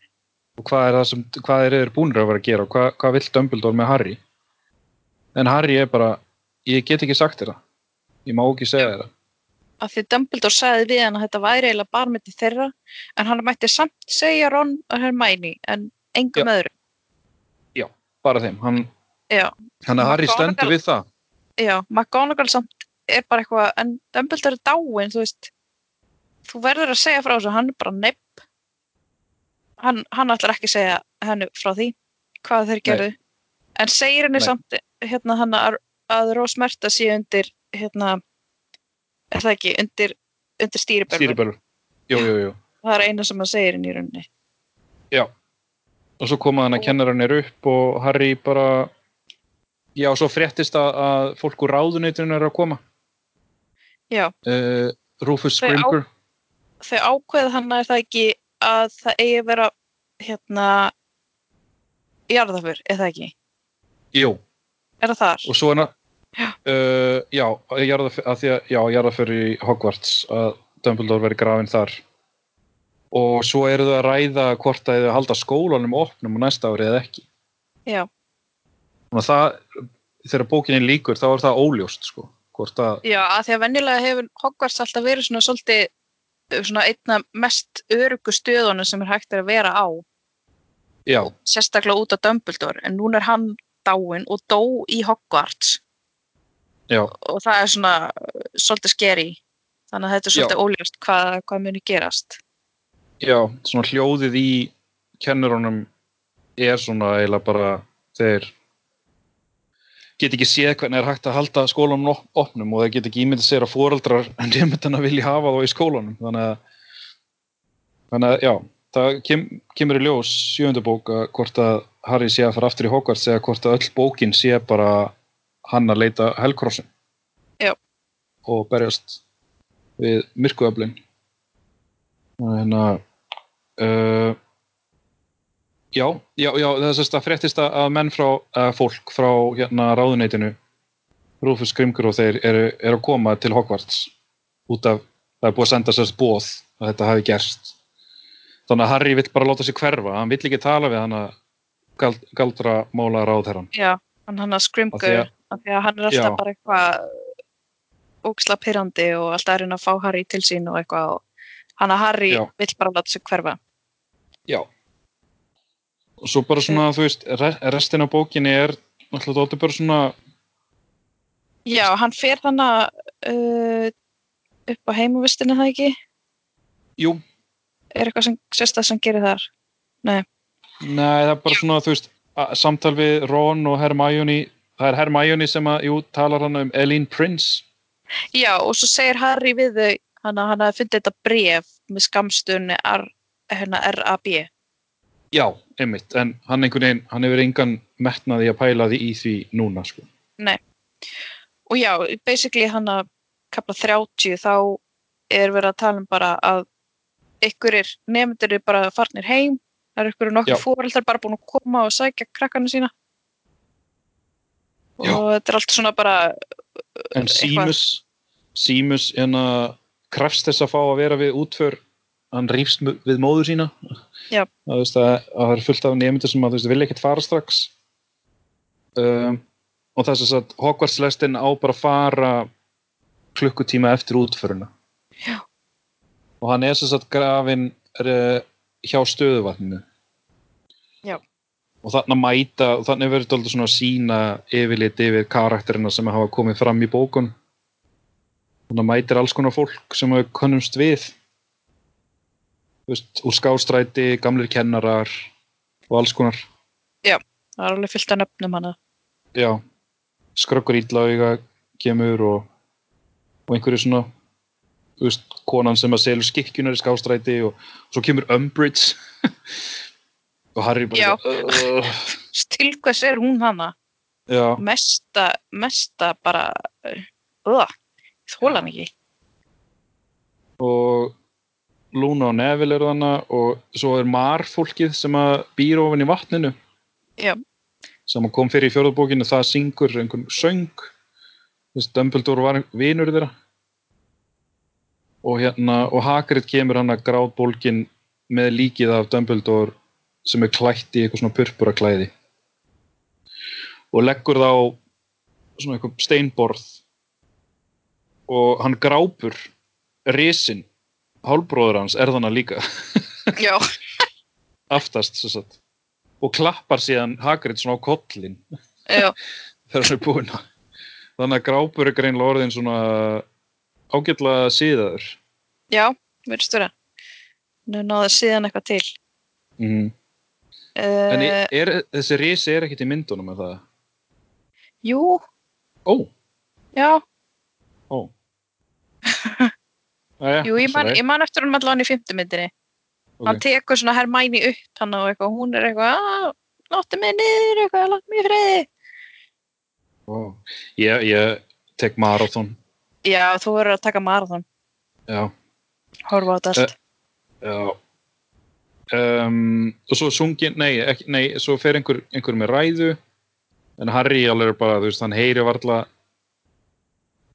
og 0.54 0.62
hvað 0.68 0.88
er 0.88 0.94
það 0.94 1.06
sem 1.10 1.22
hvað 1.42 1.64
er 1.66 1.74
þeir 1.74 1.90
búinir 1.94 2.20
að 2.22 2.28
vera 2.30 2.38
að 2.38 2.46
gera 2.46 2.62
og 2.62 2.68
hvað, 2.70 2.92
hvað 3.02 3.14
vill 3.16 3.30
Dumbledore 3.34 3.78
með 3.78 3.88
Harry? 3.90 4.18
En 5.34 5.50
Harry 5.50 5.78
er 5.82 5.88
bara 5.90 6.18
ég 6.70 6.84
get 6.86 7.02
ekki 7.02 7.16
sagt 7.18 7.40
þér 7.40 7.50
það 7.50 7.63
ég 8.24 8.36
má 8.36 8.44
ekki 8.46 8.68
segja 8.68 8.94
það. 8.94 9.10
Af 9.84 9.92
því 9.92 10.04
Dumbledore 10.14 10.54
sagði 10.54 10.86
við 10.92 11.02
hann 11.04 11.18
að 11.18 11.26
þetta 11.26 11.42
væri 11.44 11.70
eiginlega 11.70 12.04
með 12.14 12.36
þeirra 12.38 12.70
en 13.18 13.28
hann 13.28 13.44
mætti 13.44 13.68
samt 13.68 14.08
segja 14.08 14.48
Ron 14.54 14.78
og 14.88 15.02
Hermione 15.02 15.56
en 15.68 15.90
engum 16.14 16.48
öðru 16.48 16.72
bara 18.24 18.42
þeim, 18.42 18.58
hann, 18.64 18.84
já, 19.32 19.48
hann 19.88 20.00
að 20.00 20.10
Harry 20.12 20.30
stendur 20.30 20.70
við 20.72 20.84
það. 20.86 21.10
Já, 21.60 21.74
McGonagall 21.86 22.50
samt 22.50 22.86
er 23.10 23.24
bara 23.28 23.44
eitthvað, 23.44 23.72
en 23.80 23.96
Dumbledore 24.16 24.56
er 24.56 24.64
dáin 24.64 25.12
þú 25.12 25.22
veist, 25.22 25.50
þú 26.48 26.62
verður 26.64 26.94
að 26.94 27.02
segja 27.02 27.24
frá 27.24 27.34
þessu, 27.36 27.52
hann 27.54 27.70
er 27.70 27.78
bara 27.82 27.94
nepp. 27.98 28.46
Hann, 29.84 30.00
hann 30.16 30.32
ætlar 30.32 30.54
ekki 30.54 30.70
að 30.70 30.76
segja 30.78 30.96
hennu 31.24 31.50
frá 31.58 31.74
því, 31.76 31.90
hvað 32.48 32.70
þeir 32.72 32.82
gerðu. 32.88 33.10
En 33.82 33.90
segir 33.90 34.28
henni 34.28 34.40
Nei. 34.40 34.46
samt 34.46 34.78
hérna 35.04 35.36
hann 35.40 35.56
að, 35.58 35.78
að 36.14 36.32
Rósmerta 36.38 36.90
sé 36.92 37.10
undir 37.12 37.50
hérna 37.74 38.14
er 39.34 39.44
það 39.44 39.52
ekki, 39.56 39.74
undir, 39.82 40.14
undir 40.62 40.82
stýribölvun? 40.82 41.58
Það 42.08 42.94
er 42.94 43.04
eina 43.08 43.24
sem 43.24 43.40
hann 43.40 43.50
segir 43.50 43.78
inn 43.78 43.86
í 43.88 43.94
rauninni. 43.96 44.24
Og 45.14 46.28
svo 46.30 46.36
koma 46.38 46.62
hann 46.66 46.76
að 46.76 46.84
kennarinn 46.86 47.24
er 47.24 47.32
upp 47.40 47.66
og 47.66 47.96
Harry 48.04 48.34
bara 48.38 48.86
já, 49.98 50.06
og 50.12 50.18
svo 50.20 50.28
fréttist 50.30 50.76
að, 50.78 50.90
að 50.94 51.30
fólk 51.40 51.64
úr 51.66 51.74
ráðuneytinu 51.74 52.36
er 52.36 52.44
að 52.46 52.54
koma. 52.54 52.78
Já, 54.12 54.28
uh, 54.30 54.92
Rufus 55.26 55.58
Scrimger 55.58 56.04
þau 56.84 56.98
ákveð 57.16 57.50
hann 57.54 57.72
er 57.72 57.86
það 57.88 58.02
ekki 58.02 58.24
að 58.64 58.86
það 59.00 59.20
eigi 59.24 59.38
að 59.40 59.48
vera 59.48 59.68
hérna 60.22 60.66
jarðafur, 62.32 62.80
er 62.88 63.00
það 63.00 63.10
ekki? 63.10 63.28
jú, 64.14 64.32
Er 65.02 65.12
það 65.12 65.20
þar? 65.22 65.46
og 65.48 65.58
svo 65.58 65.72
er 65.72 65.80
hann 65.80 65.94
Já. 66.34 66.48
uh, 66.50 67.20
já, 67.34 67.46
að 67.70 68.40
því 68.40 68.52
að 68.54 68.92
jarðaför 68.96 69.32
í 69.34 69.44
Hogwarts 69.62 70.24
að 70.32 70.56
Dumbledore 70.84 71.24
veri 71.24 71.38
grafinn 71.38 71.70
þar. 71.70 71.94
Og 73.14 73.44
svo 73.46 73.64
eru 73.70 73.86
þau 73.86 73.96
að 74.00 74.06
ræða 74.08 74.46
hvort 74.58 74.90
að 74.90 75.06
þau 75.06 75.14
halda 75.14 75.36
skólanum 75.38 75.96
opnum 75.96 76.38
á 76.42 76.44
næsta 76.46 76.72
ári 76.72 76.88
eða 76.88 77.02
ekki. 77.04 77.22
Já, 77.86 78.02
það, 79.22 79.58
þegar 80.24 80.48
bókinni 80.50 80.88
líkur 80.88 81.20
þá 81.20 81.26
er 81.28 81.44
það 81.44 81.60
óljóst 81.62 82.08
sko, 82.08 82.26
að 82.58 83.04
já, 83.06 83.20
að 83.22 83.44
því 83.46 83.54
að 83.54 83.62
venjulega 83.66 84.06
hefur 84.06 84.30
Hogwarts 84.42 84.80
alltaf 84.82 85.04
verið 85.04 85.28
svona 85.28 85.44
svolítið 85.44 85.86
svona 86.64 86.84
einna 86.88 87.20
mest 87.32 87.84
örugu 87.92 88.32
stöðunum 88.34 88.88
sem 88.88 89.02
er 89.04 89.12
hægt 89.12 89.36
að 89.36 89.46
vera 89.48 89.72
á. 89.72 89.86
Já, 91.04 91.20
sérstaklega 91.44 92.00
út 92.00 92.16
af 92.16 92.22
Dumbledore 92.24 92.80
en 92.82 92.96
núna 92.96 93.20
er 93.20 93.28
hann 93.28 93.50
dáinn 93.84 94.24
og 94.32 94.40
dó 94.48 94.60
í 94.88 95.02
Hogwarts 95.04 95.78
já, 96.90 97.02
og 97.04 97.40
það 97.44 97.60
er 97.60 97.72
svona 97.74 97.94
uh, 98.10 98.48
svolítið 98.56 98.94
skeri 98.94 99.28
þannig 99.92 100.08
að 100.08 100.14
þetta 100.16 100.30
er 100.30 100.36
svolítið 100.36 100.62
óljóst 100.64 100.98
hvað, 101.04 101.38
hvað 101.48 101.64
muni 101.68 101.82
gerast. 101.86 102.38
Já, 103.22 103.38
svona 103.64 103.88
hljóðið 103.88 104.36
í 104.40 104.50
kennurunum 105.22 105.84
er 106.58 106.78
svona 106.80 107.16
eiginlega 107.20 107.46
bara 107.46 107.70
þeir 108.18 108.46
get 110.20 110.34
ekki 110.36 110.46
séð 110.46 110.76
hvernig 110.78 111.00
er 111.00 111.08
hægt 111.08 111.26
að 111.26 111.36
halda 111.38 111.64
skólanum 111.70 112.12
op- 112.12 112.44
opnum 112.44 112.74
og 112.74 112.84
þeir 112.84 112.92
get 112.96 113.08
ekki 113.10 113.24
ímyndið 113.24 113.46
sér 113.48 113.66
að 113.66 113.74
foreldrar 113.74 114.30
nefndina 114.52 115.02
vilja 115.02 115.26
hafa 115.26 115.54
þá 115.54 115.60
í 115.62 115.72
skólanum. 115.72 116.16
Þannig 116.20 116.46
að, 116.50 116.54
þannig 118.14 118.30
að 118.30 118.46
já, 118.46 118.54
það 118.94 119.18
kem, 119.26 119.44
kemur 119.78 120.00
í 120.00 120.04
ljós 120.06 120.32
sjöundabók 120.54 121.10
að 121.14 121.26
hvort 121.38 121.60
að 121.62 121.76
Harry 122.04 122.30
sé 122.30 122.44
að 122.46 122.56
fara 122.58 122.70
aftur 122.70 122.88
í 122.88 122.92
Hogwarts 122.92 123.28
eða 123.30 123.42
hvort 123.46 123.66
að 123.66 123.78
öll 123.78 123.92
bókin 123.96 124.34
sé 124.36 124.58
bara 124.68 124.90
hann 125.70 125.90
að 125.90 126.00
leita 126.04 126.30
helkrossin 126.38 126.86
Já. 127.62 127.74
og 128.46 128.66
berjast 128.70 129.20
við 130.00 130.24
myrkuöflin. 130.34 130.96
Þannig 132.40 132.80
að 132.80 132.96
uh, 133.84 134.32
já, 135.94 136.06
já, 136.40 136.50
já 136.58 136.68
það 136.90 137.24
fréttist 137.28 137.62
að 137.62 137.92
menn 137.94 138.10
frá 138.14 138.26
uh, 138.34 138.72
fólk 138.74 139.14
frá 139.14 139.30
hérna 139.54 139.92
ráðuneytinu 139.98 140.54
Rúfus 141.44 141.74
Grimgur 141.76 142.10
og 142.10 142.16
þeir 142.16 142.40
eru, 142.42 142.66
eru 142.80 142.98
að 142.98 143.04
koma 143.04 143.36
til 143.36 143.52
Hogwarts 143.54 144.08
út 144.72 144.86
af, 144.88 145.00
það 145.40 145.50
er 145.50 145.56
búið 145.56 145.66
að 145.66 145.72
senda 145.74 145.94
sérst 145.94 146.18
bóð 146.18 146.50
að 146.80 146.90
þetta 146.90 147.08
hafi 147.10 147.24
gerst. 147.28 147.74
Þannig 148.64 148.86
að 148.86 148.92
Harry 148.94 149.16
vill 149.18 149.30
bara 149.32 149.48
láta 149.50 149.66
sig 149.66 149.76
hverfa 149.76 150.14
hann 150.16 150.30
vill 150.32 150.40
ekki 150.40 150.60
tala 150.62 150.88
við 150.88 151.02
hann 151.04 151.16
að 151.18 151.34
gald, 152.00 152.22
galdra 152.36 152.74
mála 152.96 153.24
ráðherran 153.28 153.68
Já, 153.76 153.96
hann 154.26 154.38
hann 154.38 154.56
að 154.56 154.62
skrimgur, 154.66 155.00
að- 155.04 155.30
af 155.50 155.60
því 155.60 155.70
að 155.78 155.82
hann 155.86 155.98
er 155.98 156.04
alltaf 156.10 156.30
Já. 156.30 156.36
bara 156.38 156.52
eitthvað 156.54 157.10
óksla 158.24 158.56
pyrrandi 158.56 159.08
og 159.18 159.32
alltaf 159.36 159.54
er 159.58 159.64
hann 159.66 159.76
að 159.76 159.82
fá 159.84 159.92
Harry 160.02 160.24
til 160.24 160.40
sín 160.40 160.68
og 160.70 160.78
eitthvað 160.80 161.10
og 161.16 161.22
hann 161.80 161.90
að 161.90 161.98
Harry 162.04 162.30
Já. 162.32 162.44
vill 162.58 162.74
bara 162.78 162.90
láta 162.90 163.10
sig 163.10 163.22
hverfa. 163.22 163.58
Já. 164.48 164.60
Og 166.16 166.28
svo 166.30 166.42
bara 166.46 166.60
svona, 166.60 166.90
þú 166.94 167.02
veist, 167.04 167.24
re- 167.26 167.58
restin 167.74 168.02
af 168.02 168.10
bókinni 168.10 168.48
er 168.54 168.76
náttúrulega 169.12 169.40
dálítið 169.40 169.58
bara 169.60 169.72
svona, 169.72 170.14
Já, 171.66 171.96
hann 171.96 172.12
fer 172.12 172.36
þannig 172.36 172.88
uh, 173.26 173.90
upp 174.68 174.88
á 174.88 174.92
heimavistinu 174.92 175.54
það 175.56 175.70
ekki? 175.72 175.94
jú, 177.00 177.14
Er 177.94 178.06
eitthvað 178.10 178.24
sem 178.26 178.38
sérstað 178.52 178.84
sem 178.84 178.98
gerir 179.00 179.22
þar? 179.24 179.42
nei, 180.04 180.22
það 180.82 181.30
er 181.30 181.36
bara 181.40 181.54
svona, 181.56 181.80
þú 181.80 181.92
veist, 181.94 182.10
samtal 182.58 182.94
við 182.98 183.26
Ron 183.30 183.66
og 183.70 183.78
Hermione, 183.80 184.44
það 184.80 184.90
er 184.90 184.98
Hermione 184.98 185.48
sem 185.50 185.68
að, 185.70 185.86
jú, 185.88 186.00
talar 186.16 186.44
hann 186.46 186.60
um 186.64 186.72
Eileen 186.74 187.06
Prince. 187.06 187.62
Já, 188.34 188.56
og 188.58 188.74
svo 188.78 188.88
segir 188.90 189.18
Harry 189.20 189.54
við 189.56 189.78
þau, 189.78 189.92
hann 190.26 190.40
að 190.40 190.50
hann 190.50 190.64
hafi 190.64 190.82
fundið 190.82 191.00
þetta 191.00 191.14
bref 191.28 191.70
með 191.90 192.06
skamstunni 192.08 192.76
R, 192.90 193.06
hérna 193.52 193.80
RAB. 194.00 194.30
Já, 195.34 195.46
einmitt, 195.82 196.14
en 196.14 196.36
hann 196.48 196.66
einhvern 196.66 196.86
veginn, 196.86 197.02
hann 197.10 197.26
hefur 197.26 197.42
engan 197.42 197.78
metnaði 198.02 198.50
að 198.52 198.60
pæla 198.60 198.90
því 198.92 199.00
í 199.02 199.10
því 199.18 199.34
núna, 199.58 199.82
sko. 199.86 200.06
Og 201.70 201.80
já, 201.80 201.92
basically 202.26 202.68
hann 202.70 202.90
að 202.90 203.08
kapla 203.54 203.74
30 203.78 204.38
þá 204.42 204.54
er 205.32 205.52
verið 205.54 205.70
að 205.70 205.80
tala 205.80 206.02
um 206.02 206.06
bara 206.10 206.34
að 206.44 206.64
ykkurir 207.44 207.88
nefndir 208.10 208.52
eru 208.52 208.64
bara 208.66 208.90
farnir 208.94 209.26
heim, 209.26 209.58
það 209.94 210.02
eru 210.04 210.12
ykkurir 210.14 210.32
Já. 210.32 210.36
nokkuð 210.38 210.62
fóreldrar 210.64 211.06
bara 211.06 211.22
búin 211.22 211.36
að 211.38 211.46
koma 211.54 211.84
og 211.86 211.94
sækja 211.94 212.26
krakkana 212.34 212.70
sína. 212.70 212.90
Já. 215.02 215.10
Og 215.18 215.30
þetta 215.34 215.50
er 215.52 215.58
allt 215.58 215.74
svona 215.74 215.92
bara, 215.96 216.16
En 217.14 217.24
Eitthvað. 217.26 217.34
Seamus, 217.34 217.80
Seamus, 218.54 219.08
en 219.18 219.34
að 219.34 219.74
krefst 220.14 220.46
þess 220.46 220.62
að 220.62 220.70
fá 220.70 220.78
að 220.78 220.96
vera 221.00 221.16
við 221.18 221.34
útför, 221.40 221.76
hann 222.34 222.46
rífst 222.50 222.82
mu- 222.86 222.94
við 223.06 223.18
móður 223.22 223.48
sína. 223.48 223.66
Já. 224.30 224.44
Það, 224.66 224.78
veist, 224.78 224.96
að, 224.96 225.08
að 225.34 225.48
það 225.48 225.54
er 225.56 225.64
fullt 225.66 225.88
af 225.88 225.96
nefndir 225.98 226.30
sem 226.30 226.44
að 226.46 226.52
þú 226.54 226.58
veist, 226.58 226.68
vilja 226.70 226.86
ekkert 226.86 227.02
fara 227.02 227.24
strax. 227.24 227.58
Um, 228.94 229.40
og 229.98 230.06
þess 230.06 230.32
að 230.38 230.54
Hogwarts 230.62 231.00
lestin 231.02 231.34
á 231.38 231.46
bara 231.58 231.74
fara 231.74 232.30
klukkutíma 233.34 233.90
eftir 233.94 234.18
útföruna. 234.22 234.68
Já. 235.26 235.40
Og 236.38 236.50
hann 236.52 236.62
er 236.66 236.78
þess 236.78 236.94
að 236.94 237.08
grafin 237.10 237.72
er, 237.98 238.44
hjá 238.84 239.00
stöðuvatninu. 239.08 239.80
Já. 241.04 241.18
Og 241.84 241.92
þannig 241.92 242.14
að 242.14 242.22
mæta, 242.22 242.68
og 242.78 242.86
þannig 242.88 243.10
verður 243.12 243.26
þetta 243.28 243.52
svona 243.52 243.66
að 243.68 243.74
sína 243.74 244.18
yfirlit 244.56 245.02
yfir 245.04 245.26
karakterina 245.28 245.92
sem 245.92 246.08
hafa 246.08 246.30
komið 246.32 246.60
fram 246.62 246.80
í 246.80 246.88
bókun. 246.90 247.28
Þannig 248.70 248.84
að 248.84 248.88
mætir 248.88 249.20
alls 249.20 249.34
konar 249.36 249.52
fólk 249.52 249.96
sem 249.96 250.14
við 250.16 250.30
könnumst 250.36 250.78
við. 250.80 251.04
Þú 252.84 252.94
veist, 252.94 253.22
úr 253.24 253.36
skástræti, 253.36 254.08
gamlir 254.20 254.48
kennarar 254.52 255.12
og 255.90 256.00
alls 256.00 256.16
konar. 256.16 256.36
það 257.56 257.68
er 257.68 257.76
alveg 257.76 257.92
fyllt 257.92 258.12
að 258.14 258.20
nöfnum 258.22 258.56
hana. 258.58 258.72
Já, 259.36 259.50
skrökkur 260.38 260.78
ítlaauga 260.78 261.36
kemur 261.82 262.24
og, 262.24 262.50
og 263.48 263.56
einhverju 263.56 263.84
svona, 263.84 264.04
veist, 265.00 265.24
konan 265.50 265.76
sem 265.76 265.92
að 265.96 266.02
selur 266.04 266.26
skikkjunar 266.26 266.76
í 266.76 266.80
skástræti 266.80 267.38
og, 267.48 267.54
svo 267.94 268.02
kemur 268.04 268.26
Umbridge 268.32 268.94
og 270.56 270.62
Harry 270.66 270.86
bara, 270.86 271.00
Já. 271.00 271.14
uh, 271.18 272.04
Til 272.54 272.74
hvers 272.82 273.02
er 273.06 273.18
hún 273.22 273.40
hana? 273.42 273.72
já, 274.30 274.56
Mesta, 274.58 275.32
mesta 275.52 276.14
bara, 276.24 276.46
uh, 276.86 277.02
þóla 277.44 278.56
hann 278.56 278.70
ekki. 278.70 278.86
og 280.64 281.12
Luna 281.94 282.30
og 282.32 282.34
Neville 282.38 282.74
eru 282.74 282.88
þannig 282.90 283.28
og 283.36 283.58
svo 283.78 283.98
er 284.00 284.08
Mar 284.08 284.42
fólkið 284.48 284.94
sem 284.96 285.14
að 285.18 285.44
býr 285.58 285.82
ofan 285.82 286.02
í 286.02 286.08
vatninu 286.08 286.50
Já. 287.20 287.34
sem 288.06 288.26
kom 288.34 288.50
fyrir 288.50 288.70
í 288.70 288.74
fjórðabókinu 288.74 289.26
það 289.28 289.44
syngur 289.50 289.94
einhvern 290.00 290.26
söng 290.30 290.70
Dumbledore 291.94 292.42
var 292.42 292.62
vinur 292.72 293.10
þeirra 293.10 293.30
og 295.24 295.40
hérna 295.40 295.84
og 295.88 296.04
Hagrid 296.04 296.46
kemur 296.48 296.80
hann 296.80 296.92
að 296.92 297.04
grátbólkin 297.06 297.84
með 298.34 298.52
líkið 298.58 298.92
af 298.98 299.08
Dumbledore 299.12 299.74
sem 300.24 300.44
er 300.44 300.52
klætt 300.52 300.96
í 300.96 301.04
eitthvað 301.04 301.22
svona 301.22 301.36
purpura 301.36 301.74
klæði 301.76 302.08
og 303.94 304.04
leggur 304.04 304.40
þá 304.42 304.52
svona 305.62 305.76
eitthvað 305.76 305.98
steinborð. 306.02 306.62
Og 308.24 308.62
hann 308.64 308.74
grápur 308.80 309.36
risinn. 310.16 310.64
Hálbróður 311.24 311.78
hans 311.82 311.94
er 311.96 312.10
þannig 312.12 312.34
líka. 312.34 312.58
Já, 313.40 313.54
aftast 314.76 315.20
og 316.24 316.32
klappar 316.32 316.82
síðan 316.82 317.18
Hagrid 317.20 317.60
svona 317.60 317.76
á 317.76 317.84
kollin 317.84 318.36
já, 318.88 319.12
þegar 319.70 319.86
hann 319.86 319.96
er 319.96 320.02
búinn 320.04 320.32
að 320.32 320.50
þannig 321.20 321.38
að 321.38 321.46
grápur 321.48 321.90
er 321.90 321.96
greinlega 321.96 322.34
orðin 322.34 322.54
svona 322.54 322.76
ágætlega 323.94 324.48
síðaður 324.52 325.06
já, 325.72 325.84
verðist 326.28 326.56
vera. 326.56 326.70
Nú 327.70 327.84
náðu 327.86 328.10
síðan 328.12 328.48
eitthvað 328.48 328.66
til. 328.72 328.82
mm. 329.60 329.92
Uh, 330.74 331.10
en 331.14 331.22
er, 331.22 331.52
er, 331.54 331.70
þessi 331.94 332.16
risi 332.18 332.50
er 332.50 332.64
ekkit 332.66 332.80
í 332.82 332.86
myndunum 332.90 333.28
með 333.30 333.44
það 333.44 333.52
jú, 334.90 335.02
ó, 335.86 335.94
já, 336.74 336.88
ó 337.94 337.98
Æja, 340.24 340.40
jú, 340.48 340.56
ég 340.58 340.72
man, 340.74 340.90
ég 340.90 341.06
man 341.06 341.22
eftir 341.22 341.44
hann 341.44 341.54
allan 341.58 341.82
í 341.82 341.86
fymtu 341.86 342.14
myndinni. 342.16 342.48
Hann 343.26 343.40
tekur 343.42 343.78
svona 343.78 343.94
Hermæni 343.96 344.40
upp 344.48 344.80
hann 344.80 344.94
og 344.96 345.08
eitthvað, 345.10 345.34
hún 345.36 345.54
er 345.58 345.68
eitthvað, 345.68 346.06
að, 346.10 346.28
láttu 346.72 347.00
mig 347.02 347.14
niður 347.18 347.62
eitthvað, 347.64 347.88
láttu 347.92 348.14
mig 348.14 348.26
friði. 348.26 348.60
ég, 350.80 351.06
ég 351.10 351.42
tek 351.80 351.98
marathon 352.00 352.54
Já, 353.04 353.36
þú 353.42 353.56
verður 353.58 353.76
að 353.76 353.86
taka 353.86 354.02
marathon, 354.04 354.44
já, 355.10 355.22
horfa 356.10 356.36
á 356.36 356.36
þetta 356.38 356.52
allt. 356.54 356.76
já 357.44 357.58
um, 359.24 359.72
og 359.90 359.98
svo 359.98 360.10
sungin 360.12 360.56
nei, 360.60 360.78
ekki, 360.80 361.08
nei, 361.12 361.24
svo 361.42 361.56
fer 361.60 361.78
einhver, 361.78 362.02
einhver 362.14 362.38
með 362.38 362.52
ræðu 362.52 362.92
en 363.82 363.90
Harry 363.90 364.24
alveg 364.30 364.54
er 364.54 364.60
bara, 364.60 364.78
þú 364.80 364.90
veist, 364.90 365.02
hann 365.04 365.16
heyri 365.16 365.44
varla 365.44 365.82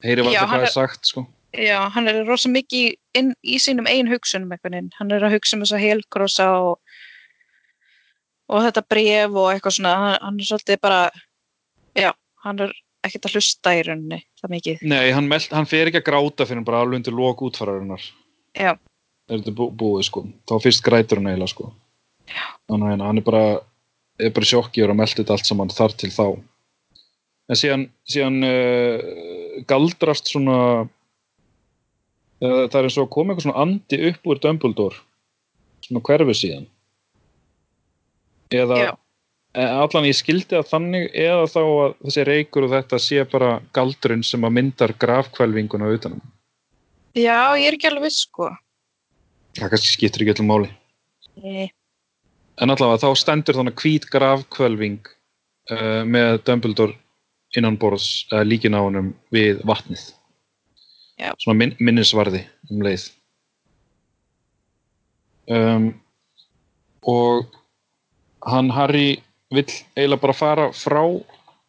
heyri 0.05 0.23
varla 0.23 0.37
Já, 0.37 0.47
hvað 0.47 0.65
er 0.65 0.73
sagt, 0.73 1.09
sko 1.09 1.25
Já, 1.57 1.89
hann 1.89 2.05
er 2.05 2.21
rosa 2.27 2.49
mikið 2.51 2.93
inn 3.17 3.31
í 3.41 3.57
sínum 3.61 3.87
eigin 3.89 4.09
hugsunum 4.11 4.51
einhvern 4.53 4.75
veginn. 4.75 4.91
Hann 4.99 5.13
er 5.15 5.23
að 5.25 5.33
hugsa 5.33 5.57
um 5.57 5.63
þessa 5.63 5.79
helkrossa 5.81 6.45
og, 6.61 6.99
og 8.53 8.67
þetta 8.67 8.83
bref 8.85 9.33
og 9.33 9.47
eitthvað 9.55 9.75
svona. 9.79 9.93
Hann, 10.03 10.19
hann 10.27 10.37
er 10.37 10.49
svolítið 10.49 10.81
bara, 10.85 10.99
já, 11.97 12.11
hann 12.45 12.61
er 12.67 12.75
ekkert 13.07 13.29
að 13.29 13.37
hlusta 13.37 13.73
í 13.77 13.81
rauninni 13.87 14.19
það 14.41 14.53
mikið. 14.55 14.83
Nei, 14.91 15.09
hann, 15.15 15.29
meld, 15.31 15.47
hann 15.55 15.69
fer 15.69 15.89
ekki 15.89 16.01
að 16.01 16.07
gráta 16.11 16.47
fyrir 16.49 16.65
bara 16.67 16.83
alveg 16.83 17.01
undir 17.01 17.15
lok 17.15 17.43
útfararinnar. 17.47 18.05
Já. 18.57 18.73
Er 19.29 19.41
þetta 19.41 19.55
bú, 19.55 19.69
búið, 19.79 20.05
sko. 20.09 20.25
Þá 20.49 20.55
fyrst 20.65 20.85
grætur 20.85 21.21
hann 21.21 21.31
eiginlega, 21.31 21.53
sko. 21.53 21.71
Já. 22.29 22.45
Þannig 22.69 22.95
að 22.95 23.07
hann 23.07 23.21
er 23.21 23.27
bara, 23.29 23.43
er 24.19 24.33
bara 24.35 24.51
sjokkjur 24.51 24.93
og 24.93 24.99
meldi 24.99 25.21
þetta 25.21 25.37
allt 25.37 25.49
saman 25.49 25.73
þar 25.73 25.97
til 26.01 26.11
þá. 26.13 26.25
En 27.49 27.57
síðan, 27.57 27.85
síðan 28.09 28.45
uh, 28.45 29.61
galdrast 29.69 30.29
svona 30.29 30.57
það 32.39 32.69
það 32.71 32.79
er 32.79 32.87
eins 32.87 32.97
og 32.97 33.05
að 33.05 33.13
koma 33.15 33.33
eitthvað 33.33 33.47
svona 33.47 33.63
andi 33.65 33.99
upp 34.09 34.29
úr 34.31 34.41
Dumbledore 34.43 35.01
svona 35.85 36.03
hverfi 36.07 36.35
síðan 36.39 36.67
eða 38.55 38.79
Já. 38.79 38.91
Allan 39.57 40.05
ég 40.05 40.17
skildi 40.17 40.53
það 40.53 40.67
þannig 40.69 41.05
eða 41.17 41.45
þá 41.49 41.61
að 41.61 41.93
þessi 42.05 42.25
reykur 42.27 42.67
og 42.67 42.73
þetta 42.75 42.99
sé 43.01 43.23
bara 43.31 43.55
galdurinn 43.73 44.23
sem 44.23 44.45
að 44.45 44.55
myndar 44.59 44.93
grafkvælvinguna 45.01 45.89
utanum 45.95 46.21
Já, 47.17 47.57
ég 47.57 47.65
er 47.65 47.75
ekki 47.75 47.89
alveg 47.89 48.05
viss, 48.05 48.21
sko. 48.27 48.51
það 49.57 49.71
kannski 49.73 49.95
skiptir 49.95 50.23
ekki 50.23 50.35
öllum 50.37 50.51
máli 50.53 50.69
Nei. 51.41 51.71
en 52.61 52.69
allavega 52.69 53.01
þá 53.01 53.17
stendur 53.17 53.57
þannig 53.57 53.81
hvít 53.81 54.05
grafkvælving 54.13 55.01
uh, 55.73 56.03
með 56.05 56.43
Dumbledore 56.45 56.97
innan 57.57 57.79
borðs 57.81 58.27
uh, 58.29 58.43
líkin 58.45 58.77
á 58.77 58.85
honum 58.85 59.15
við 59.33 59.63
vatnið 59.65 60.11
Já. 61.17 61.33
svona 61.41 61.57
min 61.57 61.73
minnisvarði 61.81 62.43
um 62.69 62.83
leið 62.85 63.07
um, 65.49 65.89
og 67.09 67.49
hann 68.45 68.69
Harry 68.71 69.17
vill 69.53 69.69
eiginlega 69.95 70.21
bara 70.21 70.35
fara 70.37 70.65
frá 70.75 71.01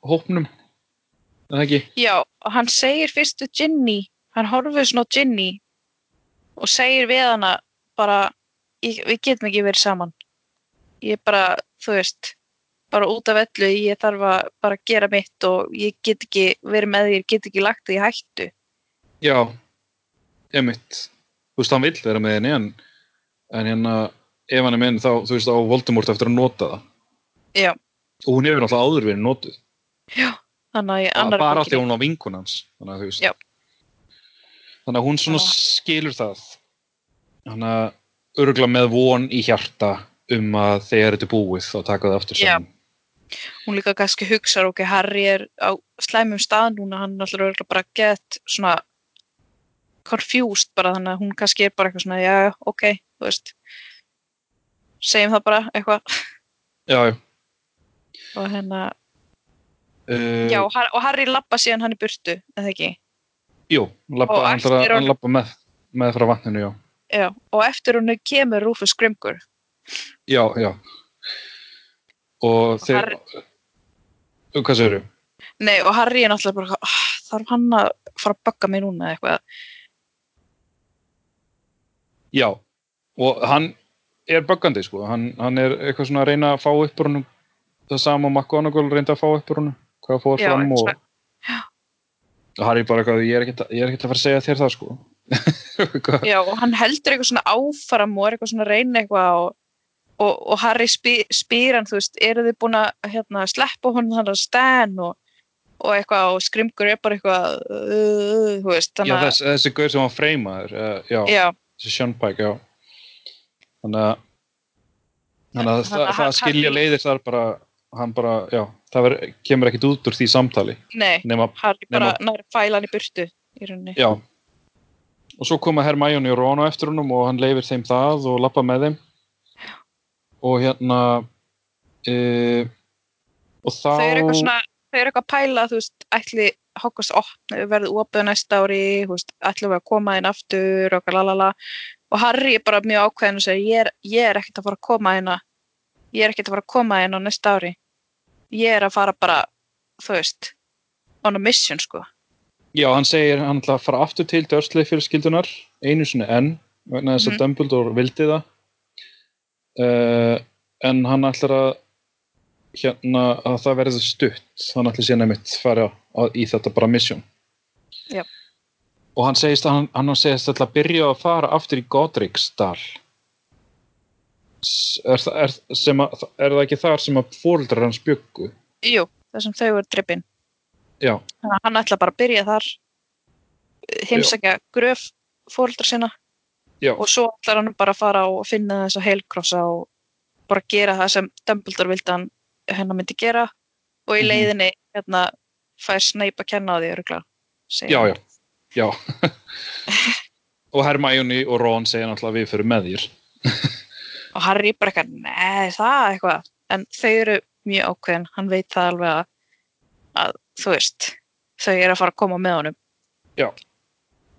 hópnum 0.06 0.46
er 0.46 1.54
það 1.54 1.64
ekki? 1.64 1.80
Já, 2.00 2.14
hann 2.54 2.70
segir 2.70 3.12
fyrst 3.12 3.42
við 3.42 3.52
Ginny, 3.60 3.98
hann 4.36 4.48
horfir 4.50 4.88
svona 4.88 5.08
Ginny 5.12 5.50
og 6.60 6.70
segir 6.70 7.08
við 7.10 7.24
hana 7.24 7.54
bara, 7.98 8.20
ég, 8.84 9.00
við 9.08 9.22
getum 9.26 9.48
ekki 9.50 9.64
verið 9.64 9.82
saman. 9.82 10.12
Ég 11.04 11.20
bara, 11.24 11.56
þú 11.80 11.96
veist, 11.96 12.34
bara 12.92 13.08
út 13.08 13.28
af 13.32 13.40
öllu, 13.42 13.70
ég 13.72 14.00
þarf 14.00 14.26
að 14.28 14.50
bara 14.60 14.80
gera 14.88 15.08
mitt 15.12 15.48
og 15.48 15.72
ég 15.76 15.96
get 16.04 16.26
ekki 16.28 16.46
verið 16.60 16.92
með 16.92 17.10
þér, 17.12 17.26
get 17.32 17.48
ekki 17.50 17.64
lagt 17.64 17.86
því 17.88 18.00
hættu. 18.04 18.50
Já, 19.24 19.36
emitt 20.56 21.06
þú 21.60 21.62
veist 21.62 21.74
hann 21.74 21.84
vill 21.84 21.98
vera 22.04 22.22
með 22.22 22.36
henni 22.38 22.52
en, 22.54 22.68
en 23.52 23.68
hérna 23.68 23.94
ef 24.50 24.64
hann 24.64 24.76
er 24.76 24.80
með 24.80 24.90
henni 24.90 25.02
þá 25.04 25.12
þú 25.28 25.36
veist 25.36 25.50
á 25.50 25.56
Voldemort 25.72 26.12
eftir 26.12 26.30
að 26.30 26.36
nota 26.38 26.70
það 26.70 26.86
Já, 27.56 27.72
og 28.26 28.36
hún 28.36 28.46
hefur 28.46 28.62
náttúrulega 28.62 28.86
áður 28.86 29.06
verið 29.08 29.22
notuð 29.24 29.56
þannig 30.70 31.08
að 31.16 31.36
bara 31.40 31.64
því 31.66 31.76
að 31.76 31.82
hún 31.82 31.94
var 31.94 32.02
vinkun 32.02 32.36
hans 32.38 32.56
þannig 32.78 32.94
að 32.94 33.22
Já. 33.24 33.32
þannig 34.84 35.00
að 35.00 35.06
hún 35.08 35.20
svona 35.20 35.40
Já. 35.40 35.46
skilur 35.50 36.16
það 36.16 36.44
þannig 37.48 37.72
að 37.78 38.44
örgla 38.44 38.68
með 38.70 38.90
von 38.92 39.26
í 39.32 39.40
hjarta 39.42 39.94
um 40.30 40.52
að 40.54 40.84
þegar 40.86 41.16
þetta 41.16 41.26
er 41.26 41.32
búið 41.32 41.66
þá 41.66 41.78
taka 41.88 42.10
það 42.12 42.20
aftur 42.20 42.38
Já. 42.38 42.52
saman 42.58 42.76
hún 43.64 43.78
líka 43.78 43.94
kannski 43.94 44.26
hugsar 44.26 44.68
ok, 44.70 44.82
Harry 44.86 45.24
er 45.30 45.46
á 45.62 45.74
slæmum 46.02 46.40
stað 46.42 46.78
núna, 46.78 47.04
hann 47.04 47.16
er 47.16 47.26
alltaf 47.26 47.38
örugglega 47.40 47.70
bara 47.70 47.84
gett 47.94 48.40
svona 48.46 48.76
confused 50.06 50.72
bara 50.74 50.94
þannig 50.96 51.14
að 51.14 51.22
hún 51.22 51.34
kannski 51.38 51.66
er 51.66 51.74
bara 51.76 51.90
eitthvað 51.90 52.06
svona 52.06 52.20
já, 52.22 52.34
já, 52.48 52.52
ok, 52.66 52.86
þú 53.18 53.28
veist 53.28 53.54
segjum 55.00 55.34
það 55.36 55.44
bara 55.46 55.60
eitthvað 55.70 56.16
já, 56.90 57.00
já. 57.10 57.14
Og 58.36 58.50
hérna, 58.50 58.90
Uh, 60.10 60.48
já, 60.50 60.58
og 60.64 60.72
og 60.74 61.02
Harry 61.04 61.22
lappa 61.28 61.54
síðan 61.60 61.84
hann 61.84 61.92
í 61.94 61.98
burtu, 62.00 62.32
eða 62.58 62.70
ekki? 62.72 62.96
Jú, 63.70 63.84
labba, 64.10 64.34
Og 64.40 64.46
hann 64.48 64.58
hann 64.58 64.82
honum- 64.90 65.06
labba 65.06 65.28
með, 65.28 65.52
með 65.94 66.14
frá 66.16 66.24
vatninu 66.26 66.58
já, 66.64 66.70
já, 67.14 67.28
og 67.52 67.62
eftir 67.62 67.94
hún 67.94 68.10
kemur 68.24 68.64
Rufus 68.64 68.92
Grimgur. 68.98 69.38
Já, 70.26 70.42
já. 70.58 70.74
og 72.42 72.80
þeir 72.80 72.96
Harry- 72.96 73.44
hvað 74.64 74.76
segir 74.80 75.02
nei, 75.60 75.78
og 75.84 75.94
Harry 75.94 76.24
er 76.24 76.30
náttúrulega 76.32 76.58
bara 76.58 76.78
oh, 76.82 76.98
þarf 77.30 77.46
hann 77.52 77.68
að 77.70 77.90
fara 78.18 78.34
að 78.34 78.44
bugga 78.48 78.68
mig 78.68 78.82
núna 78.82 79.04
eða 79.04 79.14
eitthvað, 79.14 79.38
Já, 82.32 82.48
og 83.18 83.42
hann 83.46 83.74
er 84.30 84.42
böggandi 84.46 84.82
sko, 84.86 85.04
hann, 85.06 85.32
hann 85.38 85.58
er 85.58 85.76
eitthvað 85.78 86.06
svona 86.10 86.22
að 86.24 86.28
reyna 86.32 86.52
að 86.54 86.62
fá 86.62 86.70
upp 86.74 87.00
úr 87.02 87.08
honum 87.10 87.24
það 87.90 88.02
sama 88.04 88.28
og 88.30 88.34
McGonagall 88.34 88.90
reyndi 88.92 89.14
að 89.14 89.20
fá 89.22 89.28
upp 89.30 89.52
úr 89.54 89.60
honum. 89.62 89.76
Hvað 90.06 90.20
fór 90.24 90.42
Já, 90.42 90.50
fram 90.50 90.74
og, 90.74 90.90
og 92.58 92.66
Harry 92.66 92.84
bara 92.88 93.02
eitthvað, 93.04 93.22
ég 93.28 93.36
er 93.38 93.46
ekkert 93.46 93.64
að- 93.64 93.72
ég 93.76 93.82
er 93.84 93.90
ekkert 93.92 94.04
að 94.04 94.12
fara 94.12 94.20
að 94.20 94.24
segja 94.26 94.44
þér 94.48 94.60
það 94.60 94.74
sko. 94.74 94.98
Hvað? 96.04 96.24
já, 96.26 96.38
og 96.42 96.56
hann 96.58 96.72
heldur 96.74 97.14
eitthvað 97.14 97.28
svona 97.30 97.46
áfram 97.46 98.16
og 98.18 98.26
er 98.26 98.34
eitthvað 98.36 98.50
svona 98.52 98.64
að 98.66 98.70
reyna 98.72 99.02
eitthvað 99.04 99.40
og, 99.44 99.52
og, 100.20 100.32
og 100.52 100.58
Harry 100.64 100.88
spyr, 100.90 101.22
spyr 101.32 101.78
hann, 101.78 101.86
þú 101.88 101.98
veist, 102.00 102.18
eru 102.26 102.44
þið 102.48 102.56
búin 102.64 102.78
að 102.80 102.88
hérna, 103.12 103.44
sleppa 103.48 103.92
honum 103.94 104.16
þannig 104.18 104.34
að 104.34 104.40
stan? 104.42 104.96
Og, 105.06 105.14
og 105.80 105.94
eitthvað 105.96 106.34
og 106.34 106.42
skrimgur 106.44 106.90
er 106.90 106.98
bara 107.00 107.16
eitthvað 107.16 107.46
uh, 107.70 108.50
þú 108.64 108.72
veist, 108.74 108.90
Já, 108.90 108.98
þannig 108.98 109.14
að 109.16 109.24
þess, 109.28 109.44
þessi 109.46 109.72
gaur 109.78 109.94
sem 109.94 110.02
var 110.02 110.12
freymaður 110.16 110.74
uh, 110.76 110.98
já, 111.08 111.20
já, 111.30 111.46
þessi 111.78 111.94
Sean 111.94 112.16
Pike, 112.20 112.50
já. 112.50 112.52
Þannig 113.80 114.04
að 114.10 114.26
þannig 115.54 115.72
að 115.72 115.84
það, 115.88 116.02
að 116.04 116.18
það 116.18 116.36
skilja 116.42 116.74
leiðir 116.74 117.04
þar 117.06 117.22
bara 117.30 117.44
hann 117.96 118.12
bara, 118.14 118.34
já, 118.52 118.64
það 118.94 119.06
ver, 119.06 119.14
kemur 119.46 119.70
ekkit 119.70 119.86
út 119.88 120.10
úr 120.10 120.16
því 120.16 120.28
samtali 120.30 120.76
nei, 120.94 121.20
nema, 121.26 121.48
Harry 121.58 121.88
bara 121.90 122.12
nema- 122.12 122.32
nær 122.32 122.44
fæla 122.54 122.78
hann 122.78 122.86
í 122.86 122.92
burtu 122.92 123.26
í 123.26 123.66
rauninni, 123.66 123.94
já. 123.98 124.10
Og 125.40 125.48
svo 125.48 125.56
koma 125.58 125.82
Hermione 125.82 126.30
og 126.30 126.38
Ron 126.38 126.60
á 126.60 126.68
eftir 126.68 126.90
honum 126.90 127.10
og 127.16 127.26
hann 127.26 127.40
leifir 127.40 127.64
þeim 127.64 127.82
það 127.88 128.26
og 128.28 128.40
lappa 128.44 128.62
með 128.62 128.82
þeim. 128.84 128.96
Og 130.44 130.60
hérna 130.60 130.98
e, 132.06 132.66
og 133.64 133.72
þá 133.72 133.88
þau 133.88 134.04
eru 134.04 134.20
eitthvað 134.20 134.40
svona 134.40 134.56
þau 134.60 134.98
eru 135.00 135.10
eitthvað 135.10 135.24
að 135.24 135.30
pæla, 135.32 135.66
þú 135.70 135.80
veist, 135.80 136.06
ætli 136.18 136.50
Hogwarts 136.80 137.10
opni, 137.18 137.64
verði 137.66 137.90
opið 137.90 138.22
á 138.22 138.28
næsta 138.28 138.60
ári 138.62 138.82
þú 139.08 139.16
veist, 139.16 139.32
ætlum 139.42 139.72
við 139.72 139.80
að 139.80 139.88
koma 139.90 140.16
inn 140.20 140.28
aftur 140.28 140.94
og 141.00 141.14
lalala, 141.16 141.48
og 142.10 142.22
Harry 142.22 142.54
er 142.54 142.62
bara 142.64 142.82
mjög 142.84 143.10
ákveðin 143.10 143.40
og 143.40 143.46
segir, 143.48 143.90
ég 144.06 144.22
er, 144.22 144.36
er 144.36 144.40
ekkert 144.40 144.60
að 144.60 144.68
fara 144.68 144.78
að 144.78 144.86
koma 144.86 145.16
inn 145.18 145.32
ég 146.14 146.24
er 146.24 146.32
ekkert 146.32 146.48
að 146.48 146.54
fara 146.54 146.64
að 146.64 146.72
koma 146.74 147.00
inn 147.04 147.16
á 147.16 147.20
næsta 147.22 147.56
ári 147.58 147.72
ég 148.52 148.76
er 148.76 148.82
að 148.86 148.92
fara 148.92 149.12
bara, 149.20 149.44
þú 150.02 150.16
veist 150.16 150.52
on 151.24 151.36
a 151.36 151.38
mission, 151.38 151.78
sko. 151.78 152.02
Já, 152.74 152.88
hann 152.94 153.04
segir 153.04 153.38
hann 153.42 153.60
ætla 153.60 153.74
að 153.78 153.82
fara 153.84 154.00
aftur 154.04 154.24
til 154.30 154.44
Dursley 154.46 154.84
fjölskyldunar 154.86 155.48
einu 155.84 156.04
sinni 156.06 156.26
enn 156.30 156.58
vegna 156.90 157.16
þess 157.18 157.28
að 157.28 157.32
Mhm. 157.34 157.38
Dumbledore 157.38 157.94
vildi 157.94 158.26
það. 158.30 158.42
Uh, 159.80 160.38
en 160.84 161.04
hann 161.04 161.24
ætlar 161.28 161.52
að 161.54 161.70
hérna 162.80 163.22
að 163.46 163.56
það 163.64 163.76
verður 163.80 164.04
stutt. 164.04 164.42
Hann 164.74 164.86
ætlar 164.90 165.06
síðan 165.06 165.24
einmitt 165.26 165.54
fara 165.62 165.88
á, 165.90 166.22
í 166.34 166.44
þetta 166.46 166.72
bara 166.74 166.86
mission. 166.90 167.22
Já. 168.10 168.22
og 169.16 169.24
hann 169.26 169.34
segist 169.34 169.66
að 169.66 169.70
hann, 169.74 169.88
hann 169.94 170.16
segist 170.16 170.48
að 170.48 170.72
byrja 170.72 171.08
að 171.10 171.18
fara 171.20 171.48
aftur 171.54 171.78
í 171.78 171.84
Godric's-dal 171.90 172.76
S- 172.78 172.99
er, 175.04 175.22
er, 175.44 175.54
að, 176.04 176.24
er 176.38 176.54
það 176.54 176.62
ekki 176.64 176.78
þar 176.82 177.02
sem 177.04 177.20
að 177.20 177.38
fóreldrar 177.40 177.86
hans 177.86 178.00
byggu 178.04 178.50
Jú, 178.86 179.06
það 179.32 179.44
sem 179.46 179.56
þau 179.60 179.66
eru 179.68 179.86
drippin 179.88 180.24
já, 181.00 181.14
þannig 181.40 181.56
að 181.56 181.64
hann 181.66 181.80
ætla 181.82 182.00
bara 182.00 182.14
að 182.14 182.20
byrja 182.22 182.46
þar 182.48 182.68
heimsækja 184.10 184.56
gröf 184.76 185.06
fóreldra 185.50 185.86
sinna 185.88 186.10
já, 186.82 186.92
og 186.94 187.08
svo 187.10 187.28
ætlar 187.38 187.62
hann 187.62 187.72
bara 187.78 187.94
að 187.94 188.02
fara 188.02 188.26
og 188.30 188.44
finna 188.48 188.84
þess 188.86 189.00
að 189.00 189.08
heilkrossa 189.08 189.62
og 189.66 189.86
bara 190.50 190.66
gera 190.68 190.96
það 190.98 191.12
sem 191.14 191.30
Dumbledore 191.46 191.92
vildi 191.92 192.12
hann 192.12 192.28
hennar 192.70 192.98
myndi 192.98 193.16
gera 193.18 193.46
og 194.08 194.16
í 194.16 194.22
Mhm. 194.22 194.28
leiðinni 194.30 194.70
hérna 194.94 195.28
fær 195.80 196.02
Snape 196.02 196.42
að 196.42 196.46
kenna 196.46 196.76
á 196.76 196.80
því 196.80 197.22
segir 197.70 197.94
já, 197.94 198.00
já, 198.08 198.16
já. 198.74 198.88
og 200.74 200.84
Hermione 200.84 201.44
og 201.46 201.60
Ron 201.60 201.86
segja 201.86 202.06
náttúrulega 202.10 202.40
við 202.40 202.50
fyrir 202.50 202.66
með 202.66 202.88
þér 202.90 203.06
og 204.34 204.42
Harry 204.44 204.72
bara 204.78 204.92
eitthvað, 204.92 205.14
neð 205.24 205.74
það 205.76 206.04
eitthvað 206.14 206.50
en 206.70 206.84
þau 207.00 207.10
eru 207.20 207.36
mjög 207.70 207.88
ákveðin 207.94 208.26
hann 208.36 208.48
veit 208.52 208.68
það 208.72 208.90
alveg 208.92 209.10
að, 209.14 209.24
að 210.24 210.36
þú 210.62 210.74
veist, 210.74 211.08
þau 211.60 211.74
eru 211.74 211.92
að 211.94 212.00
fara 212.02 212.14
að 212.14 212.20
koma 212.24 212.38
með 212.38 212.56
honum 212.60 212.78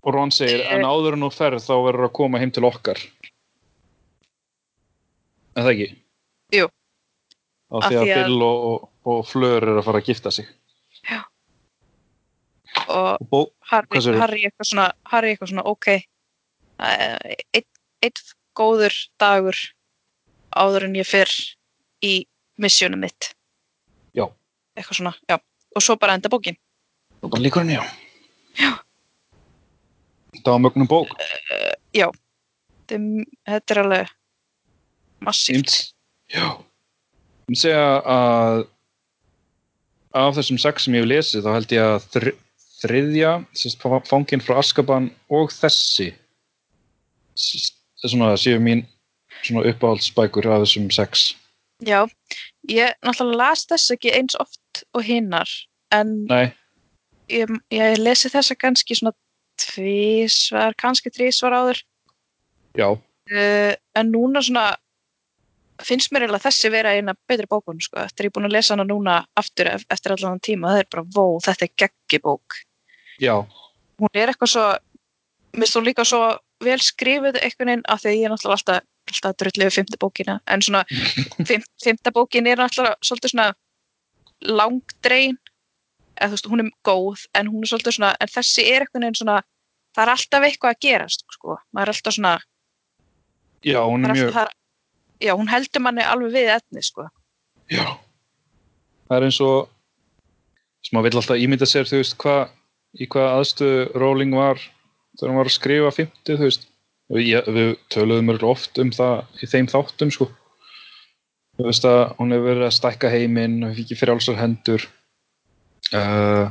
og 0.01 0.13
Ron 0.15 0.31
segir, 0.33 0.63
Eh. 0.65 0.71
en 0.73 0.81
áður 0.87 1.13
en 1.13 1.23
þú 1.27 1.27
ferð 1.35 1.61
þá 1.61 1.73
verður 1.85 2.07
að 2.07 2.13
koma 2.17 2.39
heim 2.41 2.51
til 2.55 2.63
okkar 2.65 2.97
en 5.55 5.65
það 5.65 5.71
ekki? 5.75 5.87
Jú. 6.57 6.65
af 7.71 7.85
því 7.85 7.97
að, 7.99 8.01
að- 8.01 8.23
Bill 8.23 8.41
og, 8.47 8.63
og, 8.71 8.89
og 9.11 9.21
Fleur 9.29 9.61
eru 9.61 9.77
að 9.81 9.85
fara 9.89 10.01
að 10.01 10.09
gifta 10.09 10.31
sig 10.33 10.47
og 12.87 13.21
og 13.21 13.27
bó, 13.29 13.39
Harry? 13.71 14.01
Harry 14.19 14.41
eitthvað 14.47 14.69
svona, 14.71 14.87
Harry 15.11 15.33
eitthvað 15.35 15.51
svona 15.53 15.65
ok 15.69 15.87
einn 16.81 17.67
einn 18.01 18.21
góður 18.57 18.95
dagur 19.21 19.57
áður 20.55 20.85
en 20.89 20.95
ég 20.99 21.07
fer 21.07 21.29
í 22.03 22.25
missjónum 22.61 22.99
mitt. 22.99 23.33
Já. 24.15 24.27
eitthvað 24.75 24.97
svona, 24.97 25.13
já. 25.29 25.37
Og 25.75 25.81
svo 25.83 25.95
bara 25.99 26.13
enda 26.17 26.29
bókin. 26.29 26.57
Og 27.21 27.29
bara 27.31 27.41
líkur 27.43 27.61
henni, 27.63 27.77
já. 27.77 27.85
Já. 28.59 28.71
það 30.41 30.51
var 30.51 30.59
mögnum 30.65 30.87
bók. 30.89 31.11
Þetta 31.93 32.95
er- 32.95 33.25
þetta 33.47 33.71
er 33.75 33.81
alveg 33.83 34.09
massíft. 35.21 35.93
Já. 36.33 36.57
Ég 36.57 37.47
myndi 37.47 37.59
segja 37.61 38.01
að 38.05 38.67
af 40.13 40.35
þessum 40.35 40.59
sex 40.59 40.83
sem 40.83 40.93
ég 40.95 41.03
hef 41.03 41.09
lesið 41.11 41.43
þá 41.45 41.53
held 41.55 41.71
ég 41.71 41.83
að 41.87 42.07
þri, 42.15 42.31
þriðja, 42.81 43.31
sérst, 43.53 43.79
fangin 44.07 44.41
frá 44.43 44.57
Askaban 44.59 45.11
og 45.29 45.49
þessi 45.51 46.13
s- 47.35 47.71
svona 48.03 48.33
séu 48.35 48.59
mín 48.59 48.85
svona 49.43 49.65
uppáhaldsbækur 49.71 50.47
af 50.51 50.63
þessum 50.65 50.89
sex. 50.93 51.31
Já, 51.81 52.05
ég 52.69 52.93
náttúrulega 53.01 53.37
las 53.41 53.65
þess 53.69 53.91
ekki 53.95 54.11
eins 54.13 54.35
oft 54.39 54.83
og 54.93 55.03
hinnar 55.07 55.49
en 55.91 56.27
ég, 57.31 57.49
ég 57.73 57.97
lesi 57.97 58.29
þessa 58.29 58.55
kannski 58.59 58.95
svona 58.99 59.15
tvísvar, 59.61 60.75
kannski 60.77 61.11
þrísvar 61.13 61.55
áður. 61.57 61.81
Já, 62.77 62.87
uh, 62.95 63.73
en 63.97 64.11
núna 64.13 64.41
svona 64.45 64.69
finnst 65.81 66.11
mér 66.13 66.27
eiginlega 66.27 66.45
þessi 66.45 66.69
vera 66.71 66.91
eina 66.93 67.15
betri 67.27 67.47
bókun 67.49 67.81
sko, 67.81 67.97
eftir 68.05 68.27
ég 68.27 68.29
er 68.29 68.35
búin 68.35 68.45
að 68.45 68.53
lesa 68.53 68.75
hana 68.75 68.85
núna 68.85 69.15
aftur 69.39 69.71
ef- 69.71 69.87
eftir 69.89 70.13
allan 70.13 70.37
tíma, 70.39 70.75
það 70.75 70.83
er 70.83 70.89
bara 70.93 71.03
vó, 71.15 71.23
þetta 71.41 71.65
er 71.65 71.71
geggjibók 71.81 72.57
já, 73.17 73.33
hún 73.97 74.13
er 74.13 74.29
eitthvað 74.29 74.51
svo 74.53 74.65
mér 75.57 75.65
finnst 75.65 75.79
hún 75.79 75.87
líka 75.89 76.05
svo 76.05 76.21
vel 76.61 76.77
skrifuð 76.85 77.39
einhvern 77.41 77.71
veginn 77.71 77.83
af 77.89 78.03
því 78.03 78.11
að 78.11 78.17
ég 78.19 78.27
er 78.29 78.33
náttúrulega 78.35 78.59
alltaf, 78.59 78.85
alltaf 79.11 79.37
drullu 79.39 79.67
við 79.67 79.77
fymta 79.77 79.99
bókina 80.01 80.37
en 80.47 80.63
svona 80.65 80.83
fymta 81.83 82.13
bókin 82.15 82.49
er 82.49 82.61
náttúrulega 82.61 82.97
svolítið 83.05 83.33
svona 83.35 83.47
langdrein 84.41 85.37
eða 86.17 86.31
þú 86.31 86.37
veist, 86.37 86.49
hún 86.51 86.63
er 86.63 86.71
góð 86.87 87.25
en 87.37 87.49
hún 87.51 87.65
er 87.65 87.71
svolítið 87.71 87.97
svona, 87.97 88.13
en 88.19 88.31
þessi 88.31 88.65
er 88.67 88.85
einhvern 88.85 89.05
veginn 89.05 89.19
svona 89.21 89.37
það 89.95 90.03
er 90.03 90.13
alltaf 90.15 90.47
eitthvað 90.47 90.75
að 90.75 90.81
gerast 90.87 91.25
sko, 91.35 91.57
maður 91.71 91.91
er 91.91 91.93
alltaf 91.95 92.17
svona 92.17 92.33
já, 93.65 93.79
hún 93.85 94.05
er 94.05 94.15
mjög, 94.15 94.31
alltaf, 94.31 94.47
er, 94.47 95.27
já, 95.27 95.33
hún 95.37 95.51
heldur 95.51 95.85
manni 95.85 96.07
alveg 96.07 96.35
við 96.35 96.53
etni 96.55 96.85
sko, 96.85 97.07
já. 97.71 97.85
Það 99.11 99.17
er 99.17 99.27
eins 99.27 99.39
og, 99.43 99.71
sem 100.81 100.95
maður 100.95 101.09
vill 101.09 101.21
alltaf 101.21 101.45
ímynda 101.45 101.67
sér, 101.67 101.89
þú 101.89 101.99
veist, 101.99 102.17
hvað, 102.21 102.53
í 102.95 103.07
hvað 103.11 103.33
aðstöðu 103.39 103.81
Rowling 103.99 104.35
var 104.35 104.61
þegar 105.17 105.33
hún 105.33 105.41
var 105.41 105.49
að 105.49 105.57
skrifa 105.57 105.91
50, 105.97 106.37
þú 106.37 106.47
veist. 106.47 106.67
Ég, 107.19 107.47
við 107.51 107.73
töluðum 107.91 108.31
oft 108.47 108.79
um 108.79 108.91
það 108.95 109.43
í 109.43 109.49
þeim 109.51 109.67
þáttum, 109.67 110.11
sko. 110.15 110.29
Þú 111.59 111.67
veist 111.67 111.85
að 111.85 112.01
hún 112.17 112.31
hefur 112.31 112.47
verið 112.47 112.67
að 112.69 112.75
stækka 112.77 113.11
heiminn 113.11 113.57
og 113.67 113.75
fikk 113.75 113.97
frjálsar 113.99 114.39
hendur. 114.39 114.85
Uh, 115.91 116.47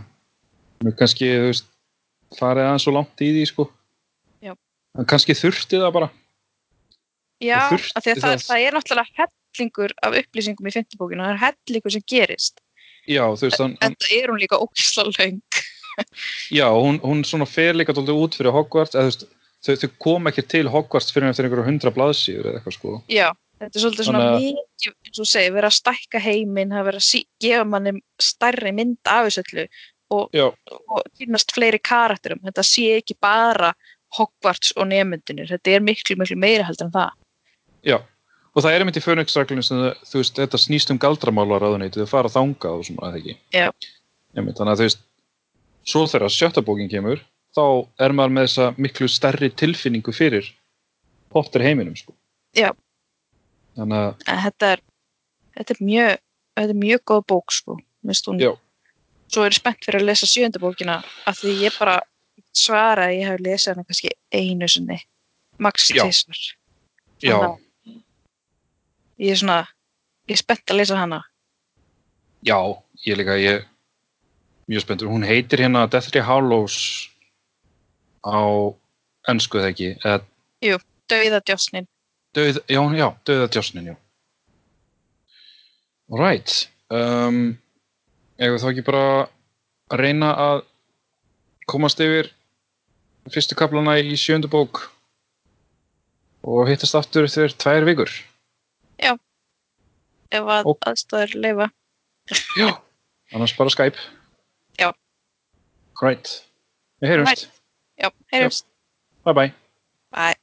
nú 0.84 0.92
kannski, 0.98 1.30
þú 1.32 1.46
veist, 1.48 1.70
farið 2.36 2.66
aðeins 2.66 2.84
svo 2.84 2.94
langt 2.94 3.24
í 3.24 3.30
því, 3.32 3.46
sko. 3.48 3.66
Já. 4.44 4.52
En 5.00 5.08
kannski 5.08 5.38
þurfti 5.38 5.80
það 5.80 5.94
bara. 5.96 6.10
já, 7.40 7.56
Það 7.56 7.72
þurfti 7.72 7.96
af 7.96 8.04
því 8.04 8.12
að 8.12 8.20
það, 8.20 8.30
það. 8.34 8.46
það 8.50 8.66
er 8.66 8.76
náttúrulega 8.76 9.28
hellingur 9.50 9.94
af 10.04 10.16
upplýsingum 10.20 10.68
í 10.68 10.74
fymta 10.76 11.00
bókinu, 11.00 11.24
það 11.24 11.34
er 11.34 11.42
hellingur 11.46 11.94
sem 11.96 12.04
gerist 12.06 12.60
Já, 13.08 13.24
þú 13.32 13.48
veist, 13.48 13.62
en 13.64 13.76
það 13.80 14.12
er 14.18 14.30
hún 14.30 14.42
líka 14.42 14.60
ógislega 14.60 15.14
löng 15.16 15.40
Já, 16.52 16.66
hún, 16.76 17.00
hún 17.02 17.24
svona 17.26 17.48
fer 17.48 17.74
líka 17.76 17.94
dálítið 17.96 18.20
út 18.20 18.36
fyrir 18.38 18.54
Hogwarts 18.54 18.94
eða, 18.94 19.08
þú 19.08 19.10
veist, 19.10 19.24
þau, 19.66 19.74
þau 19.82 19.90
kom 20.06 20.26
ekki 20.30 20.44
til 20.48 20.66
Hogwarts 20.72 21.12
fyrir 21.12 21.30
eftir 21.30 21.46
einhverju 21.48 21.66
hundra 21.68 21.92
blaðsíður 21.94 22.48
eða 22.50 22.58
eitthvað 22.60 22.76
sko. 22.78 22.92
Já, 23.12 23.28
þetta 23.60 23.76
er 23.76 23.84
svolítið 23.84 24.08
svona 24.08 24.24
að- 24.26 24.40
mikið, 24.40 24.92
eins 25.06 25.18
og 25.20 25.24
þú 25.24 25.28
segir, 25.32 25.52
vera 25.58 25.70
að 25.70 25.78
stækka 25.78 26.20
heiminn, 26.24 26.70
það 26.74 26.84
vera 26.90 27.02
að 27.04 27.24
gefa 27.46 27.64
manni 27.74 27.94
stærri 28.20 28.72
mynd 28.74 28.98
af 29.04 29.26
þessu 29.28 29.44
öllu 29.46 29.66
Já, 30.34 30.46
og 30.90 31.04
kynast 31.20 31.52
fleiri 31.54 31.78
karakterum. 31.78 32.40
Þetta 32.42 32.62
sé 32.66 32.96
ekki 32.98 33.14
bara 33.22 33.68
Hogwarts 34.18 34.72
og 34.76 34.88
nemyndinir, 34.90 35.46
þetta 35.46 35.70
er 35.76 35.80
miklu, 35.86 36.16
miklu 36.18 36.34
meira 36.36 36.64
heldur 36.66 36.88
en 36.88 36.90
það. 36.96 37.10
já. 37.86 38.00
Og 38.50 38.64
það 38.64 38.72
er 38.74 38.80
einmitt 38.82 38.96
í 38.98 39.02
Fönixreglunum 39.04 39.62
sem 39.62 39.76
það- 39.78 40.00
þú 40.10 40.16
veist, 40.18 40.34
þetta 40.34 40.58
snýst 40.58 40.90
um 40.90 40.98
galdramálar 40.98 41.60
ráðuneytið, 41.62 42.02
þau 42.02 42.08
fara 42.08 42.28
þangað 42.28 42.78
og 42.80 42.84
svona, 42.84 43.12
eða 43.12 43.20
ekki. 43.20 43.36
Já. 43.54 43.70
Einmitt, 44.34 44.56
þannig 44.58 44.72
að 44.74 44.80
þú 44.80 44.86
veist, 44.88 44.98
svo 45.86 46.02
þegar 46.10 46.34
sjötta 46.34 46.64
bókin 46.66 46.90
kemur, 46.90 47.20
þá 47.56 47.62
er 48.06 48.14
maður 48.16 48.34
með 48.36 48.46
þessa 48.48 48.66
miklu 48.78 49.08
stærri 49.10 49.50
tilfinningu 49.50 50.12
fyrir 50.14 50.48
Potter 51.30 51.62
heiminum, 51.62 51.94
sko. 51.94 52.10
Já. 52.58 52.72
Þannig 53.78 54.00
að, 54.02 54.24
En 54.26 54.38
þetta 54.42 54.70
er, 54.74 54.80
þetta 55.58 55.74
er 55.76 55.80
mjög, 55.86 56.16
þetta 56.58 56.74
er 56.74 56.80
mjög 56.80 57.02
góð 57.06 57.20
bók, 57.30 57.54
sko, 57.54 57.76
minnst 58.02 58.26
hún. 58.26 58.40
Já. 58.42 58.50
Svo 59.30 59.44
er 59.46 59.54
ég 59.54 59.60
spennt 59.60 59.86
fyrir 59.86 60.00
að 60.02 60.08
lesa 60.08 60.26
sjönda 60.26 60.58
bókina, 60.58 60.96
af 61.30 61.38
því 61.38 61.52
ég 61.68 61.76
bara 61.78 62.00
svara 62.50 63.04
að 63.06 63.14
ég 63.20 63.28
hef 63.30 63.42
lesið 63.46 63.72
hana 63.76 63.86
kannski 63.86 64.10
einu 64.34 64.66
sinni, 64.68 64.98
max 65.62 65.86
Já. 65.94 66.02
tvisvar. 66.02 66.40
já, 67.22 67.36
að 67.38 67.58
Ég 69.20 69.30
er 69.30 69.36
svona, 69.36 69.58
ég 70.26 70.34
er 70.34 70.40
spennt 70.42 70.70
að 70.72 70.80
lesa 70.80 70.96
hana. 70.96 71.20
já, 72.42 72.58
ég 73.06 73.16
líka, 73.20 73.36
ég 73.38 73.66
mjög 74.66 74.82
spenntur. 74.82 75.08
Hún 75.12 75.22
heitir 75.26 75.58
hérna 75.62 75.86
Deathly 75.90 76.20
Hallows 76.24 77.06
á 78.26 78.40
ennsku 79.30 79.58
eða 79.60 79.72
ekki, 79.74 79.90
eða 80.04 80.20
Dauða 81.10 81.40
djósnin. 81.42 81.86
Döð, 82.36 82.60
já, 82.70 82.80
já, 82.94 83.06
döða 83.26 83.46
djásnin, 83.50 83.86
já. 83.90 83.96
Right. 86.10 86.68
Um, 86.90 87.58
við 88.54 88.62
þá 88.62 88.68
ekki 88.70 88.84
bara 88.86 89.02
að 89.90 89.98
reyna 90.02 90.30
að 90.38 90.60
komast 91.70 91.98
yfir 92.02 92.30
fyrstu 93.30 93.58
kaplana 93.58 93.96
í 93.98 94.14
sjöndu 94.18 94.50
bók 94.50 94.84
og 96.46 96.70
hittast 96.70 96.94
aftur 96.98 97.26
eftir 97.26 97.52
tvær 97.58 97.86
vikur. 97.86 98.10
ef 100.30 100.46
að 100.46 100.66
Og- 100.70 100.78
aðstæður 100.86 101.34
leifa. 101.42 101.70
Já. 102.56 102.70
Annars 103.34 103.56
bara 103.58 103.70
Skype. 103.70 103.98
Já. 104.78 104.92
Right. 106.02 106.44
Við 107.02 107.08
heyrumst. 107.10 107.50
Yep. 108.00 108.14
Bye-bye. 109.24 109.52
Bye. 110.12 110.34